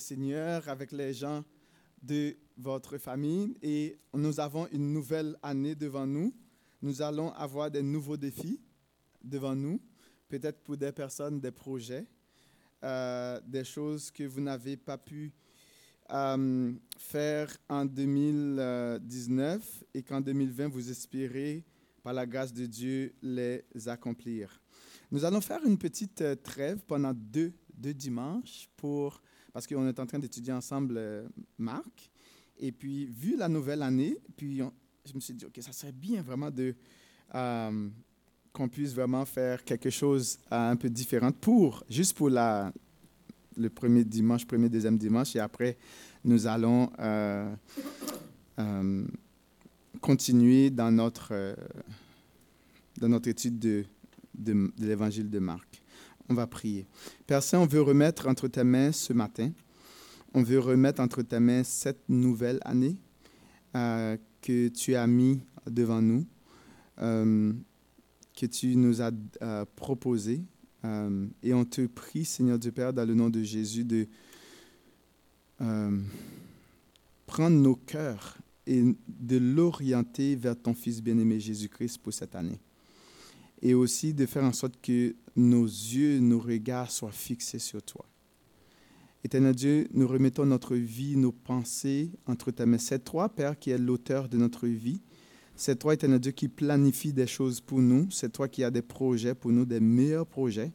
Seigneur, 0.00 0.68
avec 0.68 0.92
les 0.92 1.14
gens 1.14 1.44
de 2.02 2.36
votre 2.56 2.98
famille 2.98 3.56
et 3.62 3.98
nous 4.14 4.40
avons 4.40 4.66
une 4.72 4.92
nouvelle 4.92 5.36
année 5.42 5.74
devant 5.74 6.06
nous. 6.06 6.34
Nous 6.82 7.02
allons 7.02 7.30
avoir 7.32 7.70
des 7.70 7.82
nouveaux 7.82 8.16
défis 8.16 8.60
devant 9.22 9.54
nous, 9.54 9.80
peut-être 10.28 10.62
pour 10.62 10.76
des 10.76 10.92
personnes, 10.92 11.40
des 11.40 11.50
projets, 11.50 12.06
euh, 12.82 13.40
des 13.46 13.64
choses 13.64 14.10
que 14.10 14.24
vous 14.24 14.40
n'avez 14.40 14.76
pas 14.76 14.96
pu 14.96 15.32
euh, 16.10 16.72
faire 16.98 17.54
en 17.68 17.84
2019 17.84 19.84
et 19.94 20.02
qu'en 20.02 20.20
2020 20.20 20.68
vous 20.68 20.90
espérez, 20.90 21.64
par 22.02 22.14
la 22.14 22.26
grâce 22.26 22.52
de 22.52 22.64
Dieu, 22.64 23.14
les 23.22 23.62
accomplir. 23.86 24.60
Nous 25.10 25.24
allons 25.24 25.40
faire 25.40 25.60
une 25.66 25.76
petite 25.76 26.22
euh, 26.22 26.34
trêve 26.34 26.78
pendant 26.86 27.12
deux, 27.12 27.52
deux 27.74 27.92
dimanches 27.92 28.68
pour 28.76 29.20
parce 29.52 29.66
qu'on 29.66 29.86
est 29.88 29.98
en 29.98 30.06
train 30.06 30.18
d'étudier 30.18 30.52
ensemble 30.52 30.94
euh, 30.96 31.28
Marc. 31.58 32.10
Et 32.58 32.72
puis, 32.72 33.06
vu 33.06 33.36
la 33.36 33.48
nouvelle 33.48 33.82
année, 33.82 34.18
puis 34.36 34.60
je 35.04 35.14
me 35.14 35.20
suis 35.20 35.34
dit, 35.34 35.46
OK, 35.46 35.58
ça 35.60 35.72
serait 35.72 35.92
bien 35.92 36.22
vraiment 36.22 36.50
de 36.50 36.74
euh, 37.34 37.88
qu'on 38.52 38.68
puisse 38.68 38.92
vraiment 38.92 39.24
faire 39.24 39.64
quelque 39.64 39.90
chose 39.90 40.38
euh, 40.52 40.70
un 40.70 40.76
peu 40.76 40.90
différent 40.90 41.32
pour, 41.32 41.84
juste 41.88 42.16
pour 42.16 42.28
la, 42.28 42.72
le 43.56 43.70
premier 43.70 44.04
dimanche, 44.04 44.46
premier, 44.46 44.68
deuxième 44.68 44.98
dimanche, 44.98 45.36
et 45.36 45.40
après, 45.40 45.76
nous 46.24 46.46
allons 46.46 46.90
continuer 50.02 50.68
dans 50.68 50.90
notre, 50.90 51.56
dans 52.98 53.08
notre 53.08 53.28
étude 53.28 53.58
de, 53.58 53.84
de, 54.34 54.70
de 54.76 54.86
l'évangile 54.86 55.30
de 55.30 55.38
Marc. 55.38 55.79
On 56.30 56.34
va 56.34 56.46
prier. 56.46 56.86
Père 57.26 57.42
Saint, 57.42 57.58
on 57.58 57.66
veut 57.66 57.82
remettre 57.82 58.28
entre 58.28 58.46
tes 58.46 58.62
mains 58.62 58.92
ce 58.92 59.12
matin, 59.12 59.50
on 60.32 60.44
veut 60.44 60.60
remettre 60.60 61.00
entre 61.00 61.22
tes 61.22 61.40
mains 61.40 61.64
cette 61.64 62.08
nouvelle 62.08 62.60
année 62.64 62.96
euh, 63.74 64.16
que 64.40 64.68
tu 64.68 64.94
as 64.94 65.08
mis 65.08 65.40
devant 65.66 66.00
nous, 66.00 66.24
euh, 67.02 67.52
que 68.36 68.46
tu 68.46 68.76
nous 68.76 69.02
as 69.02 69.10
euh, 69.42 69.64
proposé. 69.74 70.44
et 71.42 71.52
on 71.52 71.64
te 71.64 71.84
prie, 71.88 72.24
Seigneur 72.24 72.60
Dieu 72.60 72.70
Père, 72.70 72.92
dans 72.92 73.04
le 73.04 73.14
nom 73.14 73.28
de 73.28 73.42
Jésus, 73.42 73.84
de 73.84 74.06
prendre 77.26 77.56
nos 77.56 77.74
cœurs 77.74 78.38
et 78.68 78.82
de 79.08 79.36
l'orienter 79.36 80.36
vers 80.36 80.56
ton 80.56 80.74
Fils 80.74 81.02
bien-aimé 81.02 81.40
Jésus-Christ 81.40 81.98
pour 81.98 82.14
cette 82.14 82.36
année 82.36 82.60
et 83.62 83.74
aussi 83.74 84.14
de 84.14 84.26
faire 84.26 84.44
en 84.44 84.52
sorte 84.52 84.80
que 84.80 85.14
nos 85.36 85.64
yeux, 85.64 86.18
nos 86.18 86.38
regards 86.38 86.90
soient 86.90 87.12
fixés 87.12 87.58
sur 87.58 87.82
toi. 87.82 88.04
Éternel 89.22 89.54
Dieu, 89.54 89.88
nous 89.92 90.08
remettons 90.08 90.46
notre 90.46 90.76
vie, 90.76 91.16
nos 91.16 91.32
pensées 91.32 92.10
entre 92.26 92.50
ta 92.50 92.64
main. 92.64 92.78
C'est 92.78 93.04
toi, 93.04 93.28
Père, 93.28 93.58
qui 93.58 93.70
es 93.70 93.76
l'auteur 93.76 94.28
de 94.28 94.38
notre 94.38 94.66
vie. 94.66 95.02
C'est 95.54 95.78
toi, 95.78 95.92
Éternel 95.92 96.20
Dieu, 96.20 96.32
qui 96.32 96.48
planifie 96.48 97.12
des 97.12 97.26
choses 97.26 97.60
pour 97.60 97.80
nous. 97.80 98.10
C'est 98.10 98.32
toi 98.32 98.48
qui 98.48 98.64
as 98.64 98.70
des 98.70 98.82
projets 98.82 99.34
pour 99.34 99.52
nous, 99.52 99.66
des 99.66 99.80
meilleurs 99.80 100.26
projets 100.26 100.72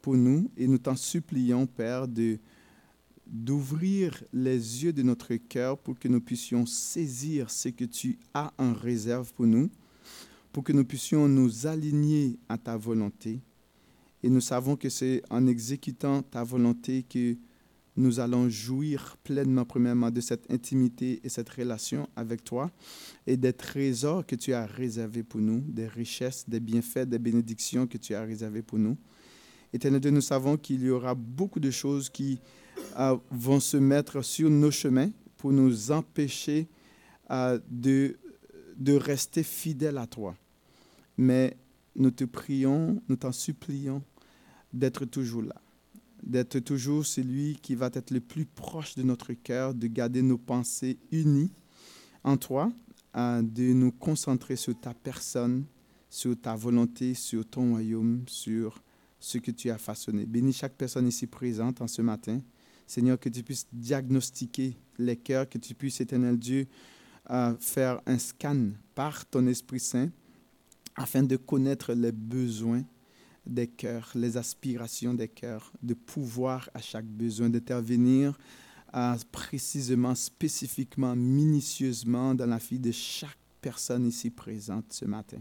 pour 0.00 0.16
nous. 0.16 0.50
Et 0.56 0.66
nous 0.66 0.78
t'en 0.78 0.96
supplions, 0.96 1.66
Père, 1.66 2.08
de 2.08 2.38
d'ouvrir 3.26 4.22
les 4.32 4.84
yeux 4.84 4.92
de 4.92 5.02
notre 5.02 5.34
cœur 5.36 5.78
pour 5.78 5.98
que 5.98 6.08
nous 6.08 6.20
puissions 6.20 6.66
saisir 6.66 7.50
ce 7.50 7.70
que 7.70 7.84
tu 7.84 8.18
as 8.34 8.52
en 8.58 8.74
réserve 8.74 9.32
pour 9.32 9.46
nous 9.46 9.70
pour 10.52 10.62
que 10.62 10.72
nous 10.72 10.84
puissions 10.84 11.28
nous 11.28 11.66
aligner 11.66 12.38
à 12.48 12.58
ta 12.58 12.76
volonté. 12.76 13.40
Et 14.22 14.28
nous 14.28 14.40
savons 14.40 14.76
que 14.76 14.88
c'est 14.88 15.22
en 15.30 15.46
exécutant 15.46 16.22
ta 16.22 16.44
volonté 16.44 17.02
que 17.02 17.36
nous 17.96 18.20
allons 18.20 18.48
jouir 18.48 19.16
pleinement, 19.22 19.64
premièrement, 19.64 20.10
de 20.10 20.20
cette 20.20 20.50
intimité 20.50 21.20
et 21.24 21.28
cette 21.28 21.48
relation 21.50 22.08
avec 22.16 22.42
toi 22.44 22.70
et 23.26 23.36
des 23.36 23.52
trésors 23.52 24.24
que 24.24 24.34
tu 24.36 24.54
as 24.54 24.64
réservés 24.64 25.22
pour 25.22 25.40
nous, 25.40 25.60
des 25.60 25.88
richesses, 25.88 26.48
des 26.48 26.60
bienfaits, 26.60 27.06
des 27.06 27.18
bénédictions 27.18 27.86
que 27.86 27.98
tu 27.98 28.14
as 28.14 28.22
réservés 28.22 28.62
pour 28.62 28.78
nous. 28.78 28.96
Éternel 29.74 30.00
Dieu, 30.00 30.10
nous 30.10 30.20
savons 30.22 30.56
qu'il 30.56 30.82
y 30.82 30.90
aura 30.90 31.14
beaucoup 31.14 31.60
de 31.60 31.70
choses 31.70 32.08
qui 32.08 32.40
euh, 32.98 33.16
vont 33.30 33.60
se 33.60 33.76
mettre 33.76 34.22
sur 34.22 34.48
nos 34.48 34.70
chemins 34.70 35.10
pour 35.36 35.52
nous 35.52 35.90
empêcher 35.90 36.68
euh, 37.30 37.58
de, 37.70 38.16
de 38.76 38.94
rester 38.94 39.42
fidèles 39.42 39.98
à 39.98 40.06
toi 40.06 40.34
mais 41.16 41.56
nous 41.96 42.10
te 42.10 42.24
prions, 42.24 43.02
nous 43.08 43.16
t'en 43.16 43.32
supplions 43.32 44.02
d'être 44.72 45.04
toujours 45.04 45.42
là, 45.42 45.60
d'être 46.22 46.58
toujours 46.60 47.04
celui 47.04 47.56
qui 47.56 47.74
va 47.74 47.90
être 47.92 48.10
le 48.10 48.20
plus 48.20 48.46
proche 48.46 48.94
de 48.94 49.02
notre 49.02 49.32
cœur, 49.32 49.74
de 49.74 49.86
garder 49.86 50.22
nos 50.22 50.38
pensées 50.38 50.98
unies 51.10 51.52
en 52.24 52.36
toi, 52.36 52.72
de 53.14 53.72
nous 53.72 53.92
concentrer 53.92 54.56
sur 54.56 54.78
ta 54.78 54.94
personne, 54.94 55.64
sur 56.08 56.38
ta 56.40 56.54
volonté, 56.54 57.14
sur 57.14 57.44
ton 57.46 57.72
royaume, 57.72 58.24
sur 58.26 58.82
ce 59.18 59.38
que 59.38 59.50
tu 59.50 59.70
as 59.70 59.78
façonné. 59.78 60.26
Bénis 60.26 60.52
chaque 60.52 60.74
personne 60.74 61.06
ici 61.06 61.26
présente 61.26 61.80
en 61.80 61.86
ce 61.86 62.02
matin. 62.02 62.40
Seigneur, 62.86 63.18
que 63.18 63.28
tu 63.28 63.42
puisses 63.42 63.66
diagnostiquer 63.72 64.76
les 64.98 65.16
cœurs, 65.16 65.48
que 65.48 65.58
tu 65.58 65.74
puisses, 65.74 66.00
éternel 66.00 66.38
Dieu, 66.38 66.66
euh, 67.30 67.54
faire 67.60 68.00
un 68.06 68.18
scan 68.18 68.70
par 68.94 69.24
ton 69.26 69.46
Esprit 69.46 69.80
Saint 69.80 70.10
afin 70.96 71.22
de 71.22 71.36
connaître 71.36 71.92
les 71.92 72.12
besoins 72.12 72.84
des 73.46 73.66
cœurs, 73.66 74.10
les 74.14 74.36
aspirations 74.36 75.14
des 75.14 75.28
cœurs, 75.28 75.72
de 75.82 75.94
pouvoir 75.94 76.70
à 76.74 76.80
chaque 76.80 77.06
besoin 77.06 77.48
d'intervenir 77.48 78.38
euh, 78.94 79.16
précisément, 79.30 80.14
spécifiquement, 80.14 81.16
minutieusement 81.16 82.34
dans 82.34 82.46
la 82.46 82.58
vie 82.58 82.78
de 82.78 82.92
chaque 82.92 83.38
personne 83.60 84.06
ici 84.06 84.30
présente 84.30 84.92
ce 84.92 85.04
matin, 85.06 85.38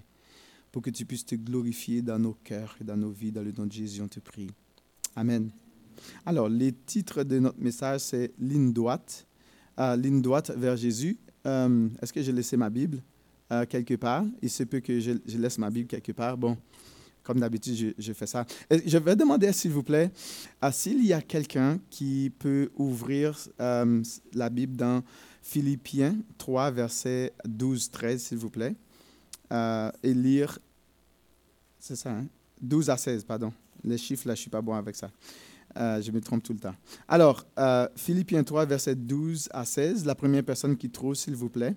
pour 0.71 0.81
que 0.81 0.89
tu 0.89 1.05
puisses 1.05 1.25
te 1.25 1.35
glorifier 1.35 2.01
dans 2.01 2.17
nos 2.17 2.33
cœurs 2.33 2.77
et 2.79 2.83
dans 2.83 2.97
nos 2.97 3.11
vies, 3.11 3.31
dans 3.31 3.43
le 3.43 3.51
nom 3.51 3.65
de 3.65 3.71
Jésus, 3.71 4.01
on 4.01 4.07
te 4.07 4.19
prie. 4.19 4.49
Amen. 5.15 5.51
Alors, 6.25 6.49
les 6.49 6.71
titres 6.71 7.23
de 7.23 7.39
notre 7.39 7.59
message, 7.59 8.01
c'est 8.01 8.31
Ligne 8.39 8.71
droite, 8.71 9.27
euh, 9.79 9.95
ligne 9.95 10.21
droite 10.21 10.51
vers 10.51 10.77
Jésus. 10.77 11.17
Euh, 11.45 11.89
est-ce 12.01 12.13
que 12.13 12.21
j'ai 12.21 12.31
laissé 12.31 12.57
ma 12.57 12.69
Bible? 12.69 13.03
Euh, 13.51 13.65
quelque 13.65 13.95
part. 13.95 14.23
Il 14.41 14.49
se 14.49 14.63
peut 14.63 14.79
que 14.79 14.97
je, 15.01 15.11
laisse 15.37 15.57
ma 15.57 15.69
Bible 15.69 15.87
quelque 15.87 16.13
part. 16.13 16.37
Bon, 16.37 16.57
comme 17.21 17.37
d'habitude, 17.37 17.93
je, 17.97 18.13
fais 18.13 18.25
ça. 18.25 18.45
je 18.69 18.97
vais 18.97 19.13
demander, 19.13 19.51
s'il 19.51 19.71
vous 19.71 19.83
plaît, 19.83 20.09
s'il 20.71 21.05
y 21.05 21.11
a 21.11 21.21
quelqu'un 21.21 21.77
qui 21.89 22.31
peut 22.39 22.71
ouvrir 22.77 23.37
euh, 23.59 24.01
la 24.33 24.49
Bible 24.49 24.77
dans 24.77 25.03
Philippiens 25.41 26.15
3, 26.37 26.71
versets 26.71 27.33
12-13, 27.45 28.17
s'il 28.19 28.37
vous 28.37 28.49
plaît, 28.49 28.73
euh, 29.51 29.91
et 30.01 30.13
lire, 30.13 30.57
c'est 31.77 31.97
ça, 31.97 32.11
hein? 32.11 32.27
12 32.61 32.89
à 32.89 32.95
16, 32.95 33.25
pardon. 33.25 33.51
Les 33.83 33.97
chiffres, 33.97 34.29
là, 34.29 34.33
je 34.33 34.39
ne 34.39 34.43
suis 34.43 34.49
pas 34.49 34.61
bon 34.61 34.75
avec 34.75 34.95
ça. 34.95 35.11
je 35.75 36.09
me 36.11 36.21
trompe 36.21 36.43
tout 36.43 36.53
le 36.53 36.59
temps. 36.59 36.75
Alors, 37.05 37.45
Philippiens 37.97 38.45
3, 38.45 38.65
versets 38.65 38.95
12 38.95 39.49
à 39.51 39.65
16, 39.65 40.05
la 40.05 40.15
première 40.15 40.43
personne 40.43 40.77
qui 40.77 40.89
trouve, 40.89 41.15
s'il 41.15 41.35
vous 41.35 41.49
plaît 41.49 41.75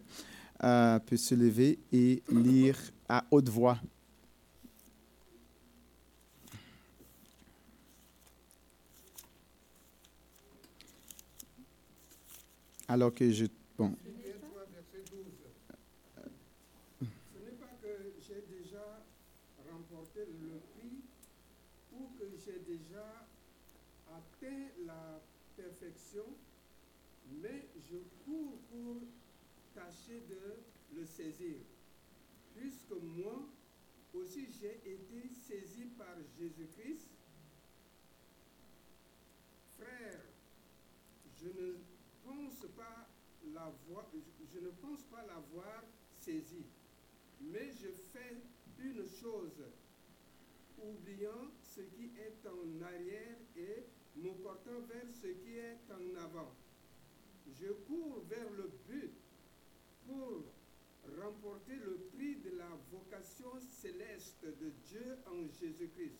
euh, 0.65 0.99
peut 0.99 1.17
se 1.17 1.35
lever 1.35 1.79
et 1.93 2.23
lire 2.31 2.79
à 3.09 3.25
haute 3.31 3.49
voix. 3.49 3.79
Alors 12.89 13.13
que 13.15 13.31
je... 13.31 13.47
Bon. 13.79 13.95
La 24.87 25.19
perfection, 25.57 26.25
mais 27.41 27.67
je 27.89 27.97
cours 28.25 28.59
pour 28.71 29.01
tâcher 29.75 30.21
de 30.29 30.97
le 30.97 31.05
saisir, 31.05 31.57
puisque 32.55 32.93
moi 32.93 33.49
aussi 34.15 34.47
j'ai 34.61 34.77
été 34.85 35.29
saisi 35.47 35.87
par 35.99 36.17
Jésus-Christ. 36.39 37.09
Frère, 39.79 40.21
je 41.43 41.49
ne 41.49 41.75
pense 42.25 42.67
pas 42.77 43.09
l'avoir, 43.53 44.07
je 44.53 44.61
ne 44.61 44.71
pense 44.71 45.03
pas 45.05 45.27
l'avoir 45.27 45.83
saisi, 46.21 46.65
mais 47.41 47.71
je 47.73 47.89
fais 48.13 48.37
une 48.79 49.05
chose, 49.07 49.63
oubliant 50.79 51.51
ce 51.63 51.81
qui 51.81 52.13
est 52.19 52.47
en 52.47 52.85
arrière 52.85 53.37
et 53.57 53.85
me 54.17 54.31
portant 54.43 54.81
vers 54.89 55.07
ce 55.13 55.27
qui 55.27 55.57
est 55.57 55.81
en 55.91 56.23
avant. 56.23 56.53
Je 57.47 57.73
cours 57.73 58.25
vers 58.29 58.51
le 58.53 58.71
but 58.89 59.14
pour 60.15 60.45
remporter 61.23 61.75
le 61.85 61.99
prix 62.15 62.37
de 62.37 62.57
la 62.57 62.71
vocation 62.93 63.51
céleste 63.83 64.45
de 64.45 64.71
Dieu 64.89 65.19
en 65.27 65.47
Jésus-Christ. 65.61 66.19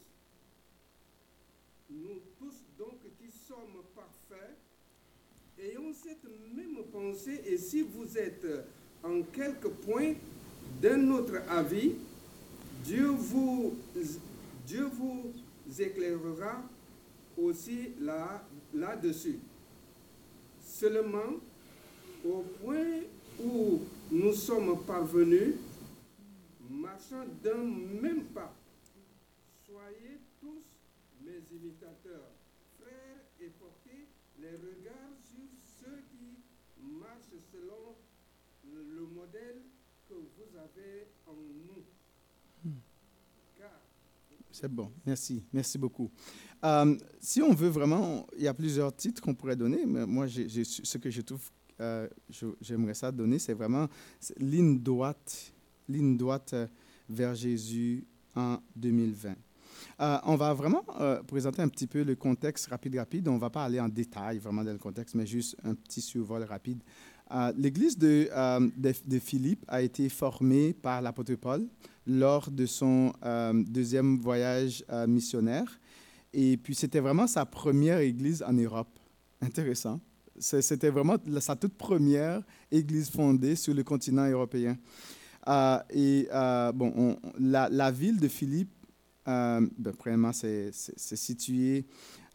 Nous 1.91 2.21
tous 2.39 2.65
donc 2.77 2.99
qui 3.19 3.31
sommes 3.31 3.83
parfaits 3.95 4.57
cette 5.95 6.25
même 6.55 6.85
pensée 6.93 7.41
et 7.47 7.57
si 7.57 7.83
vous 7.83 8.19
êtes 8.19 8.47
en 9.03 9.23
quelque 9.23 9.69
point 9.69 10.15
d'un 10.81 11.11
autre 11.11 11.37
avis, 11.49 11.95
Dieu 12.83 13.07
vous, 13.07 13.75
Dieu 14.67 14.85
vous 14.85 15.33
éclairera 15.79 16.63
aussi 17.37 17.91
là, 18.01 18.45
là-dessus. 18.75 19.39
Seulement, 20.63 21.41
au 22.25 22.43
point 22.63 23.01
où 23.43 23.81
nous 24.11 24.33
sommes 24.33 24.79
parvenus, 24.85 25.55
marchant 26.71 27.25
d'un 27.43 27.63
même 28.03 28.25
pas, 28.25 28.55
soyez 29.67 30.19
tous 30.41 30.63
mes 31.25 31.41
imitateurs, 31.57 32.31
frères, 32.81 33.21
et 33.41 33.49
portez 33.59 34.07
les 34.41 34.51
regards 34.51 35.17
sur 35.23 35.49
ceux 35.81 36.03
qui 36.11 36.39
marchent 37.01 37.41
selon 37.53 37.95
le, 38.73 38.83
le 39.01 39.07
modèle 39.07 39.63
que 40.09 40.15
vous 40.15 40.57
avez 40.59 41.07
en 41.27 41.33
nous. 41.35 41.83
C'est 44.55 44.69
bon, 44.73 44.93
merci, 45.05 45.43
merci 45.53 45.77
beaucoup. 45.77 46.09
Euh, 46.63 46.97
si 47.19 47.43
on 47.43 47.53
veut 47.53 47.69
vraiment, 47.71 48.25
il 48.37 48.45
y 48.45 48.47
a 48.47 48.55
plusieurs 48.55 48.95
titres 48.95 49.21
qu'on 49.21 49.35
pourrait 49.35 49.57
donner, 49.57 49.85
mais 49.85 50.07
moi, 50.07 50.29
ce 50.29 50.97
que 50.99 51.11
je 51.11 51.23
trouve, 51.23 51.51
euh, 51.81 52.09
j'aimerais 52.61 52.95
ça 52.95 53.11
donner, 53.11 53.39
c'est 53.39 53.55
vraiment 53.55 53.89
ligne 54.39 54.79
droite, 54.79 55.53
ligne 55.89 56.17
droite 56.17 56.53
euh, 56.53 56.67
vers 57.09 57.35
Jésus 57.35 58.05
en 58.37 58.59
2020. 58.77 59.35
Euh, 60.01 60.19
on 60.25 60.37
va 60.37 60.55
vraiment 60.55 60.85
présenter 61.27 61.63
un 61.63 61.69
petit 61.69 61.87
peu 61.87 62.03
le 62.03 62.15
contexte 62.15 62.69
rapide, 62.69 62.97
rapide. 62.97 63.29
On 63.29 63.35
ne 63.35 63.41
va 63.41 63.51
pas 63.51 63.65
aller 63.65 63.81
en 63.81 63.89
détail 63.89 64.39
vraiment 64.39 64.63
dans 64.63 64.73
le 64.73 64.79
contexte, 64.79 65.15
mais 65.15 65.27
juste 65.27 65.57
un 65.65 65.75
petit 65.75 66.01
survol 66.01 66.43
rapide. 66.45 66.83
L'église 67.57 67.99
de, 67.99 68.29
de, 68.77 68.95
de 69.07 69.19
Philippe 69.19 69.65
a 69.67 69.83
été 69.83 70.09
formée 70.09 70.73
par 70.73 71.03
l'apôtre 71.03 71.35
Paul 71.35 71.67
lors 72.07 72.51
de 72.51 72.67
son 72.67 73.13
deuxième 73.67 74.19
voyage 74.19 74.85
missionnaire. 75.09 75.81
Et 76.33 76.57
puis, 76.57 76.75
c'était 76.75 77.01
vraiment 77.01 77.27
sa 77.27 77.45
première 77.45 77.99
église 77.99 78.43
en 78.43 78.53
Europe. 78.53 78.99
Intéressant. 79.41 80.01
C'était 80.39 80.91
vraiment 80.91 81.17
sa 81.41 81.57
toute 81.57 81.75
première 81.75 82.43
église 82.71 83.11
fondée 83.11 83.57
sur 83.57 83.75
le 83.75 83.85
continent 83.85 84.29
européen. 84.29 84.77
Euh, 85.49 85.79
et 85.91 86.29
euh, 86.33 86.73
bon, 86.73 86.93
on- 86.97 87.19
la, 87.39 87.91
ville 87.91 88.19
de 88.19 88.29
Philippe, 88.29 88.73
euh, 89.29 89.67
ben, 89.79 89.93
premièrement, 89.97 90.33
c'est 90.33 90.73
situé 90.73 91.87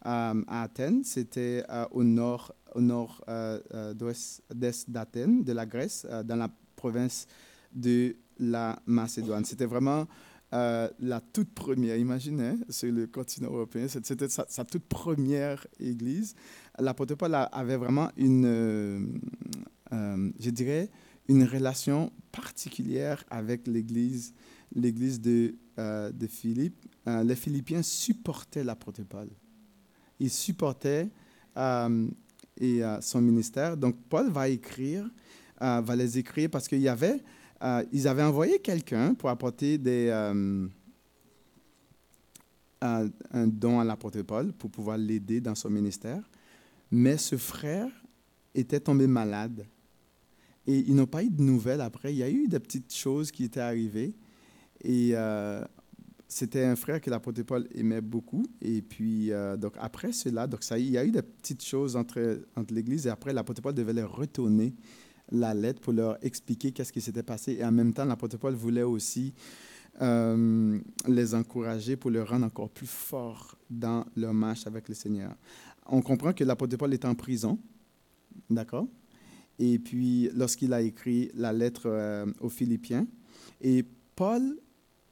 à 0.02 0.34
Athènes. 0.48 1.04
C'était 1.04 1.64
au 1.92 2.04
nord, 2.04 2.54
au 2.76 2.82
nord 2.82 3.24
d'Athènes, 4.88 5.44
de 5.44 5.52
la 5.54 5.66
Grèce, 5.66 6.08
dans 6.26 6.36
la 6.36 6.50
province 6.76 7.28
de 7.74 8.16
la 8.40 8.80
Macédoine. 8.86 9.44
C'était 9.44 9.66
vraiment 9.66 10.08
la 10.52 11.22
toute 11.34 11.54
première, 11.54 11.98
imaginez, 11.98 12.54
sur 12.70 12.92
le 12.92 13.08
continent 13.08 13.50
européen, 13.52 13.88
c'était 13.88 14.30
sa 14.30 14.66
toute 14.66 14.86
première 14.86 15.68
église. 15.80 16.36
L'apôtre 16.80 17.16
Paul 17.16 17.36
avait 17.36 17.78
vraiment 17.78 18.10
une, 18.18 18.46
euh, 18.46 19.06
euh, 19.92 20.32
je 20.40 20.50
dirais, 20.50 20.90
une 21.28 21.44
relation 21.44 22.12
particulière 22.32 23.24
avec 23.30 23.68
l'église, 23.68 24.34
l'église 24.74 25.20
de, 25.20 25.56
euh, 25.78 26.12
Philippe. 26.28 26.86
Les 27.06 27.36
Philippiens 27.36 27.82
supportaient 27.82 28.64
l'apôtre 28.64 29.04
Paul. 29.04 29.30
Ils 30.20 30.30
supportaient 30.30 31.10
son 31.56 33.22
ministère. 33.22 33.78
Donc, 33.78 33.96
Paul 34.10 34.30
va 34.30 34.48
écrire, 34.48 35.10
va 35.60 35.96
les 35.96 36.18
écrire 36.20 36.50
parce 36.50 36.68
qu'il 36.68 36.82
y 36.82 36.88
avait 36.90 37.20
ils 37.92 38.08
avaient 38.08 38.24
envoyé 38.24 38.60
quelqu'un 38.60 39.16
pour 39.16 39.30
apporter 39.30 39.78
des, 39.80 40.10
un 42.82 43.48
don 43.48 43.80
à 43.80 43.84
l'apôtre 43.84 44.22
Paul 44.22 44.54
pour 44.54 44.70
pouvoir 44.70 44.98
l'aider 44.98 45.42
dans 45.42 45.56
son 45.56 45.70
ministère. 45.70 46.29
Mais 46.92 47.18
ce 47.18 47.38
frère 47.38 47.92
était 48.56 48.80
tombé 48.80 49.08
malade. 49.08 49.66
Et 50.68 50.80
ils 50.80 50.96
n'ont 50.96 51.08
pas 51.08 51.24
eu 51.24 51.30
de 51.30 51.42
nouvelles 51.42 51.82
après. 51.82 52.14
Il 52.14 52.18
y 52.18 52.24
a 52.24 52.30
eu 52.30 52.48
des 52.48 52.60
petites 52.60 52.94
choses 52.94 53.32
qui 53.32 53.44
étaient 53.44 53.60
arrivées. 53.60 54.16
Et 54.82 55.12
euh, 55.14 55.64
c'était 56.28 56.64
un 56.64 56.76
frère 56.76 57.02
que 57.02 57.10
l'apôtre 57.10 57.42
Paul 57.44 57.68
aimait 57.74 58.02
beaucoup. 58.02 58.46
Et 58.62 58.82
puis, 58.82 59.32
euh, 59.32 59.58
donc 59.58 59.74
après 59.80 60.12
cela, 60.12 60.48
donc 60.48 60.64
ça, 60.64 60.78
il 60.78 60.90
y 60.90 60.98
a 60.98 61.06
eu 61.06 61.12
des 61.12 61.22
petites 61.22 61.64
choses 61.64 61.96
entre, 61.96 62.46
entre 62.56 62.74
l'Église. 62.74 63.08
Et 63.08 63.10
après, 63.10 63.34
l'apôtre 63.34 63.62
Paul 63.62 63.74
devait 63.74 63.94
les 63.94 64.04
retourner 64.04 64.76
la 65.32 65.54
lettre 65.54 65.82
pour 65.82 65.94
leur 65.94 66.24
expliquer 66.24 66.72
qu'est-ce 66.72 66.94
qui 66.94 67.02
s'était 67.02 67.24
passé. 67.24 67.54
Et 67.54 67.66
en 67.66 67.72
même 67.72 67.94
temps, 67.94 68.06
l'apôtre 68.06 68.38
Paul 68.38 68.54
voulait 68.54 68.84
aussi 68.84 69.34
euh, 70.02 70.80
les 71.08 71.36
encourager 71.36 71.98
pour 71.98 72.12
les 72.12 72.22
rendre 72.22 72.46
encore 72.46 72.70
plus 72.70 72.88
forts 72.88 73.58
dans 73.70 74.06
leur 74.16 74.34
marche 74.34 74.66
avec 74.66 74.88
le 74.88 74.96
Seigneur. 74.96 75.36
On 75.92 76.02
comprend 76.02 76.34
que 76.34 76.44
l'apôtre 76.44 76.78
Paul 76.78 76.94
est 76.94 77.06
en 77.06 77.16
prison, 77.16 77.60
d'accord? 78.50 78.88
Et 79.58 79.80
puis, 79.80 80.30
lorsqu'il 80.34 80.74
a 80.74 80.82
écrit 80.82 81.32
la 81.34 81.52
lettre 81.52 81.84
euh, 81.88 82.26
aux 82.40 82.50
Philippiens, 82.50 83.08
et 83.62 83.84
Paul 84.16 84.58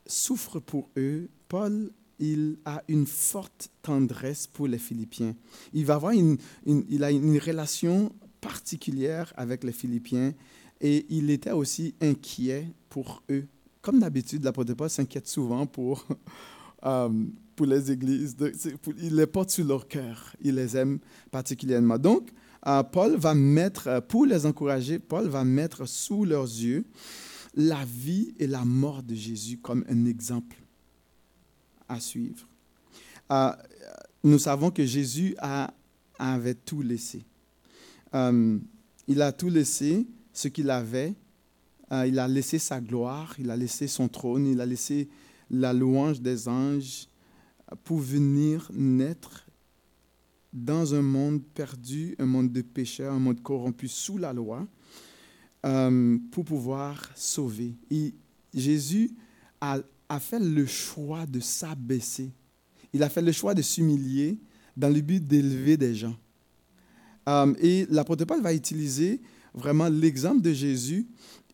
souffre 0.06 0.60
pour 0.60 0.90
eux, 0.98 1.30
Paul 1.50 1.92
il 2.20 2.58
a 2.66 2.84
une 2.88 3.06
forte 3.06 3.70
tendresse 3.82 4.48
pour 4.48 4.68
les 4.68 4.80
Philippiens. 4.80 5.36
Il 5.74 5.86
va 5.86 5.96
avoir 5.96 6.14
une, 6.14 6.38
il 6.66 7.04
a 7.04 7.12
une 7.12 7.38
relation 7.38 8.12
particulière 8.42 9.32
avec 9.38 9.64
les 9.64 9.72
Philippiens 9.72 10.34
et 10.82 11.06
il 11.10 11.30
était 11.30 11.52
aussi 11.52 11.94
inquiet 12.02 12.72
pour 12.90 13.22
eux. 13.30 13.48
Comme 13.82 14.00
d'habitude, 14.00 14.44
l'apôtre 14.44 14.74
Paul 14.74 14.90
s'inquiète 14.90 15.28
souvent 15.28 15.66
pour, 15.68 16.06
euh, 16.86 17.26
pour 17.58 17.66
les 17.66 17.92
églises. 17.92 18.38
Il 19.00 19.16
les 19.16 19.28
porte 19.28 19.50
sur 19.50 19.66
leur 19.66 19.88
cœur. 19.88 20.34
Il 20.42 20.56
les 20.56 20.78
aime 20.78 21.00
particulièrement. 21.32 21.98
Donc, 21.98 22.30
euh, 22.66 22.84
Paul 22.84 23.18
va 23.18 23.34
mettre, 23.34 24.02
pour 24.08 24.26
les 24.26 24.46
encourager, 24.46 25.00
Paul 25.00 25.28
va 25.28 25.44
mettre 25.44 25.86
sous 25.86 26.24
leurs 26.24 26.46
yeux 26.46 26.86
la 27.56 27.84
vie 27.84 28.34
et 28.38 28.48
la 28.48 28.64
mort 28.64 29.02
de 29.02 29.16
Jésus 29.16 29.58
comme 29.58 29.84
un 29.90 30.06
exemple 30.06 30.56
à 31.90 32.00
suivre. 32.00 32.48
Euh, 33.32 33.52
nous 34.24 34.40
savons 34.40 34.70
que 34.70 34.86
Jésus 34.86 35.36
a, 35.40 35.74
avait 36.20 36.54
tout 36.54 36.84
laissé. 36.84 37.26
Euh, 38.14 38.60
il 39.08 39.22
a 39.22 39.32
tout 39.32 39.50
laissé, 39.50 40.06
ce 40.32 40.48
qu'il 40.48 40.70
avait. 40.70 41.16
Euh, 41.92 42.06
il 42.06 42.20
a 42.20 42.28
laissé 42.28 42.60
sa 42.60 42.80
gloire, 42.80 43.34
il 43.40 43.50
a 43.50 43.58
laissé 43.58 43.88
son 43.88 44.08
trône, 44.08 44.46
il 44.46 44.62
a 44.62 44.66
laissé 44.66 45.10
la 45.50 45.74
louange 45.74 46.22
des 46.22 46.48
anges 46.48 47.08
pour 47.84 48.00
venir 48.00 48.70
naître 48.74 49.48
dans 50.54 50.96
un 50.96 51.02
monde 51.02 51.44
perdu, 51.54 52.16
un 52.20 52.26
monde 52.26 52.52
de 52.52 52.62
pécheurs, 52.62 53.14
un 53.14 53.20
monde 53.20 53.42
corrompu 53.42 53.88
sous 53.88 54.18
la 54.18 54.34
loi, 54.34 54.66
euh, 55.66 56.18
pour 56.32 56.46
pouvoir 56.46 57.12
sauver. 57.16 57.76
Et 57.92 58.14
Jésus 58.54 59.12
a, 59.60 59.80
fait 60.20 60.40
le 60.40 60.66
choix 60.66 61.26
de 61.26 61.40
s'abaisser. 61.40 62.32
Il 62.94 63.04
a 63.04 63.10
fait 63.10 63.22
le 63.22 63.32
choix 63.32 63.54
de 63.54 63.62
s'humilier 63.62 64.40
dans 64.76 64.90
le 64.90 65.02
but 65.02 65.26
d'élever 65.26 65.78
des 65.78 65.94
gens. 65.94 66.16
Um, 67.26 67.56
et 67.60 67.86
l'apôtre 67.90 68.24
Paul 68.24 68.42
va 68.42 68.54
utiliser 68.54 69.20
vraiment 69.54 69.90
l'exemple 69.90 70.42
de 70.42 70.54
Jésus 70.54 71.08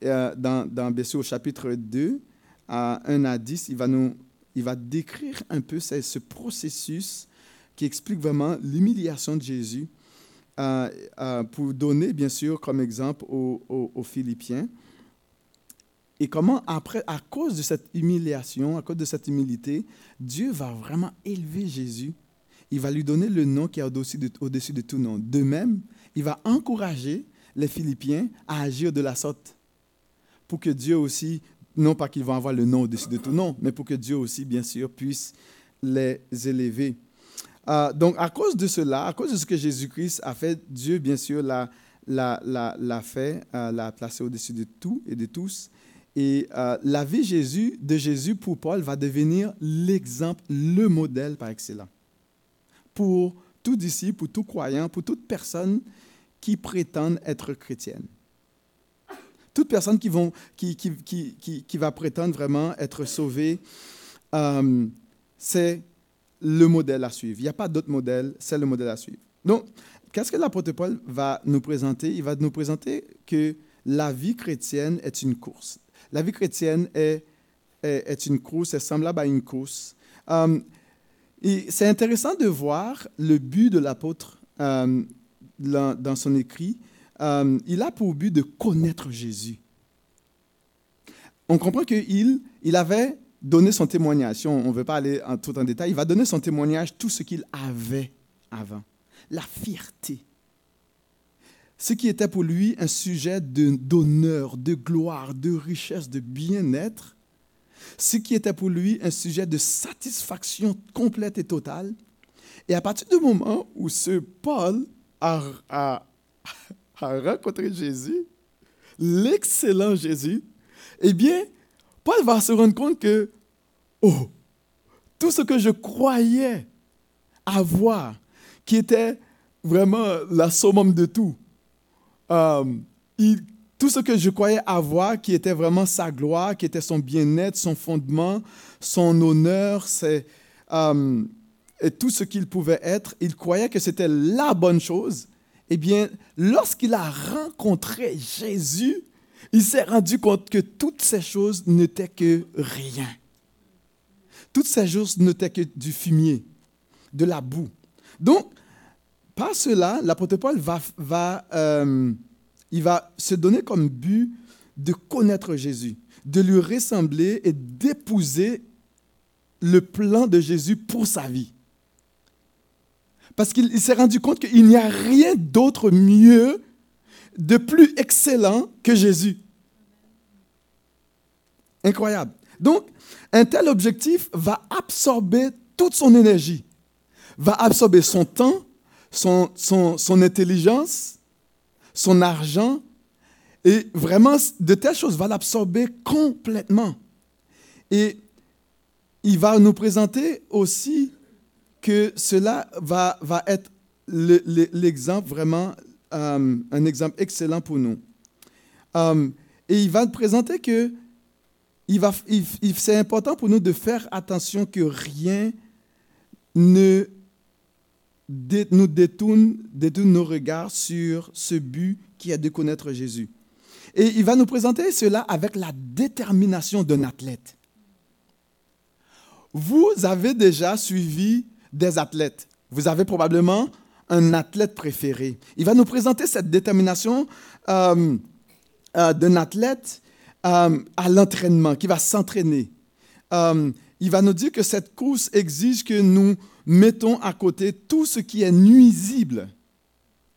euh, 0.04 0.36
dans, 0.36 0.70
dans 0.70 0.94
au 1.16 1.24
chapitre 1.24 1.74
2, 1.74 2.22
à 2.68 3.02
1 3.12 3.26
à 3.26 3.38
10. 3.38 3.70
Il 3.70 3.76
va, 3.76 3.88
nous, 3.88 4.16
il 4.56 4.64
va 4.64 4.76
décrire 4.76 5.42
un 5.50 5.62
peu 5.62 5.80
ce, 5.80 6.02
ce 6.02 6.20
processus 6.20 7.28
qui 7.76 7.86
explique 7.86 8.20
vraiment 8.20 8.58
l'humiliation 8.62 9.38
de 9.38 9.42
Jésus 9.42 9.88
euh, 10.60 10.90
euh, 11.20 11.44
pour 11.44 11.74
donner, 11.74 12.14
bien 12.14 12.30
sûr, 12.30 12.60
comme 12.60 12.80
exemple 12.80 13.26
aux, 13.28 14.04
Philippiens. 14.04 14.70
Et 16.20 16.28
comment, 16.28 16.64
après, 16.68 17.04
à 17.08 17.20
cause 17.20 17.58
de 17.58 17.64
cette 17.64 17.90
humiliation, 17.94 18.78
à 18.78 18.82
cause 18.84 18.98
de 18.98 19.06
cette 19.06 19.28
humilité, 19.28 19.86
Dieu 20.20 20.52
va 20.52 20.72
vraiment 20.72 21.12
élever 21.26 21.68
Jésus 21.68 22.14
il 22.74 22.80
va 22.80 22.90
lui 22.90 23.04
donner 23.04 23.30
le 23.30 23.46
nom 23.46 23.68
qui 23.68 23.82
est 23.82 23.84
au-dessus 23.84 24.18
de, 24.18 24.32
au 24.42 24.50
de, 24.50 24.82
tout 24.82 24.98
nom. 24.98 25.20
De 25.20 25.44
même, 25.44 25.82
il 26.16 26.24
va 26.24 26.42
encourager 26.44 27.24
les 27.56 27.68
Philippiens 27.68 28.30
à 28.48 28.62
agir 28.64 28.92
de 28.92 29.00
la 29.00 29.14
sorte 29.14 29.56
pour 30.48 30.60
que 30.60 30.72
Dieu 30.72 30.98
aussi, 30.98 31.44
non 31.76 31.96
pas 31.96 32.10
qu'ils 32.10 32.24
vont 32.24 32.36
avoir 32.36 32.54
le 32.54 32.66
nom 32.66 32.82
au-dessus 32.82 33.10
de 33.10 33.18
tout 33.18 33.32
nom, 33.32 33.56
mais 33.62 33.72
pour 33.72 33.86
que 33.86 33.94
Dieu 33.94 34.18
aussi, 34.18 34.46
bien 34.46 34.64
sûr, 34.64 34.90
puisse 34.90 35.34
les 35.82 36.22
élever. 36.46 36.96
Euh, 37.70 37.94
donc, 37.94 38.16
à 38.18 38.30
cause 38.30 38.56
de 38.56 38.68
cela, 38.68 39.06
à 39.06 39.14
cause 39.14 39.32
de 39.32 39.38
ce 39.38 39.46
que 39.46 39.58
Jésus-Christ 39.58 40.22
a 40.24 40.34
fait, 40.34 40.62
Dieu, 40.70 41.00
bien 41.00 41.18
sûr, 41.18 41.42
l'a, 41.42 41.70
l'a, 42.08 43.02
fait, 43.02 43.42
euh, 43.56 43.72
l'a 43.72 43.92
placé 43.92 44.24
au-dessus 44.24 44.54
de 44.54 44.66
tout 44.66 45.02
et 45.08 45.16
de 45.16 45.26
tous. 45.26 45.70
Et 46.16 46.48
euh, 46.56 46.78
la 46.84 47.04
vie 47.04 47.24
Jésus, 47.24 47.78
de 47.82 47.98
Jésus 47.98 48.36
pour 48.36 48.58
Paul 48.58 48.82
va 48.82 48.96
devenir 48.96 49.54
l'exemple, 49.60 50.44
le 50.50 50.88
modèle 50.88 51.38
par 51.38 51.50
excellence 51.50 51.88
pour 52.94 53.36
tout 53.62 53.76
disciple, 53.76 54.18
pour 54.18 54.30
tout 54.30 54.44
croyant, 54.44 54.90
pour 54.90 55.04
toute 55.04 55.28
personne 55.28 55.82
qui 56.42 56.58
prétendent 56.58 57.20
être 57.26 57.54
chrétiennes. 57.54 58.06
Toute 59.54 59.70
personne 59.70 60.00
qui, 60.00 60.10
va 61.78 61.92
prétendre 61.92 62.34
vraiment 62.34 62.76
être 62.78 63.06
sauvée, 63.06 63.60
euh, 64.34 64.88
c'est 65.38 65.82
le 66.42 66.68
modèle 66.68 67.04
à 67.04 67.10
suivre. 67.10 67.40
Il 67.40 67.44
n'y 67.44 67.50
a 67.50 67.54
pas 67.54 67.68
d'autre 67.68 67.90
modèle, 67.90 68.34
c'est 68.40 68.58
le 68.58 68.66
modèle 68.66 68.90
à 68.90 68.98
suivre. 68.98 69.20
Donc, 69.46 69.66
qu'est-ce 70.12 70.32
que 70.32 70.38
l'apôtre 70.38 70.72
Paul 70.72 71.00
va 71.06 71.42
nous 71.46 71.62
présenter? 71.62 72.12
Il 72.14 72.24
va 72.24 72.36
nous 72.36 72.52
présenter 72.52 73.04
que 73.26 73.56
la 73.86 74.12
vie 74.12 74.36
chrétienne 74.36 75.00
est 75.04 75.22
une 75.22 75.36
course. 75.36 75.80
La 76.12 76.22
vie 76.22 76.32
chrétienne 76.32 76.90
est, 76.94 77.24
est, 77.84 78.26
une 78.26 78.40
course, 78.40 78.74
est 78.74 78.80
semblable 78.80 79.20
à 79.20 79.26
une 79.26 79.42
course. 79.42 79.96
Euh, 80.30 80.60
c'est 81.70 81.88
intéressant 81.88 82.36
de 82.36 82.48
voir 82.48 83.08
le 83.18 83.38
but 83.38 83.70
de 83.70 83.80
l'apôtre 83.80 84.40
euh, 84.62 85.04
dans, 85.60 86.16
son 86.16 86.36
écrit. 86.36 86.78
Euh, 87.24 87.58
il 87.66 87.82
a 87.82 87.90
pour 87.90 88.14
but 88.14 88.32
de 88.32 88.42
connaître 88.42 89.10
Jésus. 89.10 89.60
On 91.48 91.58
comprend 91.58 91.84
qu'il 91.84 92.42
il 92.62 92.76
avait 92.76 93.18
donné 93.42 93.72
son 93.72 93.88
témoignage. 93.88 94.46
On 94.46 94.64
ne 94.64 94.74
veut 94.74 94.84
pas 94.84 94.98
aller 94.98 95.22
en 95.26 95.38
tout 95.38 95.58
en 95.58 95.64
détail. 95.64 95.92
Il 95.92 95.96
va 95.96 96.06
donner 96.06 96.26
son 96.26 96.40
témoignage, 96.40 96.98
tout 96.98 97.10
ce 97.10 97.24
qu'il 97.24 97.46
avait 97.52 98.12
avant. 98.52 98.84
La 99.32 99.42
fierté. 99.42 100.24
Ce 101.78 101.94
qui 101.94 102.08
était 102.08 102.28
pour 102.28 102.44
lui 102.44 102.76
un 102.78 102.88
sujet 102.88 103.42
d'honneur, 103.42 104.58
de 104.58 104.74
gloire, 104.74 105.34
de 105.34 105.52
richesse, 105.52 106.10
de 106.10 106.20
bien-être, 106.20 107.16
ce 107.98 108.18
qui 108.18 108.36
était 108.36 108.54
pour 108.54 108.70
lui 108.70 109.00
un 109.02 109.12
sujet 109.12 109.46
de 109.46 109.58
satisfaction 109.58 110.78
complète 110.94 111.38
et 111.38 111.44
totale. 111.44 111.94
Et 112.68 112.76
à 112.76 112.82
partir 112.82 113.08
du 113.10 113.18
moment 113.18 113.68
où 113.76 113.90
ce 113.90 114.20
Paul 114.20 114.86
a, 115.20 115.42
a, 115.70 116.06
rencontré 117.00 117.74
Jésus, 117.74 118.26
l'excellent 119.00 119.96
Jésus, 119.96 120.44
eh 121.02 121.14
bien, 121.14 121.44
Paul 122.04 122.24
va 122.24 122.42
se 122.42 122.52
rendre 122.52 122.74
compte 122.74 123.00
que, 123.00 123.32
oh, 124.02 124.30
tout 125.20 125.32
ce 125.32 125.42
que 125.42 125.58
je 125.58 125.70
croyais 125.70 126.68
avoir, 127.46 128.16
qui 128.66 128.78
était 128.78 129.20
vraiment 129.64 130.06
la 130.30 130.50
summum 130.52 130.94
de 130.94 131.06
tout, 131.06 131.36
euh, 132.32 132.64
tout 133.78 133.90
ce 133.90 134.00
que 134.00 134.18
je 134.18 134.30
croyais 134.30 134.60
avoir, 134.66 135.20
qui 135.20 135.34
était 135.34 135.54
vraiment 135.54 135.86
sa 135.86 136.12
gloire, 136.12 136.56
qui 136.56 136.66
était 136.66 136.82
son 136.82 137.00
bien-être, 137.00 137.56
son 137.56 137.76
fondement, 137.76 138.42
son 138.80 139.20
honneur, 139.22 139.86
euh, 140.72 141.24
et 141.82 141.92
tout 141.92 142.10
ce 142.10 142.24
qu'il 142.24 142.48
pouvait 142.48 142.80
être, 142.82 143.16
il 143.20 143.36
croyait 143.36 143.70
que 143.70 143.80
c'était 143.80 144.08
la 144.08 144.54
bonne 144.54 144.80
chose. 144.80 145.28
Eh 145.70 145.78
bien, 145.78 146.10
lorsqu'il 146.38 146.94
a 146.94 147.10
rencontré 147.10 148.18
Jésus, 148.18 149.04
il 149.52 149.64
s'est 149.64 149.84
rendu 149.84 150.20
compte 150.20 150.50
que 150.50 150.60
toutes 150.60 151.02
ces 151.02 151.22
choses 151.22 151.66
n'étaient 151.68 152.08
que 152.08 152.46
rien. 152.56 153.08
Toutes 154.52 154.68
ces 154.68 154.88
choses 154.88 155.18
n'étaient 155.18 155.50
que 155.50 155.62
du 155.76 155.92
fumier, 155.92 156.44
de 157.12 157.26
la 157.26 157.42
boue. 157.42 157.70
Donc, 158.20 158.52
par 159.36 159.56
cela, 159.56 160.00
l'apôtre 160.04 160.38
Paul 160.38 160.60
va, 160.60 160.80
va 160.98 161.46
euh, 161.54 162.14
il 162.72 162.84
va 162.84 163.12
se 163.18 163.36
donner 163.36 163.62
comme 163.62 163.90
but 163.90 164.32
de 164.78 164.94
connaître 164.94 165.56
Jésus, 165.56 165.98
de 166.26 166.42
lui 166.42 166.60
ressembler 166.60 167.42
et 167.44 167.54
d'épouser 167.54 168.64
le 169.62 169.82
plan 169.82 170.28
de 170.28 170.40
Jésus 170.40 170.76
pour 170.76 171.08
sa 171.08 171.28
vie. 171.28 171.54
Parce 173.36 173.54
qu'il 173.54 173.80
s'est 173.80 173.94
rendu 173.94 174.20
compte 174.20 174.40
qu'il 174.40 174.66
n'y 174.66 174.76
a 174.76 174.88
rien 174.88 175.34
d'autre 175.36 175.92
mieux, 175.92 176.62
de 177.38 177.58
plus 177.58 177.94
excellent 177.98 178.68
que 178.84 178.94
Jésus. 178.94 179.38
Incroyable. 181.84 182.32
Donc, 182.60 182.86
un 183.32 183.46
tel 183.46 183.68
objectif 183.68 184.30
va 184.34 184.62
absorber 184.70 185.50
toute 185.76 185.96
son 185.96 186.16
énergie, 186.16 186.64
va 187.38 187.54
absorber 187.54 188.02
son 188.02 188.26
temps, 188.26 188.66
son, 189.12 190.22
intelligence, 190.22 191.16
son 191.94 192.22
argent, 192.22 192.82
et 193.66 193.88
vraiment, 193.94 194.38
de 194.60 194.76
telles 194.76 194.96
choses 194.96 195.18
va 195.18 195.28
l'absorber 195.28 195.88
complètement. 196.04 196.96
Et 197.90 198.18
il 199.24 199.40
va 199.40 199.58
nous 199.58 199.74
présenter 199.74 200.44
aussi 200.50 201.14
que 201.84 202.14
cela 202.16 202.68
va, 202.82 203.20
va 203.22 203.44
être 203.46 203.70
l'exemple 204.08 205.30
vraiment, 205.30 205.74
euh, 206.14 206.58
un 206.72 206.86
exemple 206.86 207.22
excellent 207.22 207.62
pour 207.62 207.78
nous. 207.78 208.00
Euh, 208.96 209.30
et 209.70 209.84
il 209.84 209.92
va 209.92 210.08
présenter 210.08 210.60
que 210.60 210.92
il 211.90 212.00
va, 212.00 212.14
c'est 212.78 212.96
important 212.96 213.36
pour 213.36 213.50
nous 213.50 213.60
de 213.60 213.74
faire 213.74 214.08
attention 214.12 214.66
que 214.66 214.80
rien 214.80 215.52
ne 216.56 217.06
nous 218.72 218.88
détourne, 218.88 219.58
détourne 219.74 220.14
nos 220.14 220.24
regards 220.24 220.72
sur 220.72 221.30
ce 221.34 221.56
but 221.56 222.00
qui 222.18 222.32
est 222.32 222.38
de 222.38 222.48
connaître 222.48 222.94
Jésus. 222.94 223.30
Et 223.96 224.08
il 224.08 224.24
va 224.24 224.38
nous 224.38 224.46
présenter 224.46 224.94
cela 224.94 225.20
avec 225.22 225.58
la 225.58 225.72
détermination 225.74 226.84
d'un 226.84 227.04
athlète. 227.04 227.58
Vous 229.54 229.92
avez 230.04 230.34
déjà 230.34 230.78
suivi 230.78 231.46
des 231.74 231.98
athlètes. 231.98 232.48
Vous 232.72 232.88
avez 232.88 233.04
probablement 233.04 233.70
un 234.10 234.34
athlète 234.34 234.76
préféré. 234.76 235.40
Il 235.58 235.66
va 235.66 235.74
nous 235.74 235.86
présenter 235.86 236.28
cette 236.28 236.50
détermination 236.50 237.28
euh, 237.68 238.18
euh, 238.96 239.14
d'un 239.14 239.36
athlète 239.36 240.02
euh, 240.46 240.80
à 240.98 241.10
l'entraînement, 241.10 241.76
qui 241.76 241.88
va 241.88 241.98
s'entraîner. 241.98 242.70
il 243.32 244.12
va 244.12 244.22
nous 244.22 244.34
dire 244.34 244.52
que 244.52 244.64
cette 244.64 244.96
course 244.96 245.30
exige 245.34 245.84
que 245.84 246.00
nous 246.00 246.36
mettons 246.66 247.20
à 247.22 247.34
côté 247.34 247.74
tout 247.74 248.06
ce 248.06 248.20
qui 248.20 248.44
est 248.44 248.52
nuisible. 248.52 249.50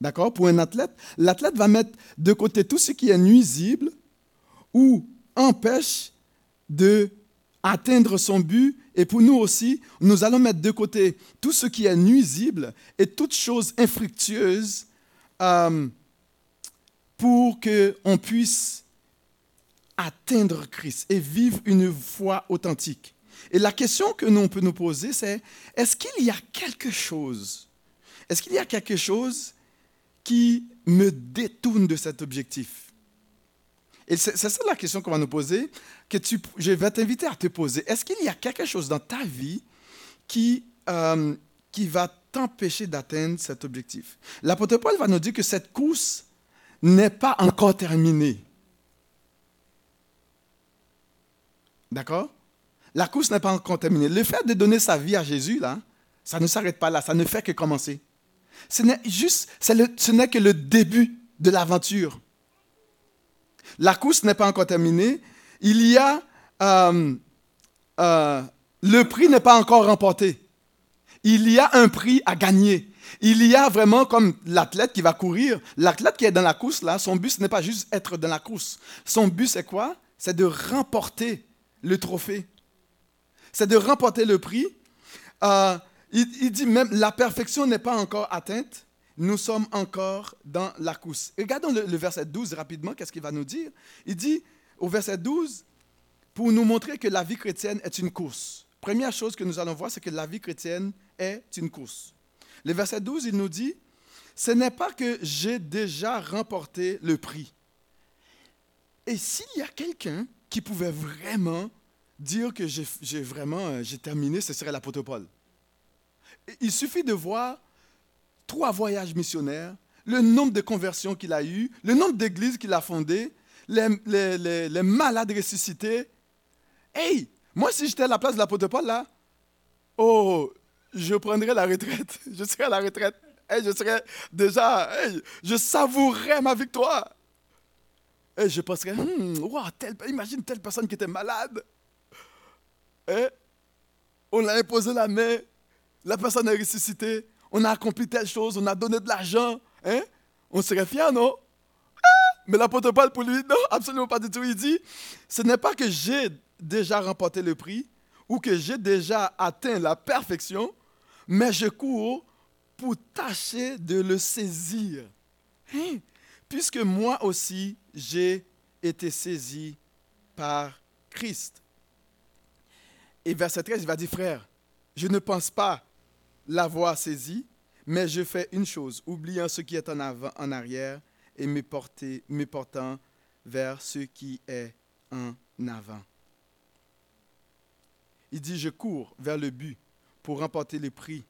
D'accord? 0.00 0.32
Pour 0.32 0.48
un 0.48 0.58
athlète, 0.58 0.92
l'athlète 1.18 1.56
va 1.56 1.68
mettre 1.68 1.90
de 2.18 2.32
côté 2.32 2.64
tout 2.64 2.78
ce 2.78 2.92
qui 2.92 3.10
est 3.10 3.18
nuisible 3.18 3.90
ou 4.72 5.06
empêche 5.34 6.12
de 6.68 7.10
atteindre 7.70 8.16
son 8.18 8.40
but. 8.40 8.76
Et 8.94 9.04
pour 9.04 9.20
nous 9.20 9.34
aussi, 9.34 9.80
nous 10.00 10.24
allons 10.24 10.38
mettre 10.38 10.60
de 10.60 10.70
côté 10.70 11.18
tout 11.40 11.52
ce 11.52 11.66
qui 11.66 11.86
est 11.86 11.96
nuisible 11.96 12.72
et 12.98 13.06
toute 13.06 13.34
chose 13.34 13.74
infructueuse 13.76 14.86
euh, 15.42 15.88
pour 17.18 17.60
qu'on 17.60 18.18
puisse 18.18 18.84
atteindre 19.96 20.66
Christ 20.66 21.06
et 21.10 21.18
vivre 21.18 21.60
une 21.64 21.92
foi 21.92 22.44
authentique. 22.48 23.14
Et 23.50 23.58
la 23.58 23.72
question 23.72 24.12
que 24.14 24.26
nous 24.26 24.40
on 24.40 24.48
peut 24.48 24.60
nous 24.60 24.72
poser, 24.72 25.12
c'est 25.12 25.42
est-ce 25.74 25.94
qu'il 25.94 26.24
y 26.24 26.30
a 26.30 26.36
quelque 26.52 26.90
chose, 26.90 27.68
est-ce 28.28 28.42
qu'il 28.42 28.54
y 28.54 28.58
a 28.58 28.64
quelque 28.64 28.96
chose 28.96 29.52
qui 30.24 30.64
me 30.86 31.10
détourne 31.10 31.86
de 31.86 31.96
cet 31.96 32.22
objectif? 32.22 32.85
Et 34.08 34.16
c'est 34.16 34.36
ça 34.36 34.60
la 34.66 34.76
question 34.76 35.02
qu'on 35.02 35.10
va 35.10 35.18
nous 35.18 35.26
poser, 35.26 35.70
que 36.08 36.18
je 36.58 36.72
vais 36.72 36.90
t'inviter 36.90 37.26
à 37.26 37.34
te 37.34 37.48
poser. 37.48 37.82
Est-ce 37.86 38.04
qu'il 38.04 38.22
y 38.22 38.28
a 38.28 38.34
quelque 38.34 38.64
chose 38.64 38.88
dans 38.88 39.00
ta 39.00 39.24
vie 39.24 39.62
qui, 40.28 40.64
euh, 40.88 41.34
qui 41.72 41.88
va 41.88 42.06
t'empêcher 42.30 42.86
d'atteindre 42.86 43.40
cet 43.40 43.64
objectif? 43.64 44.16
L'apôtre 44.42 44.76
Paul 44.76 44.96
va 44.96 45.08
nous 45.08 45.18
dire 45.18 45.32
que 45.32 45.42
cette 45.42 45.72
course 45.72 46.24
n'est 46.82 47.10
pas 47.10 47.34
encore 47.38 47.76
terminée. 47.76 48.44
D'accord? 51.90 52.32
La 52.94 53.08
course 53.08 53.30
n'est 53.30 53.40
pas 53.40 53.52
encore 53.52 53.78
terminée. 53.78 54.08
Le 54.08 54.22
fait 54.22 54.46
de 54.46 54.54
donner 54.54 54.78
sa 54.78 54.96
vie 54.96 55.16
à 55.16 55.24
Jésus, 55.24 55.58
là, 55.58 55.80
ça 56.22 56.38
ne 56.38 56.46
s'arrête 56.46 56.78
pas 56.78 56.90
là, 56.90 57.02
ça 57.02 57.14
ne 57.14 57.24
fait 57.24 57.42
que 57.42 57.52
commencer. 57.52 58.00
Ce 58.68 58.82
n'est 58.82 59.00
juste, 59.04 59.50
ce 59.60 60.12
n'est 60.12 60.28
que 60.28 60.38
le 60.38 60.54
début 60.54 61.18
de 61.40 61.50
l'aventure. 61.50 62.20
La 63.78 63.94
course 63.94 64.22
n'est 64.24 64.34
pas 64.34 64.46
encore 64.46 64.66
terminée. 64.66 65.20
Il 65.60 65.86
y 65.86 65.96
a, 65.96 66.22
euh, 66.62 67.14
euh, 68.00 68.42
le 68.82 69.02
prix 69.04 69.28
n'est 69.28 69.40
pas 69.40 69.58
encore 69.58 69.86
remporté. 69.86 70.40
Il 71.24 71.50
y 71.50 71.58
a 71.58 71.70
un 71.72 71.88
prix 71.88 72.22
à 72.26 72.36
gagner. 72.36 72.88
Il 73.20 73.44
y 73.46 73.54
a 73.54 73.68
vraiment 73.68 74.04
comme 74.04 74.34
l'athlète 74.46 74.92
qui 74.92 75.02
va 75.02 75.12
courir. 75.12 75.60
L'athlète 75.76 76.16
qui 76.16 76.24
est 76.24 76.32
dans 76.32 76.42
la 76.42 76.54
course, 76.54 76.82
là, 76.82 76.98
son 76.98 77.16
but, 77.16 77.30
ce 77.30 77.40
n'est 77.40 77.48
pas 77.48 77.62
juste 77.62 77.88
être 77.92 78.16
dans 78.16 78.28
la 78.28 78.38
course. 78.38 78.78
Son 79.04 79.28
but, 79.28 79.46
c'est 79.46 79.64
quoi? 79.64 79.96
C'est 80.18 80.36
de 80.36 80.44
remporter 80.44 81.46
le 81.82 81.98
trophée 81.98 82.46
c'est 83.56 83.66
de 83.66 83.76
remporter 83.78 84.26
le 84.26 84.38
prix. 84.38 84.66
Euh, 85.42 85.78
il, 86.12 86.50
dit 86.50 86.66
même, 86.66 86.90
la 86.92 87.10
perfection 87.10 87.66
n'est 87.66 87.78
pas 87.78 87.96
encore 87.96 88.28
atteinte, 88.30 88.85
nous 89.16 89.38
sommes 89.38 89.66
encore 89.72 90.34
dans 90.44 90.72
la 90.78 90.94
course. 90.94 91.32
Regardons 91.38 91.72
le, 91.72 91.96
verset 91.96 92.24
12 92.24 92.54
rapidement, 92.54 92.94
qu'est-ce 92.94 93.12
qu'il 93.12 93.22
va 93.22 93.32
nous 93.32 93.44
dire? 93.44 93.70
Il 94.04 94.16
dit 94.16 94.42
au 94.78 94.88
verset 94.88 95.16
12, 95.16 95.64
pour 96.34 96.52
nous 96.52 96.64
montrer 96.64 96.98
que 96.98 97.08
la 97.08 97.24
vie 97.24 97.36
chrétienne 97.36 97.80
est 97.82 97.98
une 97.98 98.10
course. 98.10 98.66
Première 98.80 99.12
chose 99.12 99.34
que 99.34 99.44
nous 99.44 99.58
allons 99.58 99.74
voir, 99.74 99.90
c'est 99.90 100.02
que 100.02 100.10
la 100.10 100.26
vie 100.26 100.40
chrétienne 100.40 100.92
est 101.18 101.42
une 101.56 101.70
course. 101.70 102.14
Le 102.64 102.74
verset 102.74 103.00
12, 103.00 103.24
il 103.24 103.36
nous 103.36 103.48
dit, 103.48 103.74
ce 104.34 104.50
n'est 104.50 104.70
pas 104.70 104.92
que 104.92 105.18
j'ai 105.22 105.58
déjà 105.58 106.20
remporté 106.20 106.98
le 107.02 107.16
prix. 107.16 107.54
Et 109.06 109.16
s'il 109.16 109.46
y 109.56 109.62
a 109.62 109.68
quelqu'un 109.68 110.26
qui 110.50 110.60
pouvait 110.60 110.90
vraiment 110.90 111.70
dire 112.18 112.52
que 112.52 112.66
j'ai 112.66 113.22
vraiment 113.22 113.66
euh, 113.66 113.82
j'ai 113.82 113.98
terminé, 113.98 114.40
ce 114.40 114.52
serait 114.52 114.72
l'apôtre 114.72 115.02
Paul. 115.02 115.26
Il 116.60 116.72
suffit 116.72 117.02
de 117.02 117.12
voir 117.12 117.58
trois 118.46 118.70
voyages 118.70 119.14
missionnaires, 119.14 119.74
le 120.04 120.20
nombre 120.20 120.52
de 120.52 120.60
conversions 120.60 121.14
qu'il 121.14 121.32
a 121.32 121.42
eues, 121.42 121.70
le 121.82 121.94
nombre 121.94 122.14
d'églises 122.14 122.58
qu'il 122.58 122.72
a 122.72 122.80
fondées, 122.80 123.32
les, 123.68 124.82
malades 124.82 125.32
ressuscités. 125.32 126.08
Hey, 126.94 127.28
moi, 127.54 127.72
si 127.72 127.88
j'étais 127.88 128.04
à 128.04 128.08
la 128.08 128.18
place 128.18 128.34
de 128.34 128.38
l'apôtre 128.38 128.68
Paul, 128.68 128.86
là, 128.86 129.06
oh, 129.98 130.52
je 130.94 131.14
prendrais 131.16 131.54
la 131.54 131.66
retraite. 131.66 132.18
Je 132.30 132.44
serais 132.44 132.64
à 132.64 132.68
la 132.68 132.80
retraite. 132.80 133.16
Hey, 133.48 133.62
je 133.62 133.70
serais 133.70 134.02
déjà, 134.32 134.90
hey, 135.04 135.22
je 135.40 135.56
savourerais 135.56 136.42
ma 136.42 136.52
victoire. 136.52 137.14
Et 138.36 138.48
je 138.48 138.60
penserais, 138.60 138.92
hmm, 138.92 139.36
imagine 140.08 140.42
telle 140.42 140.58
personne 140.58 140.88
qui 140.88 140.96
était 140.96 141.06
malade. 141.06 141.62
Et 143.06 143.28
on 144.32 144.46
a 144.48 144.54
imposé 144.54 144.92
la 144.92 145.06
main, 145.06 145.36
la 146.04 146.16
personne 146.18 146.48
est 146.48 146.56
ressuscitée, 146.56 147.28
on 147.52 147.64
a 147.64 147.70
accompli 147.70 148.08
telle 148.08 148.26
chose, 148.26 148.58
on 148.58 148.66
a 148.66 148.74
donné 148.74 149.00
de 149.00 149.08
l'argent. 149.08 149.60
Hein? 149.84 150.02
On 150.50 150.62
serait 150.62 150.86
fiers, 150.86 151.12
non? 151.12 151.34
Ah! 151.96 152.42
Mais 152.46 152.58
l'apôtre 152.58 152.90
Paul, 152.90 153.10
pour 153.10 153.22
lui, 153.22 153.42
non, 153.48 153.56
absolument 153.70 154.06
pas 154.06 154.18
du 154.18 154.30
tout. 154.30 154.44
Il 154.44 154.54
dit, 154.54 154.78
ce 155.28 155.42
n'est 155.42 155.56
pas 155.56 155.74
que 155.74 155.88
j'ai 155.88 156.28
déjà 156.60 157.00
remporté 157.00 157.42
le 157.42 157.54
prix 157.54 157.86
ou 158.28 158.38
que 158.38 158.56
j'ai 158.56 158.78
déjà 158.78 159.32
atteint 159.38 159.78
la 159.78 159.94
perfection, 159.96 160.72
mais 161.28 161.52
je 161.52 161.66
cours 161.66 162.24
pour 162.76 162.94
tâcher 163.14 163.78
de 163.78 164.00
le 164.00 164.18
saisir. 164.18 165.04
Hein? 165.74 165.98
Puisque 166.48 166.78
moi 166.78 167.22
aussi, 167.24 167.76
j'ai 167.94 168.44
été 168.82 169.10
saisi 169.10 169.76
par 170.34 170.78
Christ. 171.10 171.62
Et 173.24 173.34
verset 173.34 173.62
13, 173.62 173.82
il 173.82 173.86
va 173.86 173.96
dire, 173.96 174.08
frère, 174.08 174.46
je 174.94 175.08
ne 175.08 175.18
pense 175.18 175.50
pas 175.50 175.82
l'avoir 176.46 176.96
saisi, 176.96 177.46
mais 177.86 178.08
je 178.08 178.24
fais 178.24 178.48
une 178.52 178.66
chose, 178.66 179.02
oubliant 179.06 179.48
ce 179.48 179.60
qui 179.60 179.76
est 179.76 179.88
en, 179.88 180.00
avant, 180.00 180.30
en 180.36 180.50
arrière 180.52 181.00
et 181.36 181.46
me, 181.46 181.62
portant 181.62 182.98
vers 183.44 183.80
ce 183.80 184.00
qui 184.00 184.40
est 184.48 184.74
en 185.12 185.34
avant. 185.68 186.02
Il 188.32 188.40
dit, 188.40 188.58
je 188.58 188.70
cours 188.70 189.14
vers 189.18 189.38
le 189.38 189.50
but 189.50 189.78
pour 190.22 190.40
remporter 190.40 190.78
le 190.78 190.90
prix 190.90 191.24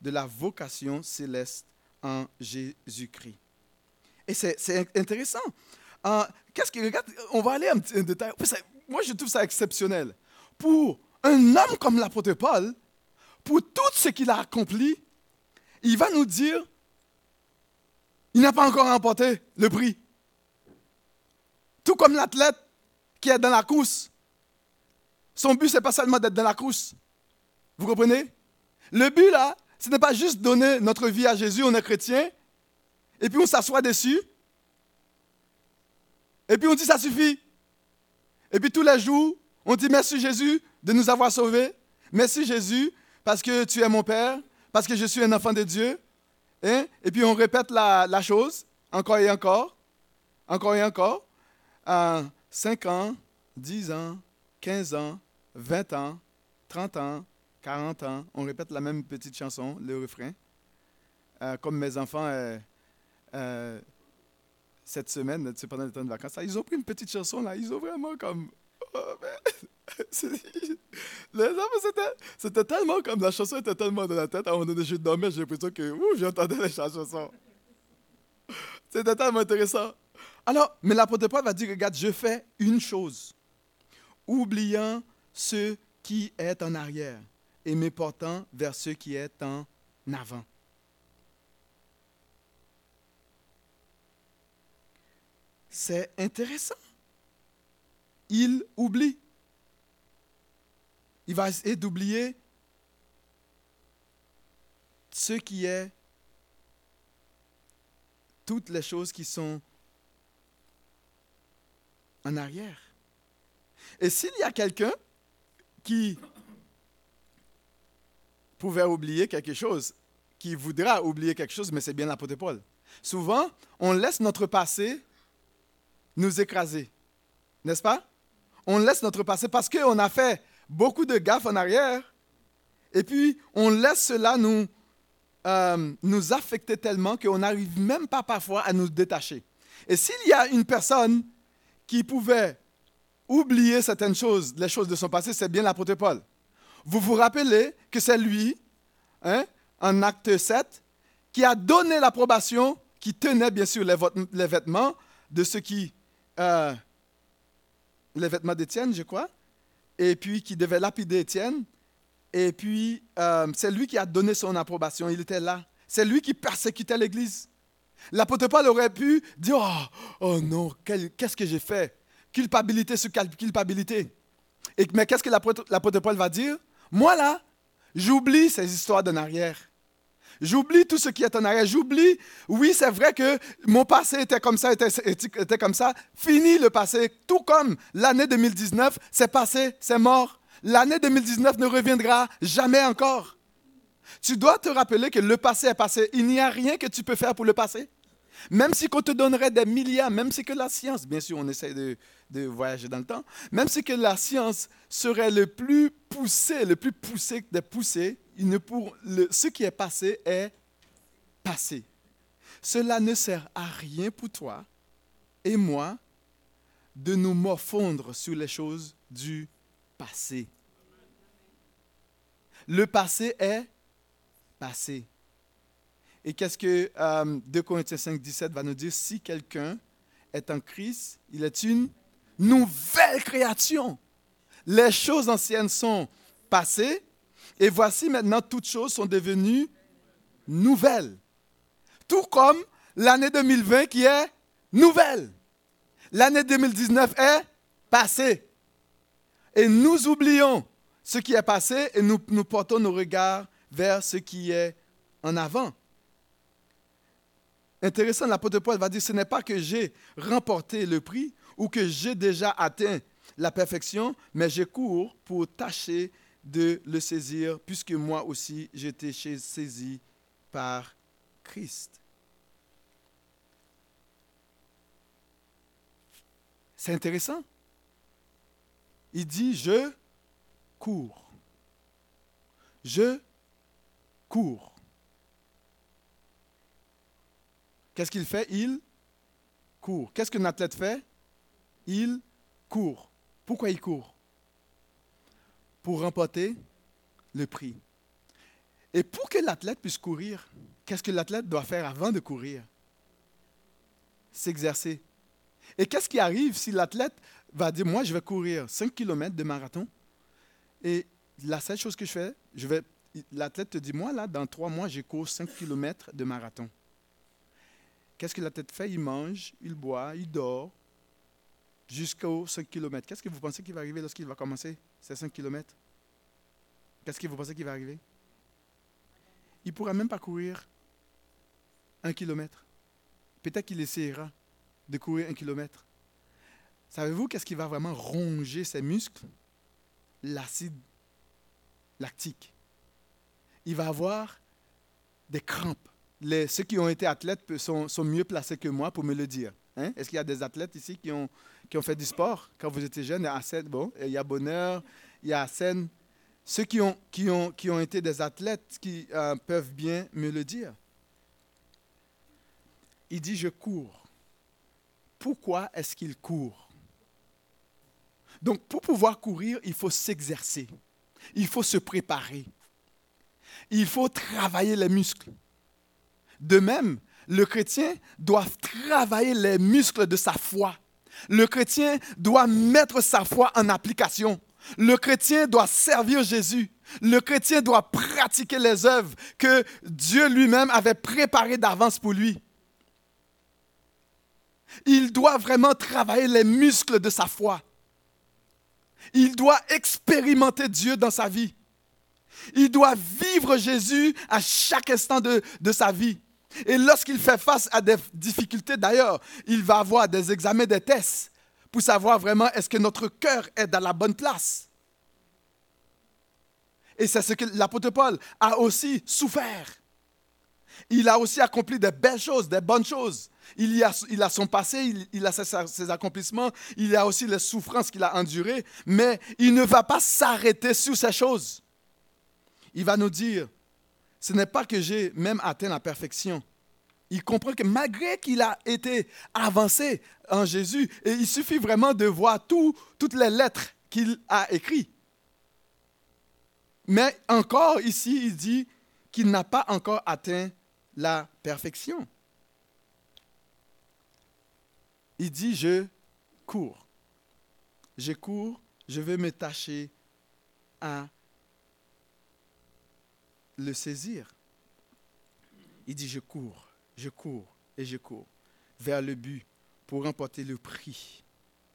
de 0.00 0.10
la 0.10 0.26
vocation 0.26 1.02
céleste 1.02 1.64
en 2.02 2.26
Jésus-Christ. 2.38 3.38
Et 4.28 4.34
c'est 4.34 4.96
intéressant. 4.96 5.38
Qu'est-ce 6.52 6.70
que, 6.70 6.84
regarde, 6.84 7.06
on 7.32 7.40
va 7.40 7.52
aller 7.52 7.68
un 7.68 7.78
petit 7.78 8.04
détail. 8.04 8.32
Moi, 8.88 9.02
je 9.02 9.12
trouve 9.14 9.28
ça 9.28 9.42
exceptionnel. 9.42 10.14
Pour 10.58 11.00
un 11.22 11.56
homme 11.56 11.78
comme 11.80 11.98
l'apôtre 11.98 12.34
Paul, 12.34 12.74
pour 13.46 13.62
tout 13.62 13.92
ce 13.94 14.08
qu'il 14.08 14.28
a 14.28 14.40
accompli, 14.40 15.00
il 15.82 15.96
va 15.96 16.10
nous 16.10 16.26
dire, 16.26 16.60
il 18.34 18.40
n'a 18.40 18.52
pas 18.52 18.68
encore 18.68 18.86
remporté 18.86 19.40
le 19.56 19.70
prix. 19.70 19.96
Tout 21.84 21.94
comme 21.94 22.14
l'athlète 22.14 22.56
qui 23.20 23.30
est 23.30 23.38
dans 23.38 23.50
la 23.50 23.62
course. 23.62 24.10
Son 25.34 25.54
but, 25.54 25.68
ce 25.68 25.76
n'est 25.76 25.80
pas 25.80 25.92
seulement 25.92 26.18
d'être 26.18 26.34
dans 26.34 26.42
la 26.42 26.54
course. 26.54 26.94
Vous 27.78 27.86
comprenez? 27.86 28.26
Le 28.90 29.08
but, 29.10 29.30
là, 29.30 29.56
ce 29.78 29.88
n'est 29.90 29.98
pas 30.00 30.12
juste 30.12 30.40
donner 30.40 30.80
notre 30.80 31.08
vie 31.08 31.26
à 31.26 31.36
Jésus, 31.36 31.62
on 31.62 31.72
est 31.72 31.82
chrétien, 31.82 32.28
et 33.20 33.30
puis 33.30 33.38
on 33.38 33.46
s'assoit 33.46 33.80
dessus, 33.80 34.20
et 36.48 36.58
puis 36.58 36.68
on 36.68 36.74
dit 36.74 36.84
ça 36.84 36.98
suffit. 36.98 37.38
Et 38.50 38.58
puis 38.58 38.72
tous 38.72 38.82
les 38.82 38.98
jours, 38.98 39.36
on 39.64 39.76
dit 39.76 39.88
merci 39.88 40.20
Jésus 40.20 40.60
de 40.82 40.92
nous 40.92 41.08
avoir 41.10 41.30
sauvés. 41.30 41.72
Merci 42.12 42.44
Jésus 42.44 42.92
parce 43.26 43.42
que 43.42 43.64
tu 43.64 43.82
es 43.82 43.88
mon 43.88 44.04
Père, 44.04 44.38
parce 44.70 44.86
que 44.86 44.94
je 44.94 45.04
suis 45.04 45.20
un 45.20 45.32
enfant 45.32 45.52
de 45.52 45.64
Dieu. 45.64 45.98
Hein? 46.62 46.86
Et 47.02 47.10
puis 47.10 47.24
on 47.24 47.34
répète 47.34 47.72
la, 47.72 48.22
chose 48.22 48.64
encore 48.92 49.18
et 49.18 49.28
encore, 49.28 49.76
encore 50.46 50.76
et 50.76 50.84
encore. 50.84 51.26
5 51.84 52.86
ans, 52.86 53.16
10 53.56 53.90
ans, 53.90 54.18
15 54.60 54.94
ans, 54.94 55.18
20 55.56 55.92
ans, 55.94 56.20
30 56.68 56.96
ans, 56.98 57.24
40 57.62 58.02
ans. 58.04 58.24
On 58.32 58.44
répète 58.44 58.70
la 58.70 58.80
même 58.80 59.02
petite 59.02 59.36
chanson, 59.36 59.76
le 59.80 60.00
refrain. 60.00 60.30
Euh, 61.42 61.56
comme 61.56 61.78
mes 61.78 61.96
enfants, 61.96 62.26
euh, 62.26 62.56
euh, 63.34 63.80
cette 64.84 65.10
semaine, 65.10 65.52
pendant 65.68 65.84
le 65.84 65.90
temps 65.90 66.04
de 66.04 66.10
vacances, 66.10 66.38
ils 66.42 66.56
ont 66.56 66.62
pris 66.62 66.76
une 66.76 66.84
petite 66.84 67.10
chanson, 67.10 67.42
là, 67.42 67.56
ils 67.56 67.74
ont 67.74 67.80
vraiment 67.80 68.16
comme... 68.16 68.52
Oh, 68.94 69.14
c'était 72.38 72.64
tellement 72.64 73.00
comme 73.02 73.20
la 73.20 73.30
chanson 73.30 73.56
était 73.56 73.74
tellement 73.74 74.06
dans 74.06 74.14
la 74.14 74.28
tête, 74.28 74.46
à 74.46 74.50
un 74.50 74.54
moment 74.54 74.66
donné, 74.66 74.84
je 74.84 74.96
dormais, 74.96 75.30
j'ai 75.30 75.40
l'impression 75.40 75.70
que 75.70 75.94
j'entendais 76.16 76.56
les 76.56 76.70
chansons. 76.70 77.30
C'était 78.90 79.14
tellement 79.14 79.40
intéressant. 79.40 79.92
Alors, 80.44 80.76
mais 80.82 80.94
l'apôtre 80.94 81.28
Paul 81.28 81.44
va 81.44 81.52
dire, 81.52 81.68
regarde, 81.68 81.94
je 81.94 82.12
fais 82.12 82.44
une 82.58 82.80
chose, 82.80 83.34
oubliant 84.26 85.02
ce 85.32 85.76
qui 86.02 86.32
est 86.38 86.62
en 86.62 86.74
arrière 86.74 87.20
et 87.64 87.74
me 87.74 87.90
portant 87.90 88.46
vers 88.52 88.74
ce 88.74 88.90
qui 88.90 89.16
est 89.16 89.42
en 89.42 89.66
avant. 90.12 90.44
C'est 95.68 96.10
intéressant. 96.16 96.74
Il 98.28 98.64
oublie. 98.76 99.18
Il 101.26 101.34
va 101.34 101.48
essayer 101.48 101.76
d'oublier 101.76 102.36
ce 105.10 105.32
qui 105.34 105.64
est 105.64 105.90
toutes 108.44 108.68
les 108.68 108.82
choses 108.82 109.12
qui 109.12 109.24
sont 109.24 109.60
en 112.24 112.36
arrière. 112.36 112.78
Et 114.00 114.10
s'il 114.10 114.32
y 114.38 114.42
a 114.42 114.52
quelqu'un 114.52 114.92
qui 115.82 116.18
pouvait 118.58 118.82
oublier 118.82 119.28
quelque 119.28 119.54
chose, 119.54 119.94
qui 120.38 120.54
voudra 120.54 121.02
oublier 121.02 121.34
quelque 121.34 121.52
chose, 121.52 121.72
mais 121.72 121.80
c'est 121.80 121.94
bien 121.94 122.06
l'apôtre 122.06 122.34
Paul. 122.34 122.60
Souvent, 123.02 123.50
on 123.78 123.92
laisse 123.92 124.20
notre 124.20 124.46
passé 124.46 125.00
nous 126.16 126.40
écraser. 126.40 126.90
N'est-ce 127.64 127.82
pas? 127.82 128.06
On 128.66 128.78
laisse 128.78 129.02
notre 129.02 129.22
passé 129.22 129.48
parce 129.48 129.68
qu'on 129.68 129.98
a 129.98 130.08
fait 130.08 130.42
beaucoup 130.68 131.04
de 131.04 131.18
gaffes 131.18 131.46
en 131.46 131.56
arrière. 131.56 132.02
Et 132.92 133.02
puis, 133.02 133.38
on 133.54 133.70
laisse 133.70 134.06
cela 134.06 134.36
nous, 134.36 134.66
euh, 135.46 135.92
nous 136.02 136.32
affecter 136.32 136.76
tellement 136.76 137.16
qu'on 137.16 137.38
n'arrive 137.38 137.78
même 137.78 138.06
pas 138.06 138.22
parfois 138.22 138.62
à 138.62 138.72
nous 138.72 138.88
détacher. 138.88 139.44
Et 139.88 139.96
s'il 139.96 140.26
y 140.26 140.32
a 140.32 140.46
une 140.48 140.64
personne 140.64 141.22
qui 141.86 142.02
pouvait 142.02 142.58
oublier 143.28 143.82
certaines 143.82 144.14
choses, 144.14 144.54
les 144.56 144.68
choses 144.68 144.88
de 144.88 144.96
son 144.96 145.08
passé, 145.08 145.32
c'est 145.32 145.48
bien 145.48 145.62
l'apôtre 145.62 145.94
Paul. 145.94 146.22
Vous 146.84 147.00
vous 147.00 147.14
rappelez 147.14 147.74
que 147.90 148.00
c'est 148.00 148.18
lui, 148.18 148.56
hein, 149.22 149.44
en 149.80 150.02
acte 150.02 150.36
7, 150.36 150.82
qui 151.32 151.44
a 151.44 151.54
donné 151.54 152.00
l'approbation, 152.00 152.78
qui 153.00 153.12
tenait 153.12 153.50
bien 153.50 153.66
sûr 153.66 153.84
les 153.84 154.46
vêtements 154.46 154.94
de 155.30 155.44
ceux 155.44 155.60
qui 155.60 155.92
euh, 156.38 156.74
les 158.14 158.28
vêtements 158.28 158.54
d'Étienne, 158.54 158.94
je 158.94 159.02
crois, 159.02 159.28
et 159.98 160.16
puis 160.16 160.42
qui 160.42 160.56
devait 160.56 160.80
lapider 160.80 161.20
Étienne. 161.20 161.64
Et 162.32 162.52
puis, 162.52 163.02
euh, 163.18 163.46
c'est 163.54 163.70
lui 163.70 163.86
qui 163.86 163.98
a 163.98 164.04
donné 164.04 164.34
son 164.34 164.54
approbation. 164.56 165.08
Il 165.08 165.20
était 165.20 165.40
là. 165.40 165.64
C'est 165.88 166.04
lui 166.04 166.20
qui 166.20 166.34
persécutait 166.34 166.98
l'Église. 166.98 167.48
L'apôtre 168.12 168.46
Paul 168.48 168.66
aurait 168.66 168.90
pu 168.90 169.22
dire 169.38 169.56
Oh, 169.58 169.86
oh 170.20 170.40
non, 170.40 170.72
qu'est-ce 170.84 171.36
que 171.36 171.46
j'ai 171.46 171.58
fait? 171.58 171.96
Culpabilité 172.32 172.96
sur 172.96 173.10
culpabilité. 173.10 174.14
Et, 174.76 174.86
mais 174.92 175.06
qu'est-ce 175.06 175.22
que 175.22 175.30
l'apôtre 175.30 176.00
Paul 176.00 176.16
va 176.16 176.28
dire? 176.28 176.56
Moi, 176.90 177.16
là, 177.16 177.40
j'oublie 177.94 178.50
ces 178.50 178.72
histoires 178.72 179.02
d'en 179.02 179.16
arrière. 179.16 179.56
J'oublie 180.40 180.86
tout 180.86 180.98
ce 180.98 181.08
qui 181.08 181.24
est 181.24 181.34
en 181.36 181.44
arrière. 181.44 181.66
J'oublie, 181.66 182.18
oui, 182.48 182.72
c'est 182.74 182.90
vrai 182.90 183.12
que 183.12 183.38
mon 183.66 183.84
passé 183.84 184.20
était 184.20 184.40
comme 184.40 184.58
ça, 184.58 184.72
était, 184.72 185.58
comme 185.58 185.74
ça. 185.74 185.94
Fini 186.14 186.58
le 186.58 186.70
passé. 186.70 187.10
Tout 187.26 187.40
comme 187.40 187.76
l'année 187.94 188.26
2019, 188.26 188.98
c'est 189.10 189.30
passé, 189.30 189.74
c'est 189.80 189.98
mort. 189.98 190.40
L'année 190.62 190.98
2019 190.98 191.58
ne 191.58 191.66
reviendra 191.66 192.28
jamais 192.40 192.82
encore. 192.82 193.36
Tu 194.22 194.36
dois 194.36 194.58
te 194.58 194.68
rappeler 194.68 195.10
que 195.10 195.18
le 195.18 195.36
passé 195.36 195.68
est 195.68 195.74
passé. 195.74 196.08
Il 196.12 196.26
n'y 196.26 196.40
a 196.40 196.50
rien 196.50 196.76
que 196.76 196.86
tu 196.86 197.02
peux 197.02 197.16
faire 197.16 197.34
pour 197.34 197.44
le 197.44 197.52
passé. 197.52 197.88
Même 198.50 198.74
si 198.74 198.86
on 198.92 199.00
te 199.00 199.12
donnerait 199.12 199.50
des 199.50 199.64
milliards, 199.64 200.10
même 200.10 200.30
si 200.30 200.44
que 200.44 200.52
la 200.52 200.68
science, 200.68 201.06
bien 201.06 201.20
sûr, 201.20 201.38
on 201.38 201.48
essaie 201.48 201.72
de, 201.72 201.96
de 202.30 202.46
voyager 202.46 202.88
dans 202.88 202.98
le 202.98 203.04
temps, 203.04 203.24
même 203.50 203.68
si 203.68 203.82
que 203.82 203.94
la 203.94 204.16
science 204.16 204.68
serait 204.88 205.30
le 205.30 205.46
plus 205.46 205.90
poussé, 205.90 206.64
le 206.64 206.76
plus 206.76 206.92
poussé 206.92 207.44
des 207.50 207.62
poussés, 207.62 208.18
ce 208.38 209.46
qui 209.48 209.64
est 209.64 209.70
passé 209.70 210.20
est 210.24 210.52
passé. 211.42 211.84
cela 212.60 212.98
ne 213.00 213.14
sert 213.14 213.48
à 213.54 213.64
rien 213.64 214.10
pour 214.10 214.28
toi 214.30 214.64
et 215.44 215.56
moi 215.56 215.96
de 216.94 217.14
nous 217.14 217.34
morfondre 217.34 218.14
sur 218.14 218.34
les 218.34 218.48
choses 218.48 218.96
du 219.10 219.48
passé. 219.96 220.48
Le 222.66 222.86
passé 222.86 223.34
est 223.38 223.64
passé. 224.58 225.06
Et 226.24 226.34
qu'est-ce 226.34 226.58
que 226.58 226.90
euh, 226.98 227.40
2 227.46 227.62
Corinthiens 227.62 227.96
5, 227.96 228.20
17 228.20 228.52
va 228.52 228.62
nous 228.64 228.74
dire? 228.74 228.92
Si 228.92 229.20
quelqu'un 229.20 229.78
est 230.32 230.50
en 230.50 230.58
Christ, 230.58 231.20
il 231.32 231.44
est 231.44 231.62
une 231.62 231.88
nouvelle 232.38 233.22
création. 233.22 233.96
Les 234.66 234.90
choses 234.90 235.28
anciennes 235.28 235.68
sont 235.68 236.08
passées 236.50 237.04
et 237.58 237.70
voici 237.70 238.08
maintenant 238.08 238.40
toutes 238.40 238.66
choses 238.66 238.92
sont 238.92 239.06
devenues 239.06 239.68
nouvelles. 240.46 241.16
Tout 242.06 242.22
comme 242.24 242.58
l'année 242.94 243.30
2020 243.30 243.86
qui 243.86 244.04
est 244.04 244.30
nouvelle. 244.72 245.32
L'année 246.12 246.44
2019 246.44 247.18
est 247.18 247.42
passée. 247.90 248.48
Et 249.54 249.68
nous 249.68 250.06
oublions 250.06 250.64
ce 251.02 251.18
qui 251.18 251.34
est 251.34 251.42
passé 251.42 251.88
et 251.94 252.02
nous, 252.02 252.18
portons 252.18 252.78
nos 252.78 252.92
regards 252.92 253.46
vers 253.70 254.02
ce 254.02 254.18
qui 254.18 254.50
est 254.50 254.76
en 255.22 255.36
avant. 255.36 255.72
Intéressant, 257.82 258.26
l'apôtre 258.26 258.58
Paul 258.58 258.78
va 258.78 258.88
dire, 258.88 259.02
ce 259.02 259.12
n'est 259.12 259.24
pas 259.24 259.42
que 259.42 259.58
j'ai 259.58 259.92
remporté 260.16 260.86
le 260.86 261.00
prix 261.00 261.34
ou 261.56 261.68
que 261.68 261.86
j'ai 261.86 262.14
déjà 262.14 262.50
atteint 262.50 262.98
la 263.38 263.50
perfection, 263.50 264.14
mais 264.34 264.50
je 264.50 264.62
cours 264.62 265.16
pour 265.24 265.46
tâcher 265.46 266.12
de 266.46 266.80
le 266.84 267.00
saisir, 267.00 267.60
puisque 267.60 267.92
moi 267.92 268.24
aussi 268.24 268.70
j'étais 268.72 269.12
saisi 269.12 270.00
par 270.52 270.94
Christ. 271.42 272.00
C'est 276.76 276.94
intéressant. 276.94 277.42
Il 279.12 279.26
dit, 279.26 279.54
je 279.54 279.92
cours. 280.78 281.30
Je 282.84 283.20
cours. 284.28 284.74
Qu'est-ce 287.94 288.10
qu'il 288.10 288.24
fait? 288.24 288.46
Il 288.50 288.80
court. 289.80 290.12
Qu'est-ce 290.12 290.30
qu'un 290.30 290.44
athlète 290.44 290.74
fait? 290.74 291.02
Il 291.86 292.20
court. 292.68 293.10
Pourquoi 293.46 293.70
il 293.70 293.80
court? 293.80 294.15
Pour 295.86 296.00
remporter 296.00 296.56
le 297.32 297.46
prix. 297.46 297.76
Et 298.92 299.04
pour 299.04 299.28
que 299.28 299.38
l'athlète 299.38 299.78
puisse 299.78 299.98
courir, 299.98 300.50
qu'est-ce 300.84 301.00
que 301.00 301.12
l'athlète 301.12 301.48
doit 301.48 301.62
faire 301.62 301.86
avant 301.86 302.10
de 302.10 302.18
courir? 302.18 302.64
S'exercer. 304.32 305.00
Et 305.78 305.86
qu'est-ce 305.86 306.08
qui 306.08 306.18
arrive 306.18 306.56
si 306.56 306.72
l'athlète 306.72 307.12
va 307.52 307.70
dire, 307.70 307.86
moi, 307.86 308.02
je 308.02 308.12
vais 308.12 308.20
courir 308.20 308.68
5 308.68 308.92
km 308.92 309.36
de 309.36 309.44
marathon, 309.44 309.86
et 310.82 311.06
la 311.44 311.60
seule 311.60 311.78
chose 311.78 311.94
que 311.94 312.04
je 312.04 312.10
fais, 312.10 312.34
je 312.52 312.66
vais, 312.66 312.82
l'athlète 313.30 313.70
te 313.70 313.78
dit, 313.78 313.92
moi, 313.92 314.12
là, 314.12 314.26
dans 314.26 314.44
trois 314.44 314.68
mois, 314.68 314.88
je 314.88 315.02
cours 315.02 315.28
5 315.28 315.48
km 315.54 316.10
de 316.12 316.24
marathon. 316.24 316.68
Qu'est-ce 318.18 318.34
que 318.34 318.40
l'athlète 318.40 318.72
fait? 318.72 318.90
Il 318.90 318.98
mange, 318.98 319.52
il 319.60 319.74
boit, 319.76 320.16
il 320.16 320.28
dort 320.28 320.72
jusqu'aux 321.88 322.46
5 322.46 322.68
km. 322.68 323.06
Qu'est-ce 323.06 323.22
que 323.22 323.28
vous 323.28 323.40
pensez 323.40 323.62
qu'il 323.62 323.74
va 323.74 323.80
arriver 323.80 324.00
lorsqu'il 324.00 324.26
va 324.26 324.34
commencer 324.34 324.76
ces 325.00 325.16
5 325.16 325.32
km 325.32 325.74
Qu'est-ce 327.04 327.20
que 327.20 327.28
vous 327.28 327.36
pensez 327.36 327.54
qu'il 327.54 327.64
va 327.64 327.70
arriver? 327.70 327.98
Il 329.64 329.68
ne 329.68 329.74
pourra 329.74 329.94
même 329.94 330.08
pas 330.08 330.18
courir 330.18 330.68
un 332.02 332.12
kilomètre. 332.12 332.64
Peut-être 333.42 333.66
qu'il 333.66 333.80
essaiera 333.80 334.30
de 334.88 334.98
courir 334.98 335.28
un 335.28 335.34
kilomètre. 335.34 335.84
Savez-vous 336.88 337.28
qu'est-ce 337.28 337.46
qui 337.46 337.54
va 337.54 337.66
vraiment 337.66 337.94
ronger 337.94 338.64
ses 338.64 338.82
muscles? 338.82 339.24
L'acide 340.22 340.76
lactique. 342.00 342.52
Il 343.64 343.76
va 343.76 343.88
avoir 343.88 344.40
des 345.28 345.40
crampes. 345.40 345.88
Les, 346.20 346.46
ceux 346.46 346.64
qui 346.64 346.78
ont 346.78 346.88
été 346.88 347.06
athlètes 347.06 347.56
sont, 347.58 347.88
mieux 348.04 348.24
placés 348.24 348.56
que 348.56 348.68
moi 348.68 348.90
pour 348.90 349.04
me 349.04 349.14
le 349.14 349.26
dire. 349.26 349.52
Hein? 349.76 349.92
Est-ce 349.96 350.08
qu'il 350.08 350.16
y 350.16 350.20
a 350.20 350.24
des 350.24 350.42
athlètes 350.42 350.74
ici 350.74 350.96
qui 350.96 351.12
ont, 351.12 351.28
qui 351.68 351.76
ont 351.78 351.82
fait 351.82 351.96
du 351.96 352.04
sport 352.04 352.50
quand 352.58 352.70
vous 352.70 352.84
étiez 352.84 353.04
jeune? 353.04 353.28
Bon, 353.66 353.92
il 354.00 354.08
y 354.08 354.16
a 354.16 354.24
Bonheur, 354.24 354.82
il 355.22 355.30
y 355.30 355.32
a 355.32 355.46
Seine. 355.46 355.88
Ceux 356.44 356.64
qui 356.64 356.80
ont, 356.80 356.96
qui 357.10 357.28
ont, 357.28 357.50
qui 357.50 357.70
ont 357.70 357.80
été 357.80 358.00
des 358.00 358.20
athlètes 358.20 358.78
qui 358.80 359.08
euh, 359.12 359.34
peuvent 359.34 359.72
bien 359.72 360.06
me 360.12 360.30
le 360.30 360.44
dire. 360.44 360.72
Il 363.10 363.20
dit, 363.20 363.36
je 363.36 363.48
cours. 363.48 364.04
Pourquoi 365.18 365.70
est-ce 365.74 365.96
qu'il 365.96 366.16
court? 366.16 366.68
Donc, 368.40 368.60
pour 368.66 368.80
pouvoir 368.80 369.18
courir, 369.18 369.58
il 369.64 369.74
faut 369.74 369.90
s'exercer. 369.90 370.68
Il 371.34 371.48
faut 371.48 371.62
se 371.62 371.78
préparer. 371.78 372.44
Il 373.70 373.86
faut 373.86 374.08
travailler 374.08 374.76
les 374.76 374.88
muscles. 374.88 375.32
De 376.38 376.60
même, 376.60 377.00
le 377.26 377.44
chrétien 377.44 377.94
doit 378.18 378.46
travailler 378.60 379.34
les 379.34 379.58
muscles 379.58 380.06
de 380.06 380.16
sa 380.16 380.32
foi. 380.32 380.76
Le 381.28 381.46
chrétien 381.46 381.98
doit 382.16 382.46
mettre 382.46 383.02
sa 383.02 383.24
foi 383.24 383.50
en 383.54 383.68
application. 383.68 384.40
Le 384.78 384.96
chrétien 384.96 385.46
doit 385.46 385.66
servir 385.66 386.22
Jésus. 386.22 386.70
Le 387.00 387.20
chrétien 387.20 387.62
doit 387.62 387.90
pratiquer 387.90 388.58
les 388.58 388.86
œuvres 388.86 389.14
que 389.38 389.64
Dieu 389.82 390.28
lui-même 390.28 390.70
avait 390.70 390.94
préparées 390.94 391.58
d'avance 391.58 391.98
pour 391.98 392.12
lui. 392.12 392.38
Il 394.84 395.12
doit 395.12 395.38
vraiment 395.38 395.74
travailler 395.74 396.28
les 396.28 396.44
muscles 396.44 397.00
de 397.00 397.10
sa 397.10 397.26
foi. 397.26 397.62
Il 399.14 399.36
doit 399.36 399.60
expérimenter 399.68 400.68
Dieu 400.68 400.96
dans 400.96 401.10
sa 401.10 401.28
vie. 401.28 401.54
Il 402.54 402.70
doit 402.70 402.94
vivre 402.94 403.56
Jésus 403.56 404.14
à 404.28 404.40
chaque 404.40 404.90
instant 404.90 405.20
de, 405.20 405.42
sa 405.72 405.92
vie. 405.92 406.18
Et 406.64 406.78
lorsqu'il 406.78 407.18
fait 407.18 407.38
face 407.38 407.68
à 407.72 407.80
des 407.80 407.96
difficultés, 408.14 408.76
d'ailleurs, 408.76 409.20
il 409.46 409.62
va 409.62 409.78
avoir 409.78 410.08
des 410.08 410.32
examens, 410.32 410.64
des 410.64 410.80
tests 410.80 411.30
pour 411.70 411.82
savoir 411.82 412.18
vraiment 412.18 412.50
est-ce 412.52 412.68
que 412.68 412.78
notre 412.78 413.08
cœur 413.08 413.48
est 413.54 413.66
dans 413.66 413.80
la 413.80 413.92
bonne 413.92 414.14
place. 414.14 414.68
Et 416.98 417.06
c'est 417.06 417.22
ce 417.22 417.34
que 417.34 417.44
l'apôtre 417.54 417.90
Paul 417.90 418.18
a 418.40 418.58
aussi 418.58 419.02
souffert. 419.04 419.66
Il 420.90 421.08
a 421.08 421.18
aussi 421.18 421.40
accompli 421.40 421.78
des 421.78 421.90
belles 421.90 422.20
choses, 422.20 422.48
des 422.48 422.60
bonnes 422.60 422.84
choses. 422.84 423.30
Il, 423.56 423.82
a, 423.82 423.92
son 424.28 424.46
passé, 424.46 424.94
il, 425.12 425.26
a 425.26 425.32
ses, 425.32 425.90
accomplissements, 425.90 426.50
il 426.76 426.94
a 426.96 427.06
aussi 427.06 427.26
les 427.26 427.38
souffrances 427.38 427.90
qu'il 427.90 428.02
a 428.02 428.14
endurées, 428.16 428.64
mais 428.84 429.20
il 429.38 429.54
ne 429.54 429.62
va 429.62 429.82
pas 429.82 430.00
s'arrêter 430.00 430.74
sur 430.74 430.96
ces 430.96 431.12
choses. 431.12 431.62
Il 432.74 432.84
va 432.84 432.96
nous 432.96 433.10
dire, 433.10 433.48
ce 434.26 434.32
n'est 434.32 434.46
pas 434.46 434.64
que 434.64 434.80
j'ai 434.80 435.12
même 435.14 435.40
atteint 435.44 435.68
la 435.68 435.78
perfection. 435.78 436.42
Il 437.10 437.22
comprend 437.22 437.52
que 437.52 437.62
malgré 437.62 438.18
qu'il 438.18 438.42
a 438.42 438.58
été 438.66 439.06
avancé 439.32 440.02
en 440.28 440.44
Jésus, 440.44 440.90
il 441.04 441.28
suffit 441.28 441.58
vraiment 441.58 441.94
de 441.94 442.06
voir 442.06 442.44
tout, 442.44 442.76
toutes 442.98 443.14
les 443.14 443.30
lettres 443.30 443.68
qu'il 443.88 444.18
a 444.26 444.52
écrites. 444.52 444.90
Mais 446.88 447.16
encore 447.28 447.80
ici, 447.82 448.26
il 448.26 448.34
dit 448.34 448.66
qu'il 449.12 449.30
n'a 449.30 449.44
pas 449.44 449.64
encore 449.68 450.02
atteint 450.04 450.50
la 450.96 451.28
perfection. 451.40 452.04
Il 455.20 455.30
dit, 455.30 455.54
je 455.54 455.86
cours. 456.44 456.84
Je 457.96 458.12
cours, 458.12 458.60
je 458.88 459.00
veux 459.00 459.18
me 459.18 459.30
tâcher 459.30 459.88
à 460.80 461.06
le 463.56 463.72
saisir. 463.72 464.34
Il 465.86 465.94
dit, 465.94 466.08
je 466.08 466.20
cours, 466.20 466.68
je 466.96 467.08
cours 467.08 467.56
et 467.76 467.84
je 467.84 467.96
cours 467.96 468.26
vers 468.80 469.02
le 469.02 469.14
but 469.14 469.44
pour 469.86 470.04
remporter 470.04 470.44
le 470.44 470.58
prix 470.58 471.24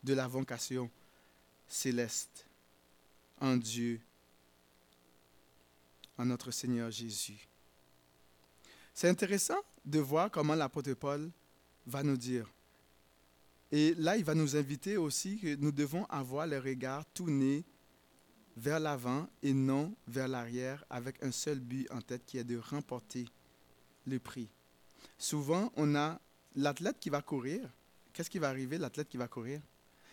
de 0.04 0.14
la 0.14 0.28
vocation 0.28 0.90
céleste 1.68 2.46
en 3.40 3.56
Dieu, 3.56 4.00
en 6.18 6.26
notre 6.26 6.52
Seigneur 6.52 6.92
Jésus. 6.92 7.48
C'est 8.94 9.10
intéressant 9.10 9.58
de 9.86 10.00
voir 10.00 10.30
comment 10.30 10.56
l'apôtre 10.56 10.94
Paul 10.94 11.32
va 11.88 12.04
nous 12.04 12.18
dire. 12.18 12.48
Et 13.72 13.96
là, 13.96 14.18
il 14.18 14.24
va 14.24 14.36
nous 14.36 14.56
inviter 14.56 14.98
aussi 14.98 15.40
que 15.40 15.56
nous 15.56 15.72
devons 15.72 16.06
avoir 16.06 16.46
le 16.46 16.60
regard 16.60 17.06
tourné 17.14 17.64
vers 18.58 18.80
l'avant 18.80 19.28
et 19.42 19.54
non 19.54 19.94
vers 20.08 20.28
l'arrière 20.28 20.86
avec 20.90 21.22
un 21.24 21.32
seul 21.32 21.60
but 21.60 21.90
en 21.92 22.02
tête 22.02 22.26
qui 22.26 22.38
est 22.38 22.44
de 22.44 22.58
remporter 22.58 23.26
le 24.06 24.20
prix. 24.20 24.50
Souvent, 25.18 25.72
on 25.76 25.96
a 25.96 26.20
l'athlète 26.56 27.00
qui 27.00 27.10
va 27.10 27.22
courir. 27.22 27.70
Qu'est-ce 28.14 28.30
qui 28.30 28.40
va 28.40 28.50
arriver, 28.50 28.78
l'athlète 28.78 29.10
qui 29.10 29.18
va 29.18 29.28
courir? 29.28 29.62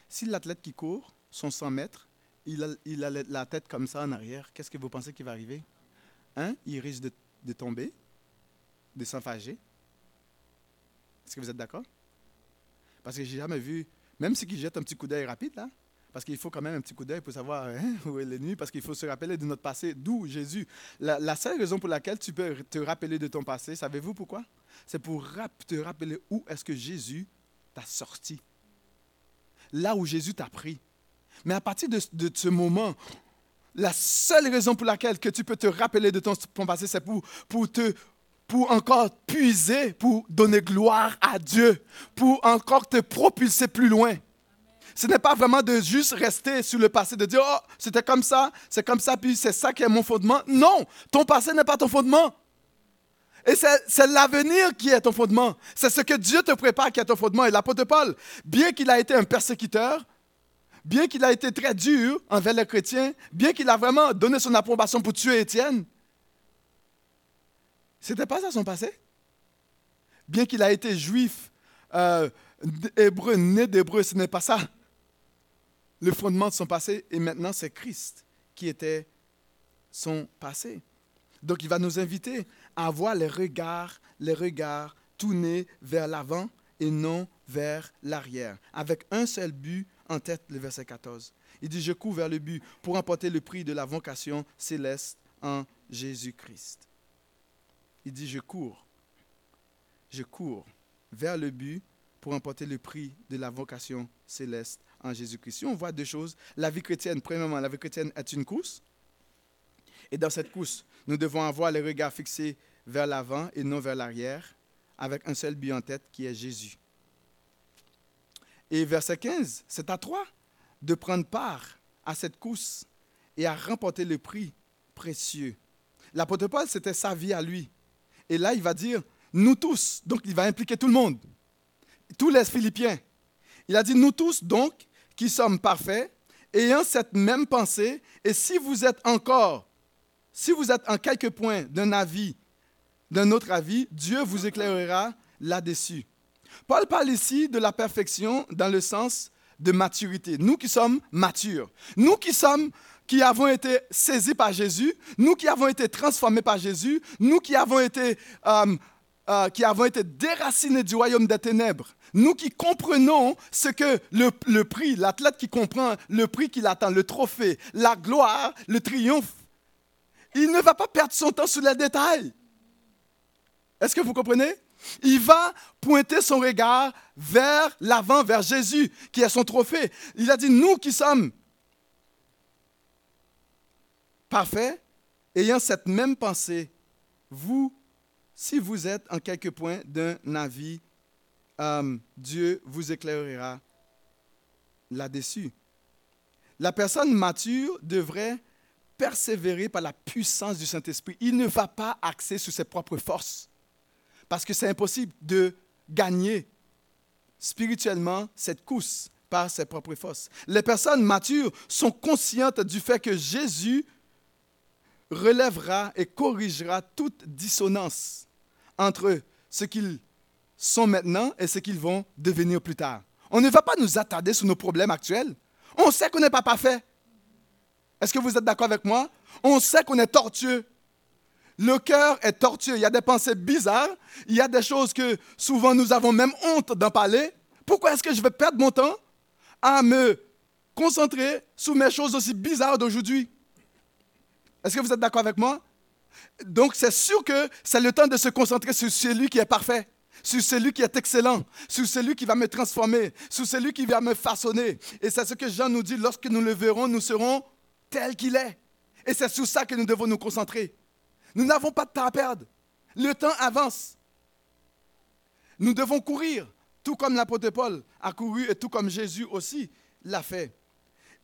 Si 0.09 0.25
l'athlète 0.25 0.63
qui 0.63 0.73
court, 0.73 1.15
son 1.31 1.51
100 1.51 1.71
mètres, 1.71 2.09
il 2.47 2.65
a, 2.65 2.69
il 2.85 3.05
a, 3.05 3.11
la 3.11 3.47
tête 3.47 3.69
comme 3.69 3.87
ça 3.87 4.03
en 4.03 4.13
arrière, 4.13 4.53
qu'est-ce 4.53 4.71
que 4.71 4.79
vous 4.79 4.89
pensez 4.89 5.13
qui 5.13 5.23
va 5.23 5.33
arriver? 5.33 5.63
Un, 6.37 6.55
il 6.65 6.79
risque 6.81 7.03
de, 7.03 7.13
de 7.45 7.53
tomber, 7.53 7.93
de 8.97 9.05
s'enfager. 9.05 9.59
Est-ce 11.27 11.35
que 11.35 11.41
vous 11.41 11.51
êtes 11.51 11.57
d'accord? 11.57 11.85
Parce 13.03 13.17
que 13.17 13.25
j'ai 13.25 13.37
jamais 13.39 13.59
vu, 13.59 13.87
même 14.19 14.35
si 14.35 14.47
qu'il 14.47 14.59
jette 14.59 14.77
un 14.77 14.83
petit 14.83 14.97
coup 14.97 15.07
d'œil 15.07 15.27
rapide, 15.27 15.55
là, 15.57 15.69
parce 16.13 16.25
qu'il 16.25 16.37
faut 16.39 16.51
quand 16.51 16.63
même 16.63 16.75
un 16.75 16.81
petit 16.81 16.95
coup 16.95 17.05
d'œil 17.05 17.21
pour 17.21 17.33
savoir 17.33 17.69
hein, 17.69 17.95
où 18.07 18.19
est 18.19 18.25
l'ennemi, 18.25 18.57
parce 18.57 18.71
qu'il 18.71 18.83
faut 18.83 18.95
se 18.95 19.07
rappeler 19.07 19.37
de 19.37 19.45
notre 19.45 19.63
passé, 19.63 19.95
d'où 19.95 20.27
Jésus. 20.27 20.67
La, 21.01 21.37
seule 21.37 21.59
raison 21.59 21.79
pour 21.79 21.89
laquelle 21.89 22.19
tu 22.19 22.33
peux 22.33 22.57
te 22.69 22.79
rappeler 22.79 23.19
de 23.19 23.29
ton 23.29 23.43
passé, 23.43 23.77
savez-vous 23.77 24.15
pourquoi? 24.15 24.45
C'est 24.87 24.99
pour 24.99 25.23
rap- 25.25 25.67
te 25.67 25.77
rappeler 25.77 26.19
où 26.31 26.45
est-ce 26.49 26.65
que 26.65 26.75
Jésus 26.75 27.27
t'a 27.75 27.83
sorti. 27.83 28.41
Là 29.73 29.95
où 29.95 30.07
Jésus 30.07 30.35
t'a 30.35 30.49
pris. 30.49 30.81
Mais 31.45 31.55
à 31.55 31.61
partir 31.61 31.89
de, 31.89 32.01
de 32.13 32.31
ce 32.35 32.49
moment, 32.49 32.95
la 33.75 33.93
seule 33.93 34.49
raison 34.51 34.75
pour 34.75 34.87
laquelle 34.87 35.19
que 35.19 35.29
tu 35.29 35.45
peux 35.45 35.57
te 35.57 35.67
rappeler 35.67 36.11
de 36.11 36.21
ton, 36.21 36.35
ton 36.35 36.67
passé, 36.67 36.87
c'est 36.87 37.01
pour, 37.01 37.23
pour 37.49 37.71
te 37.71 37.93
pour 38.49 38.71
encore 38.71 39.15
puiser, 39.27 39.93
pour 39.93 40.25
donner 40.31 40.63
gloire 40.63 41.19
à 41.21 41.39
Dieu, 41.39 41.85
pour 42.15 42.41
encore 42.47 42.89
te 42.89 42.99
propulser 43.03 43.69
plus 43.69 43.91
loin. 43.91 44.15
Ce 44.99 45.07
n'est 45.07 45.21
pas 45.21 45.37
vraiment 45.37 45.63
de 45.63 45.81
juste 45.81 46.13
rester 46.15 46.61
sur 46.61 46.77
le 46.81 46.89
passé, 46.89 47.15
de 47.15 47.25
dire, 47.25 47.41
oh, 47.41 47.59
c'était 47.79 48.03
comme 48.03 48.25
ça, 48.25 48.51
c'est 48.69 48.85
comme 48.85 48.99
ça, 48.99 49.17
puis 49.17 49.37
c'est 49.37 49.53
ça 49.53 49.73
qui 49.73 49.85
est 49.85 49.89
mon 49.89 50.03
fondement. 50.03 50.41
Non, 50.49 50.85
ton 51.13 51.25
passé 51.25 51.53
n'est 51.53 51.63
pas 51.63 51.77
ton 51.77 51.87
fondement. 51.87 52.35
Et 53.47 53.55
c'est 53.55 54.07
l'avenir 54.09 54.77
qui 54.77 54.89
est 54.89 55.01
ton 55.01 55.13
fondement. 55.13 55.57
C'est 55.77 55.89
ce 55.89 56.01
que 56.01 56.15
Dieu 56.15 56.43
te 56.43 56.51
prépare 56.51 56.91
qui 56.91 56.99
est 56.99 57.05
ton 57.05 57.15
fondement. 57.15 57.45
Et 57.45 57.53
l'apôtre 57.53 57.85
Paul, 57.85 58.17
bien 58.45 58.73
qu'il 58.73 58.91
a 58.91 58.99
été 58.99 59.15
un 59.15 59.23
persécuteur, 59.23 60.05
bien 60.85 61.07
qu'il 61.07 61.25
a 61.25 61.31
été 61.31 61.53
très 61.53 61.75
dur 61.75 62.21
envers 62.29 62.55
les 62.55 62.67
chrétiens, 62.67 63.13
bien 63.31 63.53
qu'il 63.53 63.71
a 63.71 63.77
vraiment 63.77 64.13
donné 64.13 64.41
son 64.41 64.53
approbation 64.57 65.01
pour 65.01 65.13
tuer 65.13 65.39
Étienne, 65.39 65.85
c'était 68.01 68.27
pas 68.27 68.41
ça 68.41 68.51
son 68.51 68.65
passé? 68.65 68.93
Bien 70.27 70.45
qu'il 70.45 70.61
a 70.61 70.73
été 70.73 70.99
juif, 70.99 71.53
euh, 71.95 72.29
hébreu, 72.97 73.37
né 73.37 73.69
d'hébreu, 73.69 74.03
ce 74.03 74.17
n'est 74.17 74.27
pas 74.27 74.41
ça. 74.41 74.59
Le 76.01 76.13
fondement 76.13 76.49
de 76.49 76.55
son 76.55 76.67
passé, 76.67 77.05
et 77.11 77.19
maintenant 77.19 77.53
c'est 77.53 77.71
Christ 77.71 78.25
qui 78.55 78.69
était 78.69 79.07
son 79.91 80.29
passé. 80.39 80.81
Donc 81.43 81.63
il 81.63 81.69
va 81.69 81.79
nous 81.79 81.99
inviter 81.99 82.47
à 82.77 82.87
avoir 82.87 83.15
les 83.15 83.29
regards, 83.29 84.01
les 84.21 84.35
regards 84.35 84.97
tournés 85.17 85.67
vers 85.83 86.07
l'avant 86.07 86.49
et 86.81 86.91
non 86.91 87.27
vers 87.49 87.93
l'arrière, 88.03 88.59
avec 88.73 89.05
un 89.11 89.27
seul 89.27 89.53
but 89.53 89.87
en 90.09 90.21
tête, 90.21 90.43
le 90.49 90.59
verset 90.59 90.85
14. 90.85 91.33
Il 91.61 91.69
dit, 91.69 91.83
je 91.83 91.93
cours 91.93 92.15
vers 92.15 92.29
le 92.29 92.39
but 92.39 92.63
pour 92.83 92.97
emporter 92.97 93.31
le 93.31 93.41
prix 93.41 93.65
de 93.65 93.73
la 93.73 93.85
vocation 93.85 94.45
céleste 94.57 95.19
en 95.43 95.65
Jésus-Christ. 95.91 96.89
Il 98.05 98.13
dit, 98.13 98.29
je 98.29 98.39
cours, 98.39 98.87
je 100.11 100.23
cours 100.23 100.65
vers 101.13 101.37
le 101.37 101.51
but 101.51 101.83
pour 102.21 102.33
emporter 102.33 102.67
le 102.67 102.79
prix 102.79 103.13
de 103.29 103.37
la 103.37 103.51
vocation 103.51 104.09
céleste 104.27 104.81
en 105.03 105.13
Jésus-Christ. 105.13 105.65
On 105.65 105.75
voit 105.75 105.93
deux 105.93 106.05
choses, 106.05 106.37
la 106.57 106.71
vie 106.71 106.83
chrétienne, 106.83 107.21
premièrement, 107.21 107.61
la 107.61 107.69
vie 107.69 107.79
chrétienne 107.79 108.13
est 108.17 108.33
une 108.33 108.45
course. 108.45 108.83
Et 110.11 110.19
dans 110.19 110.31
cette 110.31 110.51
course, 110.51 110.85
nous 111.07 111.17
devons 111.17 111.43
avoir 111.43 111.71
les 111.71 111.81
regards 111.81 112.13
fixés 112.13 112.57
vers 112.87 113.07
l'avant 113.07 113.49
et 113.55 113.63
non 113.63 113.81
vers 113.81 113.95
l'arrière, 113.95 114.55
avec 114.97 115.29
un 115.29 115.35
seul 115.35 115.55
but 115.55 115.73
en 115.73 115.81
tête 115.81 116.03
qui 116.11 116.27
est 116.27 116.35
Jésus. 116.35 116.79
Et 118.71 118.85
verset 118.85 119.17
15, 119.17 119.65
c'est 119.69 119.91
à 119.91 119.99
toi 119.99 120.27
de 120.83 120.95
prendre 120.95 121.25
part 121.25 121.79
à 122.05 122.15
cette 122.15 122.39
course 122.39 122.85
et 123.37 123.47
à 123.47 123.55
remporter 123.55 124.05
le 124.05 124.19
prix 124.19 124.53
précieux. 124.95 125.57
L'apôtre 126.13 126.47
Paul, 126.49 126.67
c'était 126.69 126.95
sa 126.95 127.15
vie 127.15 127.33
à 127.33 127.43
lui. 127.43 127.69
Et 128.29 128.39
là, 128.39 128.55
il 128.55 128.63
va 128.63 128.75
dire, 128.75 129.03
nous 129.33 129.55
tous, 129.55 130.03
donc 130.07 130.21
il 130.25 130.35
va 130.35 130.45
impliquer 130.45 130.77
tout 130.77 130.87
le 130.87 130.93
monde, 130.93 131.19
tous 132.17 132.31
les 132.31 132.45
Philippiens. 132.45 132.99
Il 133.69 133.77
a 133.77 133.83
dit, 133.83 133.95
nous 133.95 134.13
tous, 134.13 134.43
donc, 134.43 134.73
qui 135.15 135.29
sommes 135.29 135.59
parfaits, 135.59 136.13
ayant 136.53 136.85
cette 136.85 137.13
même 137.13 137.47
pensée, 137.47 138.03
et 138.25 138.33
si 138.33 138.59
vous 138.59 138.85
êtes 138.85 138.99
encore, 139.07 139.69
si 140.33 140.53
vous 140.53 140.71
êtes 140.71 140.89
en 140.89 140.97
quelques 140.97 141.31
points 141.31 141.63
d'un 141.65 141.93
avis, 141.93 142.37
d'un 143.11 143.31
autre 143.33 143.51
avis, 143.51 143.89
Dieu 143.91 144.23
vous 144.23 144.47
éclairera 144.47 145.13
là-dessus. 145.41 146.07
Paul 146.67 146.87
parle 146.87 147.11
ici 147.11 147.49
de 147.49 147.59
la 147.59 147.73
perfection 147.73 148.47
dans 148.51 148.69
le 148.69 148.81
sens 148.81 149.31
de 149.59 149.73
maturité. 149.73 150.39
Nous 150.39 150.57
qui 150.57 150.69
sommes 150.69 151.01
matures, 151.11 151.71
nous 151.97 152.17
qui 152.17 152.33
sommes 152.33 152.71
qui 153.07 153.23
avons 153.23 153.49
été 153.49 153.81
saisis 153.91 154.35
par 154.35 154.53
Jésus, 154.53 154.95
nous 155.17 155.35
qui 155.35 155.49
avons 155.49 155.67
été 155.67 155.89
transformés 155.89 156.43
par 156.43 156.59
Jésus, 156.59 157.01
nous 157.19 157.41
qui 157.41 157.57
avons 157.57 157.81
été, 157.81 158.19
euh, 158.47 158.77
euh, 159.29 159.49
qui 159.49 159.65
avons 159.65 159.85
été 159.85 160.03
déracinés 160.05 160.83
du 160.83 160.97
royaume 160.97 161.27
des 161.27 161.39
ténèbres, 161.39 161.89
nous 162.15 162.35
qui 162.35 162.51
comprenons 162.51 163.37
ce 163.51 163.69
que 163.69 163.99
le, 164.11 164.31
le 164.47 164.65
prix, 164.65 164.97
l'athlète 164.97 165.37
qui 165.37 165.49
comprend 165.49 165.95
le 166.09 166.27
prix 166.27 166.49
qu'il 166.51 166.67
attend, 166.67 166.91
le 166.91 167.05
trophée, 167.05 167.59
la 167.75 167.97
gloire, 167.97 168.55
le 168.67 168.81
triomphe, 168.81 169.35
il 170.35 170.51
ne 170.51 170.61
va 170.61 170.75
pas 170.75 170.89
perdre 170.89 171.13
son 171.13 171.31
temps 171.31 171.47
sur 171.47 171.63
les 171.63 171.75
détails. 171.75 172.33
Est-ce 173.81 173.95
que 173.95 174.01
vous 174.01 174.15
comprenez? 174.15 174.55
Il 175.03 175.21
va 175.21 175.53
pointer 175.81 176.21
son 176.21 176.39
regard 176.39 176.93
vers 177.17 177.77
l'avant, 177.81 178.23
vers 178.23 178.43
Jésus, 178.43 178.93
qui 179.13 179.23
est 179.23 179.29
son 179.29 179.45
trophée. 179.45 179.91
Il 180.15 180.31
a 180.31 180.37
dit, 180.37 180.51
nous 180.51 180.77
qui 180.77 180.93
sommes 180.93 181.33
parfaits, 184.29 184.81
ayant 185.35 185.59
cette 185.59 185.87
même 185.87 186.17
pensée, 186.17 186.71
vous, 187.31 187.73
si 188.41 188.61
vous 188.61 188.87
êtes 188.87 189.05
en 189.11 189.19
quelque 189.19 189.49
point 189.49 189.81
d'un 189.85 190.17
avis, 190.37 190.81
euh, 191.61 191.99
Dieu 192.17 192.63
vous 192.65 192.93
éclairera 192.93 193.61
là-dessus. 194.93 195.51
La 196.61 196.71
personne 196.71 197.13
mature 197.13 197.77
devrait 197.83 198.39
persévérer 198.97 199.69
par 199.69 199.83
la 199.83 199.93
puissance 199.93 200.57
du 200.57 200.67
Saint-Esprit. 200.67 201.17
Il 201.19 201.37
ne 201.37 201.49
va 201.49 201.67
pas 201.67 201.99
axer 202.01 202.39
sur 202.39 202.53
ses 202.53 202.63
propres 202.63 202.99
forces 202.99 203.51
parce 204.29 204.45
que 204.45 204.55
c'est 204.55 204.69
impossible 204.69 205.13
de 205.21 205.57
gagner 205.91 206.47
spirituellement 207.41 208.29
cette 208.37 208.65
course 208.65 209.11
par 209.29 209.51
ses 209.51 209.67
propres 209.67 209.97
forces. 209.97 210.29
Les 210.47 210.63
personnes 210.63 211.03
matures 211.03 211.51
sont 211.67 211.91
conscientes 211.91 212.61
du 212.61 212.79
fait 212.79 213.01
que 213.01 213.17
Jésus 213.17 213.85
relèvera 215.11 215.93
et 215.97 216.07
corrigera 216.07 216.83
toute 216.83 217.25
dissonance 217.27 218.28
entre 218.79 219.21
ce 219.51 219.65
qu'ils 219.65 219.99
sont 220.57 220.87
maintenant 220.87 221.33
et 221.39 221.47
ce 221.47 221.59
qu'ils 221.59 221.79
vont 221.79 222.05
devenir 222.17 222.61
plus 222.61 222.77
tard. 222.77 223.03
On 223.31 223.41
ne 223.41 223.51
va 223.51 223.63
pas 223.63 223.75
nous 223.79 223.99
attarder 223.99 224.33
sur 224.33 224.47
nos 224.47 224.57
problèmes 224.57 224.91
actuels. 224.91 225.35
On 225.77 225.91
sait 225.91 226.09
qu'on 226.11 226.21
n'est 226.21 226.31
pas 226.31 226.43
parfait. 226.43 226.83
Est-ce 228.01 228.13
que 228.13 228.19
vous 228.19 228.37
êtes 228.37 228.45
d'accord 228.45 228.67
avec 228.67 228.85
moi? 228.85 229.09
On 229.43 229.61
sait 229.61 229.85
qu'on 229.85 229.99
est 229.99 230.07
tortueux. 230.07 230.65
Le 231.59 231.79
cœur 231.79 232.19
est 232.23 232.33
tortueux. 232.33 232.77
Il 232.77 232.81
y 232.81 232.85
a 232.85 232.91
des 232.91 233.01
pensées 233.01 233.35
bizarres. 233.35 233.89
Il 234.27 234.37
y 234.37 234.41
a 234.41 234.49
des 234.49 234.63
choses 234.63 234.93
que 234.93 235.17
souvent 235.37 235.75
nous 235.75 235.93
avons 235.93 236.13
même 236.13 236.33
honte 236.45 236.73
d'en 236.73 236.91
parler. 236.91 237.33
Pourquoi 237.67 237.93
est-ce 237.93 238.03
que 238.03 238.15
je 238.15 238.23
vais 238.23 238.31
perdre 238.31 238.59
mon 238.59 238.71
temps 238.71 238.95
à 239.61 239.83
me 239.83 240.19
concentrer 240.75 241.45
sur 241.57 241.75
mes 241.75 241.91
choses 241.91 242.15
aussi 242.15 242.33
bizarres 242.33 242.79
d'aujourd'hui? 242.79 243.29
Est-ce 244.65 244.77
que 244.77 244.81
vous 244.81 244.93
êtes 244.93 245.01
d'accord 245.01 245.21
avec 245.21 245.37
moi? 245.37 245.61
Donc, 246.45 246.75
c'est 246.75 246.91
sûr 246.91 247.23
que 247.25 247.49
c'est 247.63 247.81
le 247.81 247.93
temps 247.93 248.07
de 248.07 248.17
se 248.17 248.29
concentrer 248.29 248.73
sur 248.73 248.91
celui 248.91 249.29
qui 249.29 249.39
est 249.39 249.45
parfait, 249.45 249.89
sur 250.23 250.43
celui 250.43 250.73
qui 250.73 250.83
est 250.83 250.97
excellent, 250.97 251.45
sur 251.69 251.87
celui 251.87 252.15
qui 252.15 252.25
va 252.25 252.35
me 252.35 252.49
transformer, 252.49 253.13
sur 253.31 253.47
celui 253.47 253.73
qui 253.73 253.87
va 253.87 254.01
me 254.01 254.15
façonner. 254.15 254.79
Et 255.01 255.11
c'est 255.11 255.25
ce 255.25 255.35
que 255.35 255.49
Jean 255.49 255.69
nous 255.69 255.83
dit, 255.83 255.97
lorsque 255.97 256.27
nous 256.27 256.41
le 256.41 256.53
verrons, 256.53 256.89
nous 256.89 257.01
serons 257.01 257.43
tels 257.91 258.17
qu'il 258.17 258.37
est. 258.37 258.59
Et 259.07 259.15
c'est 259.15 259.29
sur 259.29 259.47
ça 259.47 259.65
que 259.65 259.75
nous 259.75 259.87
devons 259.87 260.07
nous 260.07 260.19
concentrer. 260.19 260.75
Nous 261.35 261.45
n'avons 261.45 261.71
pas 261.71 261.85
de 261.85 261.91
temps 261.91 262.05
à 262.07 262.11
perdre. 262.11 262.47
Le 262.97 263.13
temps 263.15 263.33
avance. 263.39 263.97
Nous 265.59 265.75
devons 265.75 266.01
courir, 266.01 266.47
tout 266.85 266.97
comme 266.97 267.15
l'apôtre 267.15 267.51
Paul 267.51 267.83
a 268.01 268.13
couru 268.13 268.49
et 268.51 268.55
tout 268.55 268.69
comme 268.69 268.89
Jésus 268.89 269.25
aussi 269.25 269.71
l'a 270.03 270.23
fait. 270.23 270.55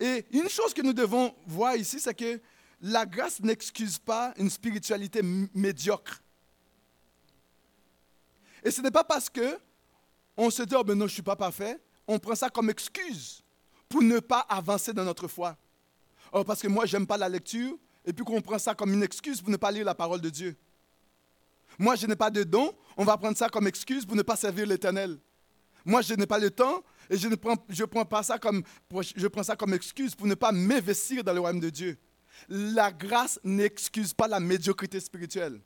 Et 0.01 0.25
une 0.33 0.49
chose 0.49 0.75
que 0.75 0.83
nous 0.83 0.93
devons 0.93 1.35
voir 1.47 1.77
ici, 1.77 2.01
c'est 2.01 2.15
que 2.15 2.41
la 2.85 3.07
grâce 3.07 3.41
n'excuse 3.41 3.99
pas 3.99 4.35
une 4.37 4.51
spiritualité 4.51 5.23
médiocre. 5.55 6.23
Et 8.63 8.71
ce 8.71 8.83
n'est 8.83 8.91
pas 8.91 9.05
parce 9.05 9.31
que 9.31 9.59
on 10.37 10.51
se 10.51 10.63
dit, 10.65 10.75
oh 10.77 10.85
ben 10.85 10.93
non, 10.93 11.07
je 11.07 11.13
ne 11.13 11.15
suis 11.15 11.23
pas 11.23 11.37
parfait, 11.37 11.81
on 12.07 12.19
prend 12.19 12.35
ça 12.35 12.51
comme 12.51 12.69
excuse 12.69 13.43
pour 13.89 14.03
ne 14.03 14.19
pas 14.21 14.41
avancer 14.41 14.93
dans 14.93 15.05
notre 15.05 15.29
foi. 15.29 15.57
Oh, 16.31 16.45
parce 16.45 16.61
que 16.61 16.69
moi, 16.69 16.85
je 16.85 16.97
n'aime 16.97 17.07
pas 17.07 17.17
la 17.17 17.29
lecture, 17.29 17.79
et 18.05 18.13
puis 18.13 18.25
qu'on 18.25 18.43
prend 18.43 18.59
ça 18.59 18.75
comme 18.75 18.93
une 18.93 19.03
excuse 19.03 19.41
pour 19.41 19.51
ne 19.51 19.57
pas 19.57 19.71
lire 19.71 19.85
la 19.87 19.95
parole 19.95 20.21
de 20.21 20.29
Dieu. 20.29 20.55
Moi, 21.79 21.97
je 21.97 22.07
n'ai 22.07 22.17
pas 22.17 22.31
de 22.31 22.43
don, 22.43 22.75
on 22.99 23.05
va 23.05 23.17
prendre 23.17 23.37
ça 23.37 23.49
comme 23.49 23.67
excuse 23.67 24.05
pour 24.05 24.17
ne 24.17 24.23
pas 24.23 24.37
servir 24.37 24.67
l'Éternel. 24.67 25.19
Moi, 25.87 26.03
je 26.03 26.13
n'ai 26.15 26.27
pas 26.27 26.39
le 26.39 26.51
temps 26.51 26.83
et 27.09 27.17
je 27.17 27.29
ne 27.29 27.37
prends, 27.37 27.57
je 27.69 27.85
prends 27.85 28.05
pas 28.05 28.23
ça 28.23 28.39
comme, 28.39 28.63
je 29.17 29.27
prends 29.27 29.43
ça 29.43 29.57
comme 29.57 29.73
excuse 29.73 30.15
pour 30.15 30.27
ne 30.27 30.35
pas 30.35 30.53
m'investir 30.53 31.25
dans 31.25 31.33
le 31.33 31.41
royaume 31.41 31.61
de 31.61 31.71
Dieu. 31.71 31.99
La 32.49 32.93
grâce 32.93 33.39
n'excuse 33.45 34.13
pas 34.13 34.29
la 34.29 34.41
médiocrité 34.41 35.01
spirituelle. 35.01 35.61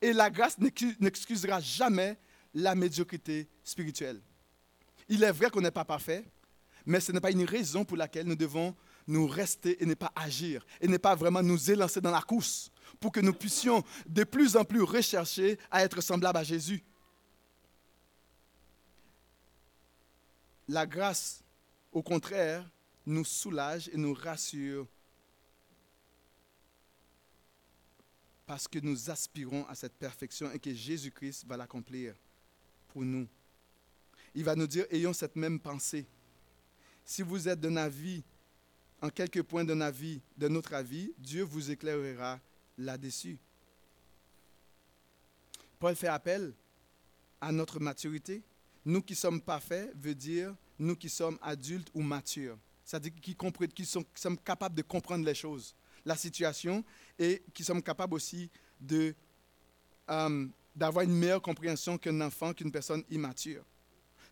Et 0.00 0.12
la 0.12 0.30
grâce 0.30 0.58
n'excu- 0.58 0.96
n'excusera 1.00 1.60
jamais 1.60 2.18
la 2.52 2.74
médiocrité 2.74 3.48
spirituelle. 3.62 4.20
Il 5.08 5.22
est 5.22 5.32
vrai 5.32 5.50
qu'on 5.50 5.60
n'est 5.60 5.70
pas 5.70 5.84
parfait, 5.84 6.24
mais 6.86 7.00
ce 7.00 7.12
n'est 7.12 7.20
pas 7.20 7.30
une 7.30 7.44
raison 7.44 7.84
pour 7.84 7.96
laquelle 7.96 8.26
nous 8.26 8.36
devons 8.36 8.74
nous 9.06 9.26
rester 9.26 9.82
et 9.82 9.86
ne 9.86 9.94
pas 9.94 10.12
agir, 10.14 10.64
et 10.80 10.88
ne 10.88 10.96
pas 10.96 11.14
vraiment 11.14 11.42
nous 11.42 11.70
élancer 11.70 12.00
dans 12.00 12.10
la 12.10 12.22
course, 12.22 12.70
pour 13.00 13.12
que 13.12 13.20
nous 13.20 13.34
puissions 13.34 13.82
de 14.06 14.24
plus 14.24 14.56
en 14.56 14.64
plus 14.64 14.82
rechercher 14.82 15.58
à 15.70 15.82
être 15.82 16.00
semblables 16.00 16.38
à 16.38 16.44
Jésus. 16.44 16.82
La 20.68 20.86
grâce, 20.86 21.42
au 21.92 22.02
contraire, 22.02 22.68
nous 23.06 23.24
soulage 23.24 23.88
et 23.92 23.96
nous 23.96 24.14
rassure 24.14 24.86
parce 28.46 28.68
que 28.68 28.78
nous 28.78 29.10
aspirons 29.10 29.66
à 29.66 29.74
cette 29.74 29.94
perfection 29.94 30.50
et 30.52 30.58
que 30.58 30.72
Jésus-Christ 30.72 31.46
va 31.46 31.56
l'accomplir 31.56 32.14
pour 32.88 33.02
nous. 33.02 33.26
Il 34.34 34.44
va 34.44 34.54
nous 34.54 34.66
dire, 34.66 34.86
ayons 34.90 35.12
cette 35.12 35.36
même 35.36 35.58
pensée. 35.58 36.06
Si 37.04 37.22
vous 37.22 37.48
êtes 37.48 37.60
d'un 37.60 37.76
avis, 37.76 38.22
en 39.00 39.10
quelques 39.10 39.42
points 39.42 39.64
d'un 39.64 39.80
avis, 39.80 40.20
de 40.36 40.48
notre 40.48 40.74
avis, 40.74 41.12
Dieu 41.18 41.42
vous 41.42 41.70
éclairera 41.70 42.40
là-dessus. 42.78 43.38
Paul 45.78 45.94
fait 45.94 46.08
appel 46.08 46.52
à 47.40 47.52
notre 47.52 47.80
maturité. 47.80 48.42
Nous 48.84 49.02
qui 49.02 49.14
sommes 49.14 49.40
parfaits 49.40 49.92
veut 49.96 50.14
dire 50.14 50.54
nous 50.78 50.96
qui 50.96 51.08
sommes 51.08 51.38
adultes 51.42 51.90
ou 51.94 52.02
matures. 52.02 52.58
C'est-à-dire 52.84 53.12
qui, 53.20 53.36
qui 53.74 53.84
sont, 53.86 54.04
capables 54.44 54.74
de 54.74 54.82
comprendre 54.82 55.24
les 55.24 55.34
choses, 55.34 55.74
la 56.04 56.16
situation, 56.16 56.84
et 57.18 57.42
qui 57.52 57.64
sommes 57.64 57.82
capables 57.82 58.14
aussi 58.14 58.50
euh, 58.90 60.46
d'avoir 60.76 61.04
une 61.04 61.16
meilleure 61.16 61.40
compréhension 61.42 61.96
qu'un 61.96 62.20
enfant, 62.20 62.52
qu'une 62.52 62.70
personne 62.70 63.02
immature. 63.10 63.64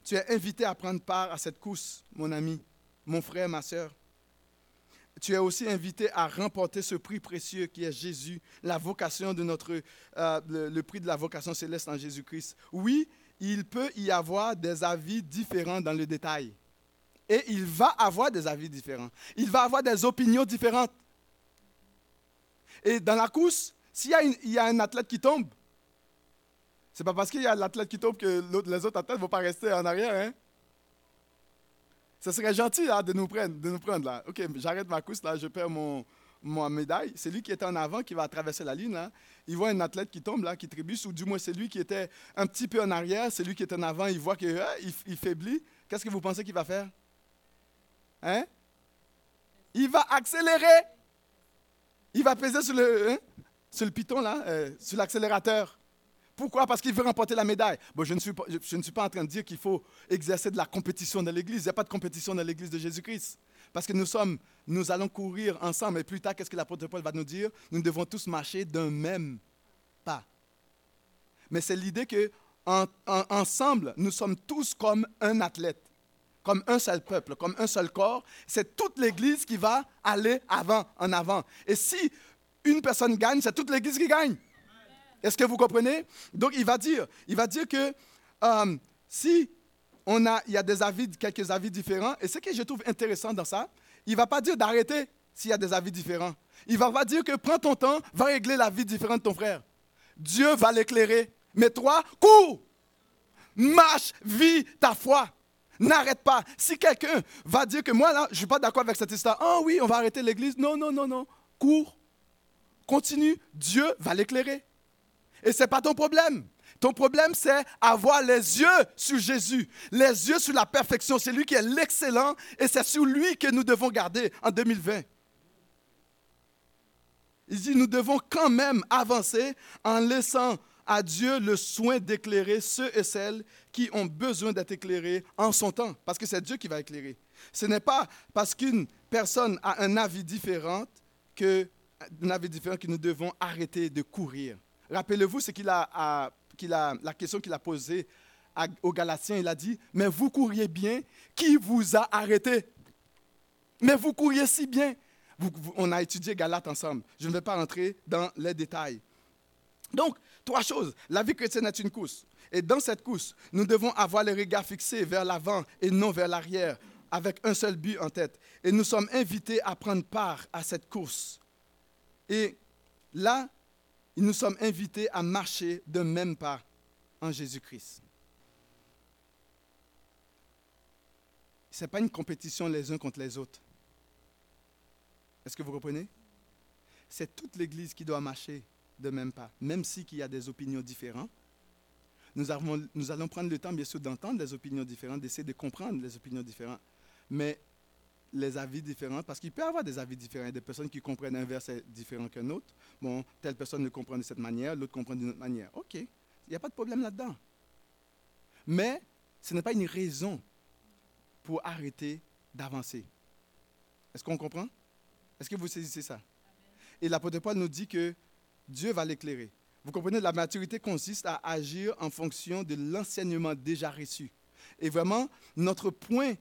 Tu 0.04 0.16
es 0.16 0.30
invité 0.32 0.64
à 0.64 0.74
prendre 0.74 1.00
part 1.00 1.32
à 1.32 1.38
cette 1.38 1.58
course, 1.58 2.04
mon 2.14 2.30
ami, 2.32 2.60
mon 3.06 3.22
frère, 3.22 3.48
ma 3.48 3.62
soeur. 3.62 3.94
Tu 5.20 5.32
es 5.32 5.38
aussi 5.38 5.68
invité 5.68 6.10
à 6.12 6.26
remporter 6.26 6.82
ce 6.82 6.94
prix 6.96 7.20
précieux 7.20 7.66
qui 7.66 7.84
est 7.84 7.92
Jésus, 7.92 8.40
la 8.62 8.78
vocation 8.78 9.32
de 9.34 9.42
notre, 9.42 9.80
euh, 10.16 10.40
le 10.48 10.82
prix 10.82 11.00
de 11.00 11.06
la 11.06 11.16
vocation 11.16 11.54
céleste 11.54 11.88
en 11.88 11.96
Jésus-Christ. 11.96 12.56
Oui, 12.72 13.08
il 13.38 13.64
peut 13.64 13.90
y 13.96 14.10
avoir 14.10 14.56
des 14.56 14.82
avis 14.82 15.22
différents 15.22 15.80
dans 15.80 15.92
le 15.92 16.06
détail. 16.06 16.54
Et 17.32 17.44
il 17.48 17.64
va 17.64 17.86
avoir 17.86 18.30
des 18.30 18.46
avis 18.46 18.68
différents. 18.68 19.08
Il 19.36 19.50
va 19.50 19.62
avoir 19.62 19.82
des 19.82 20.04
opinions 20.04 20.44
différentes. 20.44 20.90
Et 22.84 23.00
dans 23.00 23.14
la 23.14 23.26
course, 23.26 23.74
s'il 23.90 24.10
y, 24.44 24.58
a 24.58 24.64
un 24.66 24.78
athlète 24.80 25.08
qui 25.08 25.18
tombe, 25.18 25.46
c'est 26.92 27.04
pas 27.04 27.14
parce 27.14 27.30
qu'il 27.30 27.40
y 27.40 27.46
a 27.46 27.54
l'athlète 27.54 27.88
qui 27.88 27.98
tombe 27.98 28.18
que 28.18 28.44
les 28.68 28.84
autres 28.84 28.98
athlètes 28.98 29.16
ne 29.16 29.22
vont 29.22 29.28
pas 29.28 29.38
rester 29.38 29.72
en 29.72 29.86
arrière. 29.86 30.28
Hein? 30.28 30.34
Ça 32.20 32.34
serait 32.34 32.52
gentil 32.52 32.84
là, 32.84 33.02
de, 33.02 33.14
nous 33.14 33.26
prendre, 33.26 33.58
de 33.58 33.70
nous 33.70 33.78
prendre 33.78 34.04
là. 34.04 34.22
OK, 34.28 34.42
j'arrête 34.56 34.90
ma 34.90 35.00
course 35.00 35.22
là, 35.22 35.34
je 35.34 35.46
perds 35.46 35.70
mon, 35.70 36.04
médaille. 36.68 37.14
C'est 37.16 37.30
lui 37.30 37.40
qui 37.40 37.50
était 37.50 37.64
en 37.64 37.76
avant 37.76 38.02
qui 38.02 38.12
va 38.12 38.28
traverser 38.28 38.62
la 38.62 38.74
ligne 38.74 38.92
là. 38.92 39.10
Il 39.46 39.56
voit 39.56 39.70
un 39.70 39.80
athlète 39.80 40.10
qui 40.10 40.20
tombe 40.20 40.46
qui 40.56 40.68
trébuche, 40.68 41.06
ou 41.06 41.14
du 41.14 41.24
moins 41.24 41.38
c'est 41.38 41.54
lui 41.54 41.70
qui 41.70 41.78
était 41.78 42.10
un 42.36 42.46
petit 42.46 42.68
peu 42.68 42.82
en 42.82 42.90
arrière, 42.90 43.32
c'est 43.32 43.42
qui 43.54 43.62
est 43.62 43.72
en 43.72 43.82
avant, 43.82 44.06
il 44.06 44.20
voit 44.20 44.36
qu'il 44.36 44.62
il 45.06 45.16
faiblit. 45.16 45.64
Qu'est-ce 45.88 46.04
que 46.04 46.10
vous 46.10 46.20
pensez 46.20 46.44
qu'il 46.44 46.54
va 46.54 46.64
faire? 46.64 46.88
Hein? 48.22 48.44
Il 49.74 49.90
va 49.90 50.04
accélérer. 50.10 50.82
Il 52.14 52.22
va 52.22 52.36
peser 52.36 52.62
sur 52.62 52.74
le, 52.74 53.10
hein, 53.12 53.18
sur 53.70 53.86
le 53.86 53.90
piton, 53.90 54.20
là, 54.20 54.42
euh, 54.46 54.70
sur 54.78 54.98
l'accélérateur. 54.98 55.78
Pourquoi? 56.36 56.66
Parce 56.66 56.80
qu'il 56.80 56.92
veut 56.94 57.02
remporter 57.02 57.34
la 57.34 57.44
médaille. 57.44 57.78
Bon, 57.94 58.04
je, 58.04 58.14
ne 58.14 58.20
suis 58.20 58.32
pas, 58.32 58.44
je, 58.48 58.76
ne 58.76 58.82
suis 58.82 58.92
pas 58.92 59.04
en 59.04 59.08
train 59.08 59.24
de 59.24 59.28
dire 59.28 59.44
qu'il 59.44 59.58
faut 59.58 59.82
exercer 60.08 60.50
de 60.50 60.56
la 60.56 60.66
compétition 60.66 61.22
dans 61.22 61.30
l'Église. 61.30 61.62
Il 61.62 61.64
n'y 61.64 61.70
a 61.70 61.72
pas 61.74 61.84
de 61.84 61.88
compétition 61.88 62.34
dans 62.34 62.42
l'Église 62.42 62.70
de 62.70 62.78
Jésus-Christ. 62.78 63.38
Parce 63.72 63.86
que 63.86 63.92
nous 63.92 64.06
sommes, 64.06 64.38
nous 64.66 64.90
allons 64.90 65.08
courir 65.08 65.56
ensemble. 65.62 66.00
Et 66.00 66.04
plus 66.04 66.20
tard, 66.20 66.34
qu'est-ce 66.34 66.50
que 66.50 66.56
l'apôtre 66.56 66.86
Paul 66.86 67.02
va 67.02 67.12
nous 67.12 67.24
dire? 67.24 67.50
Nous 67.70 67.80
devons 67.82 68.04
tous 68.04 68.26
marcher 68.26 68.64
d'un 68.64 68.90
même 68.90 69.38
pas. 70.04 70.24
Mais 71.50 71.60
c'est 71.60 71.76
l'idée 71.76 72.06
que 72.06 72.30
en- 72.66 72.86
en- 73.06 73.24
ensemble, 73.30 73.94
nous 73.96 74.10
sommes 74.10 74.36
tous 74.36 74.74
comme 74.74 75.06
un 75.20 75.40
athlète, 75.40 75.82
comme 76.42 76.62
un 76.66 76.78
seul 76.78 77.00
peuple, 77.02 77.36
comme 77.36 77.54
un 77.58 77.66
seul 77.66 77.90
corps. 77.90 78.24
C'est 78.46 78.76
toute 78.76 78.98
l'Église 78.98 79.44
qui 79.44 79.56
va 79.56 79.84
aller 80.02 80.40
avant, 80.48 80.84
en 80.98 81.12
avant. 81.12 81.44
Et 81.66 81.76
si 81.76 82.10
une 82.64 82.80
personne 82.80 83.16
gagne, 83.16 83.40
c'est 83.40 83.54
toute 83.54 83.70
l'Église 83.70 83.98
qui 83.98 84.08
gagne. 84.08 84.36
Est-ce 85.22 85.36
que 85.36 85.44
vous 85.44 85.56
comprenez? 85.56 86.04
Donc, 86.34 86.52
il 86.56 86.64
va 86.64 86.76
dire, 86.76 87.06
il 87.28 87.36
va 87.36 87.46
dire 87.46 87.68
que 87.68 87.94
euh, 88.42 88.76
si 89.08 89.48
on 90.04 90.26
a, 90.26 90.42
il 90.48 90.54
y 90.54 90.56
a 90.56 90.62
des 90.62 90.82
avis, 90.82 91.08
quelques 91.10 91.48
avis 91.50 91.70
différents, 91.70 92.14
et 92.20 92.26
ce 92.26 92.38
que 92.38 92.52
je 92.52 92.62
trouve 92.62 92.82
intéressant 92.86 93.32
dans 93.32 93.44
ça, 93.44 93.68
il 94.04 94.12
ne 94.12 94.16
va 94.16 94.26
pas 94.26 94.40
dire 94.40 94.56
d'arrêter 94.56 95.08
s'il 95.32 95.50
y 95.50 95.54
a 95.54 95.58
des 95.58 95.72
avis 95.72 95.92
différents. 95.92 96.34
Il 96.66 96.74
ne 96.74 96.78
va 96.78 96.90
pas 96.90 97.04
dire 97.04 97.22
que 97.22 97.36
prends 97.36 97.58
ton 97.58 97.74
temps, 97.74 98.00
va 98.12 98.26
régler 98.26 98.56
la 98.56 98.68
vie 98.68 98.84
différente 98.84 99.18
de 99.18 99.22
ton 99.22 99.34
frère. 99.34 99.62
Dieu 100.16 100.54
va 100.56 100.72
l'éclairer. 100.72 101.30
Mais 101.54 101.70
toi, 101.70 102.02
cours, 102.18 102.60
marche, 103.54 104.12
vis 104.24 104.64
ta 104.80 104.94
foi. 104.94 105.28
N'arrête 105.82 106.22
pas. 106.22 106.44
Si 106.56 106.78
quelqu'un 106.78 107.22
va 107.44 107.66
dire 107.66 107.82
que 107.82 107.90
moi, 107.90 108.12
là, 108.12 108.26
je 108.28 108.34
ne 108.34 108.36
suis 108.36 108.46
pas 108.46 108.60
d'accord 108.60 108.82
avec 108.82 108.96
cette 108.96 109.10
histoire, 109.10 109.36
oh 109.42 109.62
oui, 109.64 109.80
on 109.82 109.86
va 109.86 109.96
arrêter 109.96 110.22
l'église. 110.22 110.56
Non, 110.56 110.76
non, 110.76 110.92
non, 110.92 111.08
non. 111.08 111.26
Cours. 111.58 111.98
Continue. 112.86 113.36
Dieu 113.52 113.84
va 113.98 114.14
l'éclairer. 114.14 114.64
Et 115.42 115.52
ce 115.52 115.62
n'est 115.62 115.66
pas 115.66 115.80
ton 115.80 115.92
problème. 115.92 116.46
Ton 116.78 116.92
problème, 116.92 117.34
c'est 117.34 117.64
avoir 117.80 118.22
les 118.22 118.60
yeux 118.60 118.84
sur 118.96 119.18
Jésus, 119.18 119.68
les 119.90 120.28
yeux 120.28 120.38
sur 120.38 120.54
la 120.54 120.66
perfection. 120.66 121.18
C'est 121.18 121.32
lui 121.32 121.44
qui 121.44 121.54
est 121.54 121.62
l'excellent 121.62 122.36
et 122.58 122.68
c'est 122.68 122.84
sur 122.84 123.04
lui 123.04 123.36
que 123.36 123.50
nous 123.50 123.64
devons 123.64 123.88
garder 123.88 124.32
en 124.40 124.50
2020. 124.50 125.02
Il 127.48 127.60
dit, 127.60 127.74
nous 127.74 127.88
devons 127.88 128.18
quand 128.30 128.48
même 128.48 128.84
avancer 128.88 129.54
en 129.84 129.98
laissant 129.98 130.56
à 130.86 131.02
Dieu 131.02 131.38
le 131.40 131.56
soin 131.56 131.98
d'éclairer 131.98 132.60
ceux 132.60 132.90
et 132.96 133.02
celles 133.02 133.44
qui 133.70 133.88
ont 133.92 134.06
besoin 134.06 134.52
d'être 134.52 134.72
éclairés 134.72 135.24
en 135.36 135.52
son 135.52 135.70
temps, 135.70 135.94
parce 136.04 136.18
que 136.18 136.26
c'est 136.26 136.40
Dieu 136.40 136.56
qui 136.56 136.68
va 136.68 136.80
éclairer. 136.80 137.16
Ce 137.52 137.66
n'est 137.66 137.80
pas 137.80 138.08
parce 138.32 138.54
qu'une 138.54 138.86
personne 139.10 139.58
a 139.62 139.82
un 139.82 139.96
avis 139.96 140.24
différent 140.24 140.84
que, 141.34 141.68
un 142.22 142.30
avis 142.30 142.48
différent 142.48 142.76
que 142.76 142.86
nous 142.86 142.98
devons 142.98 143.32
arrêter 143.40 143.88
de 143.90 144.02
courir. 144.02 144.58
Rappelez-vous 144.90 145.40
ce 145.40 145.50
qu'il 145.50 145.68
a, 145.68 145.88
a- 145.92 146.30
la 146.68 147.14
question 147.14 147.40
qu'il 147.40 147.52
a 147.52 147.58
posée 147.58 148.06
aux 148.82 148.92
Galatiens. 148.92 149.38
Il 149.38 149.48
a 149.48 149.54
dit, 149.54 149.78
mais 149.94 150.06
vous 150.06 150.30
couriez 150.30 150.68
bien, 150.68 151.00
qui 151.34 151.56
vous 151.56 151.96
a 151.96 152.06
arrêté? 152.14 152.66
Mais 153.80 153.96
vous 153.96 154.12
couriez 154.12 154.46
si 154.46 154.66
bien. 154.66 154.94
On 155.76 155.90
a 155.90 156.02
étudié 156.02 156.36
Galates 156.36 156.68
ensemble. 156.68 157.02
Je 157.18 157.26
ne 157.26 157.32
vais 157.32 157.40
pas 157.40 157.56
rentrer 157.56 157.96
dans 158.06 158.30
les 158.36 158.54
détails. 158.54 159.00
Donc, 159.92 160.16
trois 160.44 160.62
choses. 160.62 160.94
La 161.08 161.22
vie 161.22 161.34
chrétienne 161.34 161.66
est 161.66 161.78
une 161.78 161.90
course. 161.90 162.24
Et 162.50 162.62
dans 162.62 162.80
cette 162.80 163.02
course, 163.02 163.34
nous 163.52 163.66
devons 163.66 163.90
avoir 163.92 164.24
les 164.24 164.32
regards 164.32 164.64
fixés 164.64 165.04
vers 165.04 165.24
l'avant 165.24 165.64
et 165.80 165.90
non 165.90 166.10
vers 166.10 166.28
l'arrière, 166.28 166.78
avec 167.10 167.40
un 167.44 167.54
seul 167.54 167.76
but 167.76 167.98
en 167.98 168.10
tête. 168.10 168.38
Et 168.62 168.72
nous 168.72 168.84
sommes 168.84 169.08
invités 169.12 169.60
à 169.62 169.74
prendre 169.74 170.04
part 170.04 170.46
à 170.52 170.62
cette 170.62 170.88
course. 170.88 171.40
Et 172.28 172.58
là, 173.14 173.48
nous 174.16 174.32
sommes 174.32 174.56
invités 174.60 175.10
à 175.10 175.22
marcher 175.22 175.82
d'un 175.86 176.04
même 176.04 176.36
pas 176.36 176.62
en 177.20 177.32
Jésus-Christ. 177.32 178.02
Ce 181.70 181.84
n'est 181.84 181.88
pas 181.88 182.00
une 182.00 182.10
compétition 182.10 182.68
les 182.68 182.92
uns 182.92 182.98
contre 182.98 183.18
les 183.18 183.38
autres. 183.38 183.62
Est-ce 185.44 185.56
que 185.56 185.62
vous 185.62 185.72
comprenez? 185.72 186.06
C'est 187.08 187.34
toute 187.34 187.56
l'Église 187.56 187.94
qui 187.94 188.04
doit 188.04 188.20
marcher 188.20 188.62
de 189.02 189.10
même 189.10 189.32
pas, 189.32 189.50
même 189.60 189.84
si 189.84 190.06
y 190.12 190.22
a 190.22 190.28
des 190.28 190.48
opinions 190.48 190.80
différentes. 190.80 191.30
Nous, 192.34 192.50
avons- 192.50 192.88
nous 192.94 193.10
allons 193.10 193.28
prendre 193.28 193.50
le 193.50 193.58
temps, 193.58 193.72
bien 193.72 193.84
sûr, 193.84 194.00
d'entendre 194.00 194.38
les 194.40 194.54
opinions 194.54 194.84
différentes, 194.84 195.20
d'essayer 195.20 195.44
de 195.44 195.52
comprendre 195.52 196.00
les 196.00 196.16
opinions 196.16 196.42
différentes. 196.42 196.80
Mais 197.28 197.60
les 198.32 198.56
avis 198.56 198.80
différents, 198.80 199.22
parce 199.22 199.38
qu'il 199.38 199.52
peut 199.52 199.60
y 199.60 199.64
avoir 199.64 199.84
des 199.84 199.98
avis 199.98 200.16
différents, 200.16 200.50
des 200.50 200.62
personnes 200.62 200.88
qui 200.88 201.02
comprennent 201.02 201.36
un 201.36 201.44
verset 201.44 201.84
différent 201.86 202.28
qu'un 202.28 202.48
autre. 202.48 202.74
Bon, 203.00 203.22
telle 203.42 203.54
personne 203.54 203.84
le 203.84 203.90
comprend 203.90 204.16
de 204.16 204.22
cette 204.22 204.38
manière, 204.38 204.74
l'autre 204.74 204.92
comprend 204.92 205.14
d'une 205.14 205.28
autre 205.28 205.38
manière. 205.38 205.68
OK, 205.76 205.94
il 205.94 206.08
n'y 206.48 206.56
a 206.56 206.58
pas 206.58 206.68
de 206.68 206.74
problème 206.74 207.02
là-dedans. 207.02 207.36
Mais 208.66 209.02
ce 209.42 209.52
n'est 209.52 209.60
pas 209.62 209.72
une 209.72 209.84
raison 209.84 210.40
pour 211.42 211.60
arrêter 211.66 212.22
d'avancer. 212.54 213.04
Est-ce 214.14 214.24
qu'on 214.24 214.38
comprend? 214.38 214.68
Est-ce 215.38 215.50
que 215.50 215.56
vous 215.56 215.68
saisissez 215.68 216.00
ça? 216.02 216.20
Et 217.00 217.08
l'apôtre 217.08 217.40
Paul 217.40 217.56
nous 217.56 217.68
dit 217.68 217.86
que 217.86 218.14
Dieu 218.68 218.92
va 218.92 219.04
l'éclairer. 219.04 219.50
Vous 219.84 219.92
comprenez, 219.92 220.20
la 220.20 220.32
maturité 220.32 220.78
consiste 220.78 221.26
à 221.26 221.40
agir 221.42 221.94
en 221.98 222.10
fonction 222.10 222.62
de 222.62 222.76
l'enseignement 222.76 223.54
déjà 223.54 223.90
reçu. 223.90 224.30
Et 224.78 224.90
vraiment, 224.90 225.28
notre 225.56 225.90
point 225.90 226.34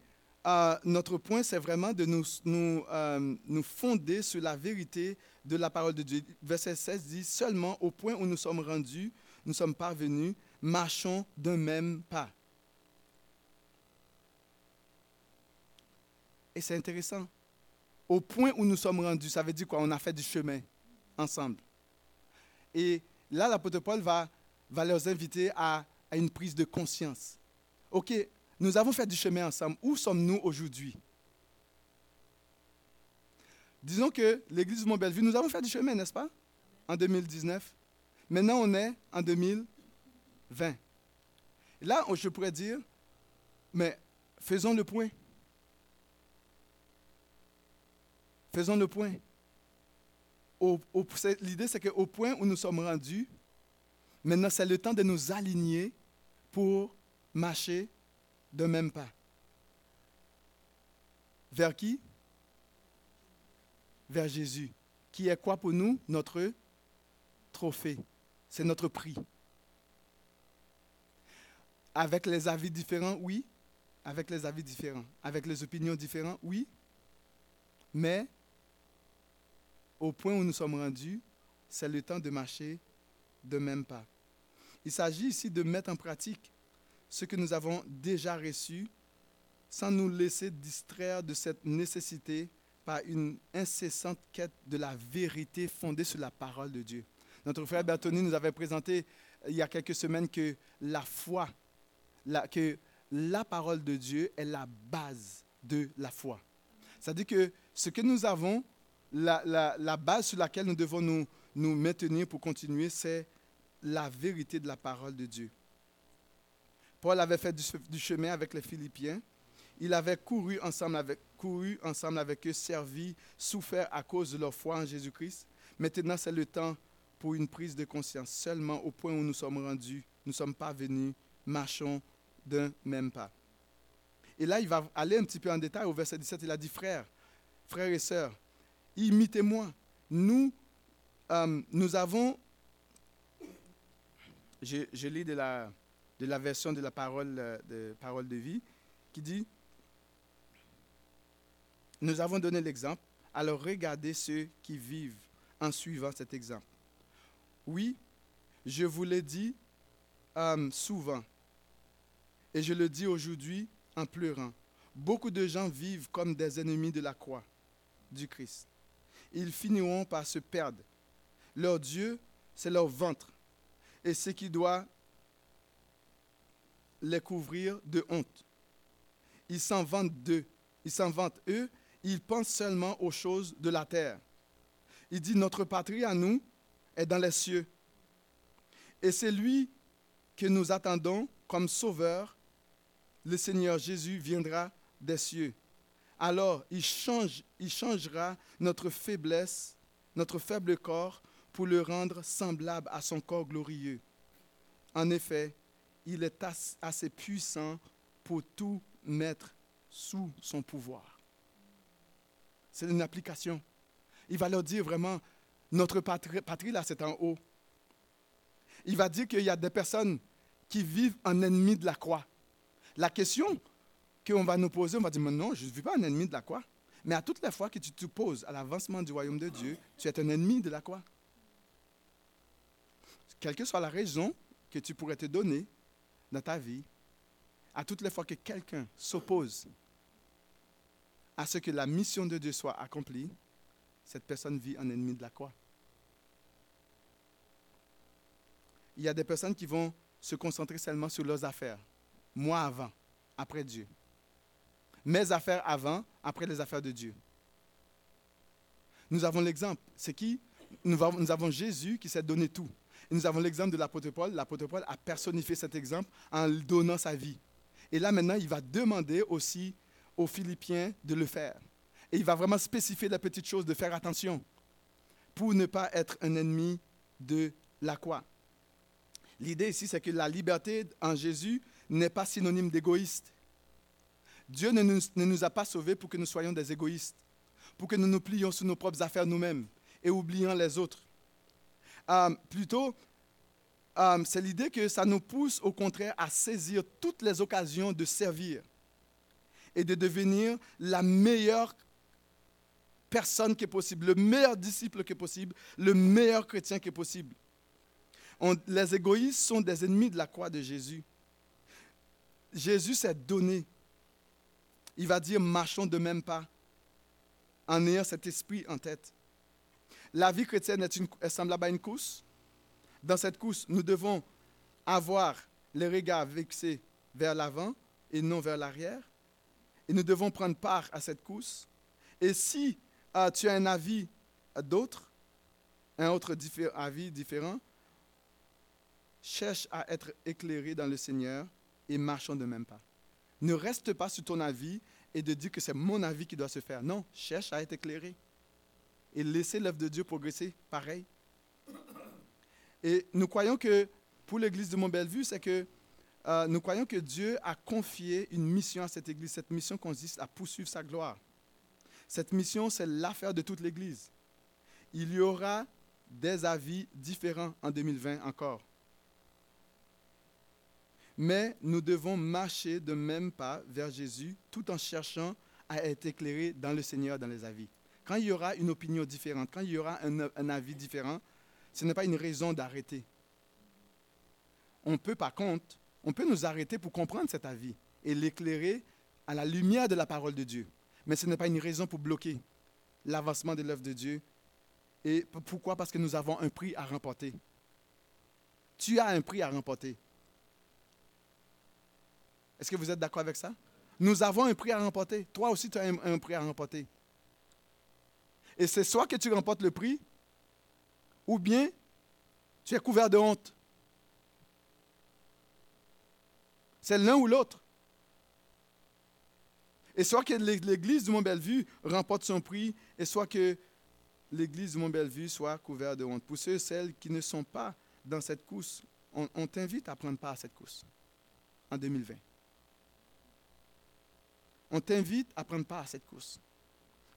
euh, 0.48 0.76
notre 0.84 1.18
point, 1.18 1.44
c'est 1.44 1.60
vraiment 1.60 1.94
de 1.94 2.06
nous, 2.06 2.24
nous, 2.46 2.84
euh, 2.90 3.36
nous 3.46 3.62
fonder 3.62 4.24
sur 4.24 4.42
la 4.42 4.56
vérité 4.56 5.18
de 5.46 5.56
la 5.56 5.70
parole 5.70 5.94
de 5.94 6.02
Dieu. 6.02 6.24
Verset 6.42 6.76
16 6.76 7.04
dit, 7.06 7.24
seulement 7.24 7.78
au 7.82 7.92
point 7.92 8.16
où 8.16 8.26
nous 8.26 8.38
sommes 8.38 8.60
rendus, 8.60 9.14
nous 9.46 9.54
sommes 9.54 9.76
parvenus, 9.76 10.34
marchons 10.62 11.26
d'un 11.38 11.58
même 11.58 12.02
pas. 12.04 12.30
Et 16.56 16.62
c'est 16.62 16.76
intéressant. 16.76 17.28
Au 18.10 18.20
point 18.20 18.52
où 18.58 18.66
nous 18.66 18.76
sommes 18.76 19.00
rendus, 19.00 19.30
ça 19.30 19.44
veut 19.44 19.54
dire 19.54 19.68
quoi? 19.68 19.80
On 19.80 19.92
a 19.92 20.00
fait 20.00 20.12
du 20.12 20.24
chemin 20.24 20.60
ensemble. 21.18 21.58
Et 22.74 23.02
là, 23.30 23.48
l'apôtre 23.48 23.80
Paul 23.80 24.02
va, 24.02 24.30
leur 24.70 25.08
inviter 25.08 25.52
à, 25.56 25.86
à 26.10 26.18
une 26.18 26.30
prise 26.30 26.56
de 26.56 26.64
conscience. 26.64 27.38
OK, 27.90 28.14
nous 28.60 28.78
avons 28.78 28.92
fait 28.92 29.06
du 29.06 29.16
chemin 29.16 29.48
ensemble. 29.48 29.76
Où 29.82 29.96
sommes-nous 29.96 30.40
aujourd'hui? 30.44 30.96
Disons 33.82 34.12
que 34.12 34.44
l'Église 34.50 34.84
de 34.84 34.90
Montbellevue, 34.90 35.24
nous 35.24 35.36
avons 35.36 35.50
fait 35.50 35.62
du 35.62 35.70
chemin, 35.70 35.96
n'est-ce 35.96 36.14
pas? 36.14 36.30
En 36.88 36.96
2019. 36.96 37.74
Maintenant, 38.30 38.62
on 38.62 38.74
est 38.74 38.94
en 39.12 39.22
2020. 39.22 40.76
Là, 41.82 42.06
je 42.14 42.30
pourrais 42.30 42.52
dire, 42.52 42.78
mais 43.74 43.98
faisons 44.40 44.74
le 44.74 44.84
point. 44.84 45.10
Faisons 48.54 48.76
le 48.76 48.88
point. 48.88 49.14
L'idée, 51.42 51.68
c'est 51.68 51.80
qu'au 51.80 52.06
point 52.06 52.36
où 52.40 52.46
nous 52.46 52.56
sommes 52.56 52.80
rendus, 52.80 53.28
maintenant, 54.24 54.50
c'est 54.50 54.66
le 54.66 54.78
temps 54.78 54.94
de 54.94 55.02
nous 55.02 55.32
aligner 55.32 55.92
pour 56.52 56.96
marcher 57.34 57.90
de 58.54 58.66
même 58.66 58.92
pas. 58.92 59.08
Vers 61.52 61.76
qui? 61.76 62.00
Vers 64.10 64.28
Jésus. 64.28 64.72
Qui 65.12 65.30
est 65.30 65.42
quoi 65.42 65.58
pour 65.58 65.74
nous? 65.74 66.00
Notre 66.08 66.54
trophée. 67.52 67.98
C'est 68.50 68.64
notre 68.64 68.88
prix. 68.88 69.16
Avec 71.94 72.26
les 72.26 72.48
avis 72.48 72.70
différents, 72.70 73.18
oui. 73.22 73.44
Avec 74.06 74.30
les 74.30 74.46
avis 74.46 74.64
différents. 74.64 75.06
Avec 75.24 75.46
les 75.46 75.64
opinions 75.64 75.96
différentes, 75.96 76.40
oui. 76.44 76.68
Mais 77.94 78.28
au 80.02 80.12
point 80.12 80.34
où 80.34 80.44
nous 80.44 80.52
sommes 80.52 80.76
rendus, 80.76 81.22
c'est 81.70 81.88
le 81.88 82.02
temps 82.02 82.20
de 82.20 82.30
marcher 82.30 82.80
de 83.44 83.58
même 83.60 83.86
pas. 83.86 84.06
Il 84.84 84.92
s'agit 84.92 85.28
ici 85.28 85.50
de 85.50 85.62
mettre 85.64 85.92
en 85.92 85.96
pratique 85.96 86.52
ce 87.08 87.26
que 87.26 87.36
nous 87.36 87.54
avons 87.54 87.84
déjà 87.88 88.36
reçu 88.36 88.90
sans 89.70 89.92
nous 89.92 90.10
laisser 90.10 90.50
distraire 90.50 91.22
de 91.22 91.34
cette 91.34 91.64
nécessité 91.64 92.50
par 92.84 93.00
une 93.06 93.38
incessante 93.54 94.18
quête 94.34 94.52
de 94.66 94.78
la 94.78 94.96
vérité 94.96 95.68
fondée 95.68 96.04
sur 96.04 96.20
la 96.20 96.32
parole 96.32 96.72
de 96.72 96.82
Dieu. 96.82 97.06
Notre 97.46 97.64
frère 97.66 97.84
Bertoni 97.84 98.24
nous 98.24 98.34
avait 98.34 98.52
présenté 98.52 99.06
il 99.48 99.56
y 99.56 99.62
a 99.62 99.68
quelques 99.68 99.96
semaines 99.96 100.28
que 100.28 100.56
la 100.82 101.02
foi, 101.02 101.48
que 102.50 102.78
la 103.12 103.46
parole 103.46 103.84
de 103.84 103.96
Dieu 103.96 104.32
est 104.36 104.46
la 104.46 104.66
base 104.66 105.46
de 105.62 105.90
la 105.98 106.10
foi. 106.10 106.42
C'est-à-dire 107.00 107.26
que 107.26 107.54
ce 107.74 107.90
que 107.90 108.02
nous 108.02 108.26
avons 108.26 108.64
la, 109.12 109.98
base 109.98 110.28
sur 110.28 110.38
laquelle 110.38 110.66
nous 110.66 110.76
devons 110.76 111.02
nous, 111.02 111.28
nous 111.56 111.76
maintenir 111.76 112.28
pour 112.28 112.40
continuer, 112.40 112.90
c'est 112.90 113.28
la 113.84 114.10
vérité 114.10 114.60
de 114.60 114.68
la 114.68 114.78
parole 114.78 115.16
de 115.16 115.26
Dieu. 115.26 115.50
Paul 117.00 117.20
avait 117.20 117.38
fait 117.38 117.54
du, 117.90 118.00
chemin 118.00 118.32
avec 118.32 118.54
les 118.54 118.62
Philippiens. 118.62 119.22
Il 119.80 119.94
avait 119.94 120.18
couru 120.18 120.60
ensemble 120.62 120.98
avec, 120.98 121.20
couru 121.36 121.80
ensemble 121.84 122.20
avec 122.20 122.46
eux, 122.46 122.54
servi, 122.54 123.16
souffert 123.38 123.88
à 123.92 124.04
cause 124.04 124.34
de 124.34 124.38
leur 124.38 124.54
foi 124.54 124.78
en 124.78 124.86
Jésus-Christ. 124.86 125.48
Maintenant, 125.80 126.16
c'est 126.16 126.32
le 126.32 126.46
temps 126.46 126.78
pour 127.18 127.34
une 127.34 127.48
prise 127.48 127.76
de 127.76 127.86
conscience. 127.86 128.30
Seulement 128.30 128.84
au 128.84 128.92
point 128.92 129.12
où 129.12 129.24
nous 129.24 129.34
sommes 129.34 129.58
rendus, 129.58 130.06
nous 130.26 130.30
ne 130.30 130.36
sommes 130.36 130.54
pas 130.54 130.74
venus, 130.74 131.16
marchons 131.46 132.02
d'un 132.46 132.72
même 132.86 133.10
pas. 133.10 133.32
Et 134.38 134.46
là, 134.46 134.60
il 134.60 134.68
va 134.68 134.90
aller 134.94 135.18
un 135.18 135.24
petit 135.24 135.40
peu 135.40 135.52
en 135.52 135.58
détail 135.58 135.86
au 135.86 135.94
verset 135.94 136.20
17. 136.20 136.42
Il 136.44 136.52
a 136.52 136.58
dit, 136.58 136.70
frères, 136.70 137.06
frères 137.68 137.92
et 137.92 138.00
sœurs, 138.00 138.36
imitez-moi. 138.96 139.74
Nous, 140.10 140.54
euh, 141.32 141.62
nous 141.72 141.96
avons, 141.96 142.38
je, 144.62 145.08
lis 145.08 145.24
de 145.24 145.34
la, 145.34 145.72
version 146.40 146.74
de 146.74 146.82
la 146.82 146.92
parole 146.92 147.36
euh, 147.40 147.58
de, 147.70 147.96
parole 148.00 148.28
de 148.28 148.36
vie, 148.36 148.62
qui 149.14 149.22
dit, 149.22 149.48
nous 152.02 152.20
avons 152.20 152.40
donné 152.40 152.62
l'exemple, 152.62 153.02
alors 153.34 153.62
regardez 153.64 154.14
ceux 154.14 154.50
qui 154.62 154.78
vivent 154.78 155.16
en 155.60 155.72
suivant 155.72 156.12
cet 156.12 156.34
exemple. 156.34 156.66
Oui, 157.66 157.96
je 158.66 158.86
vous 158.86 159.04
l'ai 159.04 159.22
dit 159.22 159.56
euh, 160.36 160.70
souvent, 160.72 161.24
et 162.54 162.62
je 162.62 162.74
le 162.74 162.90
dis 162.90 163.08
aujourd'hui 163.08 163.70
en 163.96 164.06
pleurant. 164.06 164.52
Beaucoup 164.94 165.32
de 165.32 165.48
gens 165.48 165.70
vivent 165.70 166.10
comme 166.12 166.36
des 166.36 166.60
ennemis 166.60 166.92
de 166.92 167.00
la 167.00 167.14
croix 167.14 167.44
du 168.12 168.28
Christ 168.28 168.71
ils 169.34 169.52
finiront 169.52 170.06
par 170.06 170.26
se 170.26 170.40
perdre. 170.40 170.84
Leur 171.56 171.80
Dieu, 171.80 172.20
c'est 172.56 172.70
leur 172.70 172.88
ventre. 172.88 173.32
Et 174.04 174.14
ce 174.14 174.30
qui 174.30 174.50
doit 174.50 174.86
les 177.02 177.20
couvrir 177.20 177.80
de 177.86 178.06
honte. 178.10 178.46
Ils 179.50 179.60
s'en 179.60 179.84
vantent 179.84 180.14
d'eux. 180.24 180.46
Ils 180.86 180.92
s'en 180.92 181.10
vantent 181.10 181.40
eux. 181.48 181.70
Ils 182.04 182.22
pensent 182.22 182.50
seulement 182.50 183.02
aux 183.02 183.12
choses 183.12 183.56
de 183.58 183.70
la 183.70 183.86
terre. 183.86 184.20
Il 185.10 185.20
dit, 185.20 185.36
notre 185.36 185.64
patrie 185.66 186.06
à 186.06 186.14
nous 186.14 186.42
est 186.96 187.06
dans 187.06 187.18
les 187.18 187.32
cieux. 187.32 187.68
Et 189.02 189.12
c'est 189.12 189.32
lui 189.32 189.70
que 190.36 190.46
nous 190.46 190.72
attendons 190.72 191.28
comme 191.48 191.68
sauveur. 191.68 192.38
Le 193.26 193.38
Seigneur 193.38 193.78
Jésus 193.78 194.18
viendra 194.18 194.72
des 195.00 195.18
cieux 195.18 195.54
alors 196.22 196.64
il, 196.70 196.86
change, 196.86 197.44
il 197.60 197.72
changera 197.72 198.38
notre 198.60 198.92
faiblesse, 198.92 199.76
notre 200.16 200.38
faible 200.38 200.78
corps, 200.78 201.22
pour 201.52 201.66
le 201.66 201.82
rendre 201.82 202.24
semblable 202.24 202.88
à 202.92 203.02
son 203.02 203.20
corps 203.20 203.46
glorieux. 203.46 204.00
En 204.94 205.10
effet, 205.10 205.56
il 206.06 206.24
est 206.24 206.46
assez 206.80 207.10
puissant 207.10 207.80
pour 208.24 208.44
tout 208.56 208.82
mettre 209.04 209.54
sous 209.90 210.32
son 210.42 210.62
pouvoir. 210.62 211.20
C'est 212.72 212.86
une 212.88 213.02
application. 213.02 213.60
Il 214.30 214.38
va 214.38 214.48
leur 214.48 214.64
dire 214.64 214.84
vraiment, 214.84 215.20
notre 215.72 216.02
patrie, 216.02 216.42
patrie 216.42 216.72
là, 216.72 216.84
c'est 216.84 217.02
en 217.02 217.18
haut. 217.20 217.38
Il 218.86 218.96
va 218.96 219.10
dire 219.10 219.28
qu'il 219.28 219.42
y 219.42 219.50
a 219.50 219.56
des 219.56 219.72
personnes 219.72 220.20
qui 220.70 220.84
vivent 220.84 221.18
en 221.26 221.42
ennemi 221.42 221.76
de 221.76 221.86
la 221.86 221.96
croix. 221.96 222.26
La 222.96 223.10
question, 223.10 223.60
qu'on 224.26 224.44
va 224.44 224.58
nous 224.58 224.70
poser, 224.70 224.98
on 224.98 225.02
va 225.02 225.10
dire, 225.10 225.22
mais 225.22 225.32
non, 225.32 225.54
je 225.54 225.66
ne 225.66 225.72
suis 225.72 225.82
pas 225.82 225.96
un 225.98 226.04
ennemi 226.04 226.28
de 226.28 226.34
la 226.34 226.42
croix. 226.42 226.64
Mais 227.04 227.16
à 227.16 227.22
toutes 227.22 227.42
les 227.42 227.52
fois 227.52 227.70
que 227.70 227.80
tu 227.80 227.92
te 227.92 228.06
poses 228.06 228.44
à 228.46 228.52
l'avancement 228.52 229.02
du 229.02 229.12
royaume 229.12 229.40
de 229.40 229.50
Dieu, 229.50 229.78
tu 229.98 230.08
es 230.08 230.20
un 230.20 230.30
ennemi 230.30 230.62
de 230.62 230.70
la 230.70 230.82
croix. 230.82 231.02
Quelle 233.40 233.56
que 233.56 233.66
soit 233.66 233.80
la 233.80 233.90
raison 233.90 234.36
que 234.70 234.80
tu 234.80 234.94
pourrais 234.94 235.16
te 235.16 235.26
donner 235.26 235.66
dans 236.32 236.42
ta 236.42 236.60
vie, 236.60 236.84
à 237.74 237.84
toutes 237.84 238.02
les 238.02 238.12
fois 238.12 238.24
que 238.24 238.36
quelqu'un 238.36 238.88
s'oppose 238.96 239.68
à 241.36 241.46
ce 241.46 241.58
que 241.58 241.72
la 241.72 241.88
mission 241.88 242.26
de 242.26 242.38
Dieu 242.38 242.52
soit 242.52 242.80
accomplie, 242.80 243.30
cette 244.06 244.24
personne 244.26 244.60
vit 244.60 244.78
un 244.78 244.90
ennemi 244.90 245.16
de 245.16 245.22
la 245.22 245.30
croix. 245.30 245.54
Il 248.96 249.04
y 249.04 249.08
a 249.08 249.14
des 249.14 249.24
personnes 249.24 249.56
qui 249.56 249.66
vont 249.66 249.92
se 250.20 250.36
concentrer 250.36 250.78
seulement 250.78 251.10
sur 251.10 251.24
leurs 251.24 251.44
affaires, 251.44 251.80
moi 252.36 252.62
avant, 252.62 252.92
après 253.38 253.64
Dieu 253.64 253.88
mes 255.06 255.32
affaires 255.32 255.62
avant, 255.66 256.04
après 256.24 256.46
les 256.46 256.60
affaires 256.60 256.82
de 256.82 256.92
Dieu. 256.92 257.14
Nous 259.10 259.26
avons 259.26 259.42
l'exemple. 259.42 259.82
C'est 259.96 260.14
qui? 260.14 260.40
Nous 260.84 261.02
avons, 261.04 261.52
Jésus 261.52 262.00
qui 262.00 262.08
s'est 262.08 262.24
donné 262.24 262.48
tout. 262.48 262.70
Et 263.10 263.16
nous 263.16 263.26
avons 263.26 263.40
l'exemple 263.42 263.72
de 263.72 263.78
l'apôtre 263.78 264.10
Paul. 264.10 264.32
L'apôtre 264.32 264.68
Paul 264.68 264.84
a 264.88 264.96
personnifié 264.96 265.56
cet 265.56 265.76
exemple 265.76 266.10
en 266.32 266.48
donnant 266.50 266.98
sa 266.98 267.16
vie. 267.16 267.38
Et 267.92 268.00
là 268.00 268.12
maintenant, 268.12 268.36
il 268.36 268.48
va 268.48 268.62
demander 268.62 269.22
aussi 269.24 269.76
aux 270.16 270.28
Philippiens 270.28 270.94
de 271.04 271.14
le 271.14 271.26
faire. 271.26 271.60
Et 272.12 272.18
il 272.18 272.24
va 272.24 272.36
vraiment 272.36 272.58
spécifier 272.58 273.10
la 273.10 273.20
petite 273.20 273.46
chose, 273.46 273.66
de 273.66 273.74
faire 273.74 273.94
attention 273.94 274.44
pour 275.36 275.54
ne 275.54 275.66
pas 275.66 275.90
être 275.94 276.18
un 276.22 276.36
ennemi 276.36 276.80
de 277.20 277.54
la 277.82 277.96
croix. 277.96 278.24
L'idée 279.40 279.70
ici, 279.70 279.88
c'est 279.88 280.02
que 280.02 280.12
la 280.12 280.30
liberté 280.30 280.88
en 281.02 281.16
Jésus 281.16 281.62
n'est 281.90 282.10
pas 282.10 282.26
synonyme 282.26 282.70
d'égoïste. 282.70 283.34
Dieu 284.52 284.72
ne 284.72 284.82
nous, 285.26 285.44
a 285.44 285.50
pas 285.50 285.64
sauvés 285.64 285.96
pour 285.96 286.10
que 286.10 286.18
nous 286.18 286.26
soyons 286.26 286.52
des 286.52 286.72
égoïstes, 286.72 287.16
pour 287.78 287.88
que 287.88 287.96
nous 287.96 288.08
nous 288.08 288.20
plions 288.20 288.52
sur 288.52 288.66
nos 288.66 288.76
propres 288.76 289.02
affaires 289.02 289.26
nous-mêmes 289.26 289.66
et 290.04 290.10
oublions 290.10 290.54
les 290.54 290.78
autres. 290.78 291.02
Euh, 292.10 292.36
plutôt, 292.50 292.94
euh, 293.98 294.22
c'est 294.26 294.42
l'idée 294.42 294.70
que 294.70 294.90
ça 294.90 295.06
nous 295.06 295.22
pousse 295.22 295.62
au 295.62 295.72
contraire 295.72 296.14
à 296.18 296.30
saisir 296.30 296.84
toutes 297.00 297.22
les 297.22 297.40
occasions 297.40 297.94
de 297.94 298.04
servir 298.04 298.62
et 299.74 299.86
de 299.86 299.96
devenir 299.96 300.58
la 300.80 301.02
meilleure 301.02 301.74
personne 303.10 303.56
qui 303.56 303.64
est 303.64 303.68
possible, 303.68 304.08
le 304.08 304.16
meilleur 304.16 304.58
disciple 304.58 305.04
qui 305.06 305.14
est 305.14 305.16
possible, 305.16 305.56
le 305.78 305.94
meilleur 305.94 306.46
chrétien 306.46 306.78
qui 306.78 306.90
est 306.90 306.94
possible. 306.94 307.34
Les 308.68 308.96
égoïstes 308.96 309.40
sont 309.40 309.62
des 309.62 309.86
ennemis 309.86 310.10
de 310.10 310.18
la 310.18 310.28
croix 310.28 310.50
de 310.50 310.62
Jésus. 310.62 311.04
Jésus 312.52 312.96
s'est 312.96 313.14
donné. 313.14 313.66
Il 315.02 315.08
va 315.08 315.20
dire 315.20 315.40
marchons 315.40 315.88
de 315.88 315.98
même 315.98 316.22
pas, 316.22 316.48
en 317.68 317.88
ayant 317.88 318.04
cet 318.04 318.28
esprit 318.28 318.64
en 318.68 318.78
tête. 318.78 319.12
La 320.14 320.32
vie 320.32 320.46
chrétienne 320.46 320.84
est, 320.84 320.96
une- 320.96 321.08
semblable 321.28 321.64
à 321.64 321.70
une 321.70 321.80
course. 321.80 322.24
Dans 323.02 323.18
cette 323.18 323.40
course, 323.40 323.66
nous 323.68 323.82
devons 323.82 324.22
avoir 324.86 325.36
les 325.74 325.88
regards 325.88 326.30
fixés 326.30 326.80
vers 327.16 327.34
l'avant 327.34 327.74
et 328.12 328.22
non 328.22 328.42
vers 328.42 328.58
l'arrière. 328.58 329.02
Et 329.88 329.94
nous 329.94 330.04
devons 330.04 330.30
prendre 330.30 330.56
part 330.56 330.88
à 330.92 331.02
cette 331.02 331.24
course. 331.24 331.68
Et 332.20 332.36
si 332.36 332.78
euh, 333.16 333.32
tu 333.32 333.50
as 333.50 333.56
un 333.56 333.66
avis 333.66 334.08
d'autre, 334.64 335.12
un 335.98 336.12
autre 336.12 336.38
avis 336.76 337.10
différent, 337.10 337.60
cherche 339.20 339.68
à 339.72 339.92
être 339.92 340.14
éclairé 340.28 340.76
dans 340.76 340.86
le 340.86 340.96
Seigneur 340.96 341.48
et 341.90 341.98
marchons 341.98 342.36
de 342.36 342.46
même 342.46 342.68
pas. 342.68 342.80
Ne 343.42 343.54
reste 343.54 343.94
pas 343.94 344.10
sur 344.10 344.24
ton 344.24 344.40
avis 344.40 344.80
et 345.14 345.22
de 345.22 345.34
dire 345.34 345.52
que 345.52 345.60
c'est 345.60 345.74
mon 345.74 346.04
avis 346.04 346.26
qui 346.26 346.36
doit 346.36 346.50
se 346.50 346.60
faire. 346.60 346.84
Non, 346.84 347.04
cherche 347.14 347.52
à 347.52 347.62
être 347.62 347.74
éclairé 347.74 348.16
et 349.14 349.24
laisser 349.24 349.60
l'œuvre 349.60 349.78
de 349.78 349.88
Dieu 349.88 350.04
progresser 350.04 350.54
pareil. 350.70 351.06
Et 352.84 353.06
nous 353.14 353.28
croyons 353.28 353.58
que 353.58 353.88
pour 354.26 354.40
l'église 354.40 354.70
de 354.70 354.76
Mont-Bellevue, 354.78 355.24
c'est 355.24 355.40
que 355.40 355.66
euh, 356.28 356.48
nous 356.48 356.62
croyons 356.62 356.86
que 356.86 356.96
Dieu 356.96 357.38
a 357.44 357.56
confié 357.56 358.28
une 358.32 358.46
mission 358.46 358.84
à 358.84 358.88
cette 358.88 359.10
église. 359.10 359.32
Cette 359.32 359.50
mission 359.52 359.78
consiste 359.78 360.20
à 360.20 360.28
poursuivre 360.28 360.70
sa 360.70 360.84
gloire. 360.84 361.18
Cette 362.08 362.32
mission, 362.32 362.70
c'est 362.70 362.86
l'affaire 362.86 363.34
de 363.34 363.42
toute 363.42 363.60
l'église. 363.60 364.12
Il 364.94 365.14
y 365.14 365.20
aura 365.20 365.66
des 366.10 366.46
avis 366.46 366.88
différents 366.94 367.54
en 367.62 367.72
2020 367.72 368.24
encore. 368.24 368.62
Mais 371.18 371.58
nous 371.62 371.82
devons 371.82 372.18
marcher 372.18 372.80
de 372.80 372.94
même 372.94 373.32
pas 373.32 373.62
vers 373.68 373.92
Jésus 373.92 374.36
tout 374.50 374.70
en 374.72 374.78
cherchant 374.78 375.36
à 375.70 375.84
être 375.84 376.06
éclairés 376.06 376.54
dans 376.54 376.74
le 376.74 376.82
Seigneur, 376.82 377.20
dans 377.20 377.28
les 377.28 377.46
avis. 377.46 377.70
Quand 378.04 378.16
il 378.16 378.26
y 378.26 378.32
aura 378.32 378.56
une 378.56 378.70
opinion 378.70 379.06
différente, 379.06 379.50
quand 379.52 379.62
il 379.62 379.70
y 379.72 379.78
aura 379.78 380.00
un, 380.04 380.50
avis 380.50 380.76
différent, 380.76 381.22
ce 381.72 381.86
n'est 381.86 381.94
pas 381.94 382.06
une 382.06 382.16
raison 382.16 382.52
d'arrêter. 382.52 383.06
On 384.84 384.98
peut 384.98 385.16
par 385.16 385.34
contre, 385.34 385.78
on 386.04 386.12
peut 386.12 386.28
nous 386.28 386.46
arrêter 386.46 386.78
pour 386.78 386.92
comprendre 386.92 387.30
cet 387.30 387.46
avis 387.46 387.76
et 388.04 388.16
l'éclairer 388.16 388.84
à 389.28 389.36
la 389.36 389.46
lumière 389.46 389.88
de 389.88 389.96
la 389.96 390.06
parole 390.06 390.34
de 390.34 390.44
Dieu. 390.44 390.68
Mais 391.06 391.16
ce 391.16 391.26
n'est 391.28 391.38
pas 391.38 391.48
une 391.48 391.60
raison 391.60 391.88
pour 391.88 392.00
bloquer 392.00 392.42
l'avancement 393.06 393.56
de 393.56 393.62
l'œuvre 393.62 393.82
de 393.82 393.94
Dieu. 393.94 394.22
Et 395.04 395.26
pourquoi? 395.46 395.76
Parce 395.76 395.92
que 395.92 395.98
nous 395.98 396.16
avons 396.16 396.40
un 396.40 396.50
prix 396.50 396.76
à 396.76 396.86
remporter. 396.86 397.34
Tu 398.78 399.00
as 399.00 399.08
un 399.08 399.22
prix 399.22 399.42
à 399.42 399.50
remporter. 399.50 399.98
Est-ce 402.62 402.70
que 402.70 402.76
vous 402.76 402.92
êtes 402.92 403.00
d'accord 403.00 403.22
avec 403.22 403.36
ça? 403.36 403.54
Nous 404.00 404.22
avons 404.22 404.46
un 404.46 404.54
prix 404.54 404.72
à 404.72 404.78
remporter. 404.80 405.26
Toi 405.34 405.50
aussi, 405.50 405.68
tu 405.70 405.80
as 405.80 405.84
un, 405.84 406.20
prix 406.20 406.36
à 406.36 406.42
remporter. 406.42 406.88
Et 408.56 408.68
c'est 408.68 408.84
soit 408.84 409.08
que 409.08 409.16
tu 409.16 409.34
remportes 409.34 409.64
le 409.64 409.72
prix, 409.72 410.00
ou 411.26 411.40
bien 411.40 411.70
tu 412.64 412.76
es 412.76 412.80
couvert 412.80 413.10
de 413.10 413.18
honte. 413.18 413.54
C'est 416.82 417.00
l'un 417.00 417.16
ou 417.16 417.26
l'autre. 417.26 417.60
Et 419.96 420.04
soit 420.04 420.24
que 420.24 420.34
l'É- 420.36 420.60
l'Église 420.60 421.04
du 421.06 421.12
Mont-Bellevue 421.12 421.66
remporte 421.84 422.24
son 422.24 422.40
prix, 422.42 422.76
et 422.98 423.06
soit 423.06 423.28
que 423.28 423.58
l'Église 424.32 424.74
du 424.74 424.78
Mont-Bellevue 424.78 425.30
soit 425.30 425.58
couverte 425.58 425.98
de 425.98 426.04
honte. 426.06 426.24
Pour 426.24 426.38
ceux 426.38 426.54
et 426.54 426.60
celles 426.60 426.94
qui 426.96 427.10
ne 427.10 427.22
sont 427.22 427.44
pas 427.44 427.76
dans 428.06 428.22
cette 428.22 428.46
course, 428.46 428.84
on, 429.14 429.28
on 429.34 429.48
t'invite 429.48 429.90
à 429.90 429.96
prendre 429.96 430.18
part 430.18 430.32
à 430.34 430.36
cette 430.36 430.54
course 430.54 430.86
en 431.70 431.78
2020. 431.78 432.16
On 434.72 434.80
t'invite 434.80 435.30
à 435.36 435.44
prendre 435.44 435.66
part 435.66 435.80
à 435.80 435.86
cette 435.86 436.06
course. 436.06 436.40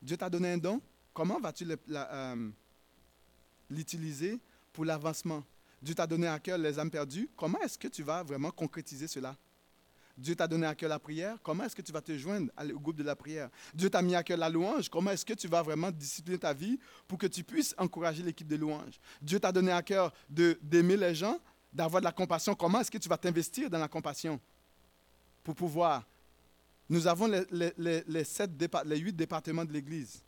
Dieu 0.03 0.17
t'a 0.17 0.29
donné 0.29 0.53
un 0.53 0.59
don. 0.59 0.81
Comment 1.15 1.39
vas-tu 1.39 1.67
euh, 1.91 2.51
l'utiliser 3.71 4.41
pour 4.73 4.85
l'avancement? 4.85 5.45
Dieu 5.81 5.95
t'a 5.95 6.07
donné 6.07 6.27
à 6.27 6.39
cœur 6.41 6.59
les 6.59 6.79
âmes 6.79 6.91
perdues. 6.91 7.31
Comment 7.37 7.61
est-ce 7.61 7.79
que 7.79 7.89
tu 7.89 8.03
vas 8.03 8.23
vraiment 8.23 8.51
concrétiser 8.51 9.07
cela? 9.07 9.37
Dieu 10.17 10.35
t'a 10.35 10.47
donné 10.47 10.67
à 10.67 10.75
cœur 10.75 10.89
la 10.89 10.99
prière. 10.99 11.39
Comment 11.43 11.65
est-ce 11.65 11.77
que 11.77 11.83
tu 11.83 11.93
vas 11.93 12.01
te 12.01 12.17
joindre 12.17 12.51
au 12.75 12.79
groupe 12.79 12.97
de 12.97 13.03
la 13.03 13.17
prière? 13.17 13.51
Dieu 13.73 13.91
t'a 13.91 14.03
mis 14.03 14.15
à 14.15 14.23
cœur 14.23 14.39
la 14.39 14.49
louange. 14.49 14.89
Comment 14.89 15.11
est-ce 15.11 15.25
que 15.25 15.35
tu 15.35 15.49
vas 15.49 15.63
vraiment 15.63 15.91
discipliner 15.91 16.39
ta 16.39 16.53
vie 16.53 16.79
pour 17.07 17.19
que 17.19 17.27
tu 17.27 17.45
puisses 17.45 17.75
encourager 17.79 18.23
l'équipe 18.23 18.47
de 18.47 18.57
louange? 18.57 19.01
Dieu 19.21 19.39
t'a 19.39 19.53
donné 19.53 19.73
à 19.73 19.83
cœur 19.83 20.13
d'aimer 20.29 20.97
les 20.97 21.15
gens, 21.15 21.39
d'avoir 21.73 22.01
de 22.01 22.05
la 22.05 22.13
compassion. 22.13 22.55
Comment 22.55 22.81
est-ce 22.81 22.91
que 22.91 22.99
tu 22.99 23.09
vas 23.09 23.19
t'investir 23.19 23.69
dans 23.69 23.79
la 23.79 23.89
compassion 23.89 24.41
pour 25.43 25.55
pouvoir 25.55 26.05
Nous 26.89 27.07
avons 27.07 27.26
les, 27.26 28.99
huit 28.99 29.12
départements 29.14 29.64
de 29.64 29.72
l'Église. 29.72 30.22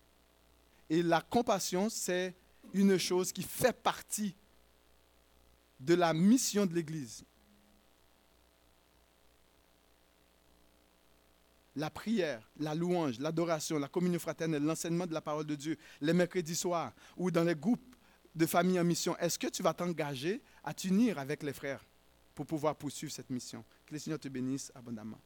Et 0.88 1.02
la 1.02 1.20
compassion, 1.20 1.88
c'est 1.88 2.34
une 2.72 2.96
chose 2.98 3.32
qui 3.32 3.42
fait 3.42 3.72
partie 3.72 4.34
de 5.78 5.94
la 5.94 6.14
mission 6.14 6.64
de 6.64 6.74
l'Église. 6.74 7.24
La 11.74 11.90
prière, 11.90 12.50
la 12.58 12.74
louange, 12.74 13.18
l'adoration, 13.18 13.78
la 13.78 13.88
communion 13.88 14.18
fraternelle, 14.18 14.62
l'enseignement 14.62 15.06
de 15.06 15.12
la 15.12 15.20
parole 15.20 15.44
de 15.44 15.54
Dieu, 15.54 15.76
les 16.00 16.14
mercredis 16.14 16.56
soirs 16.56 16.94
ou 17.18 17.30
dans 17.30 17.44
les 17.44 17.54
groupes 17.54 17.94
de 18.34 18.46
famille 18.46 18.80
en 18.80 18.84
mission, 18.84 19.14
est-ce 19.18 19.38
que 19.38 19.48
tu 19.48 19.62
vas 19.62 19.74
t'engager 19.74 20.40
à 20.64 20.72
t'unir 20.72 21.18
avec 21.18 21.42
les 21.42 21.52
frères 21.52 21.84
pour 22.34 22.46
pouvoir 22.46 22.76
poursuivre 22.76 23.12
cette 23.12 23.28
mission? 23.28 23.62
Que 23.84 23.92
le 23.92 23.98
Seigneur 23.98 24.18
te 24.18 24.28
bénisse 24.28 24.72
abondamment. 24.74 25.20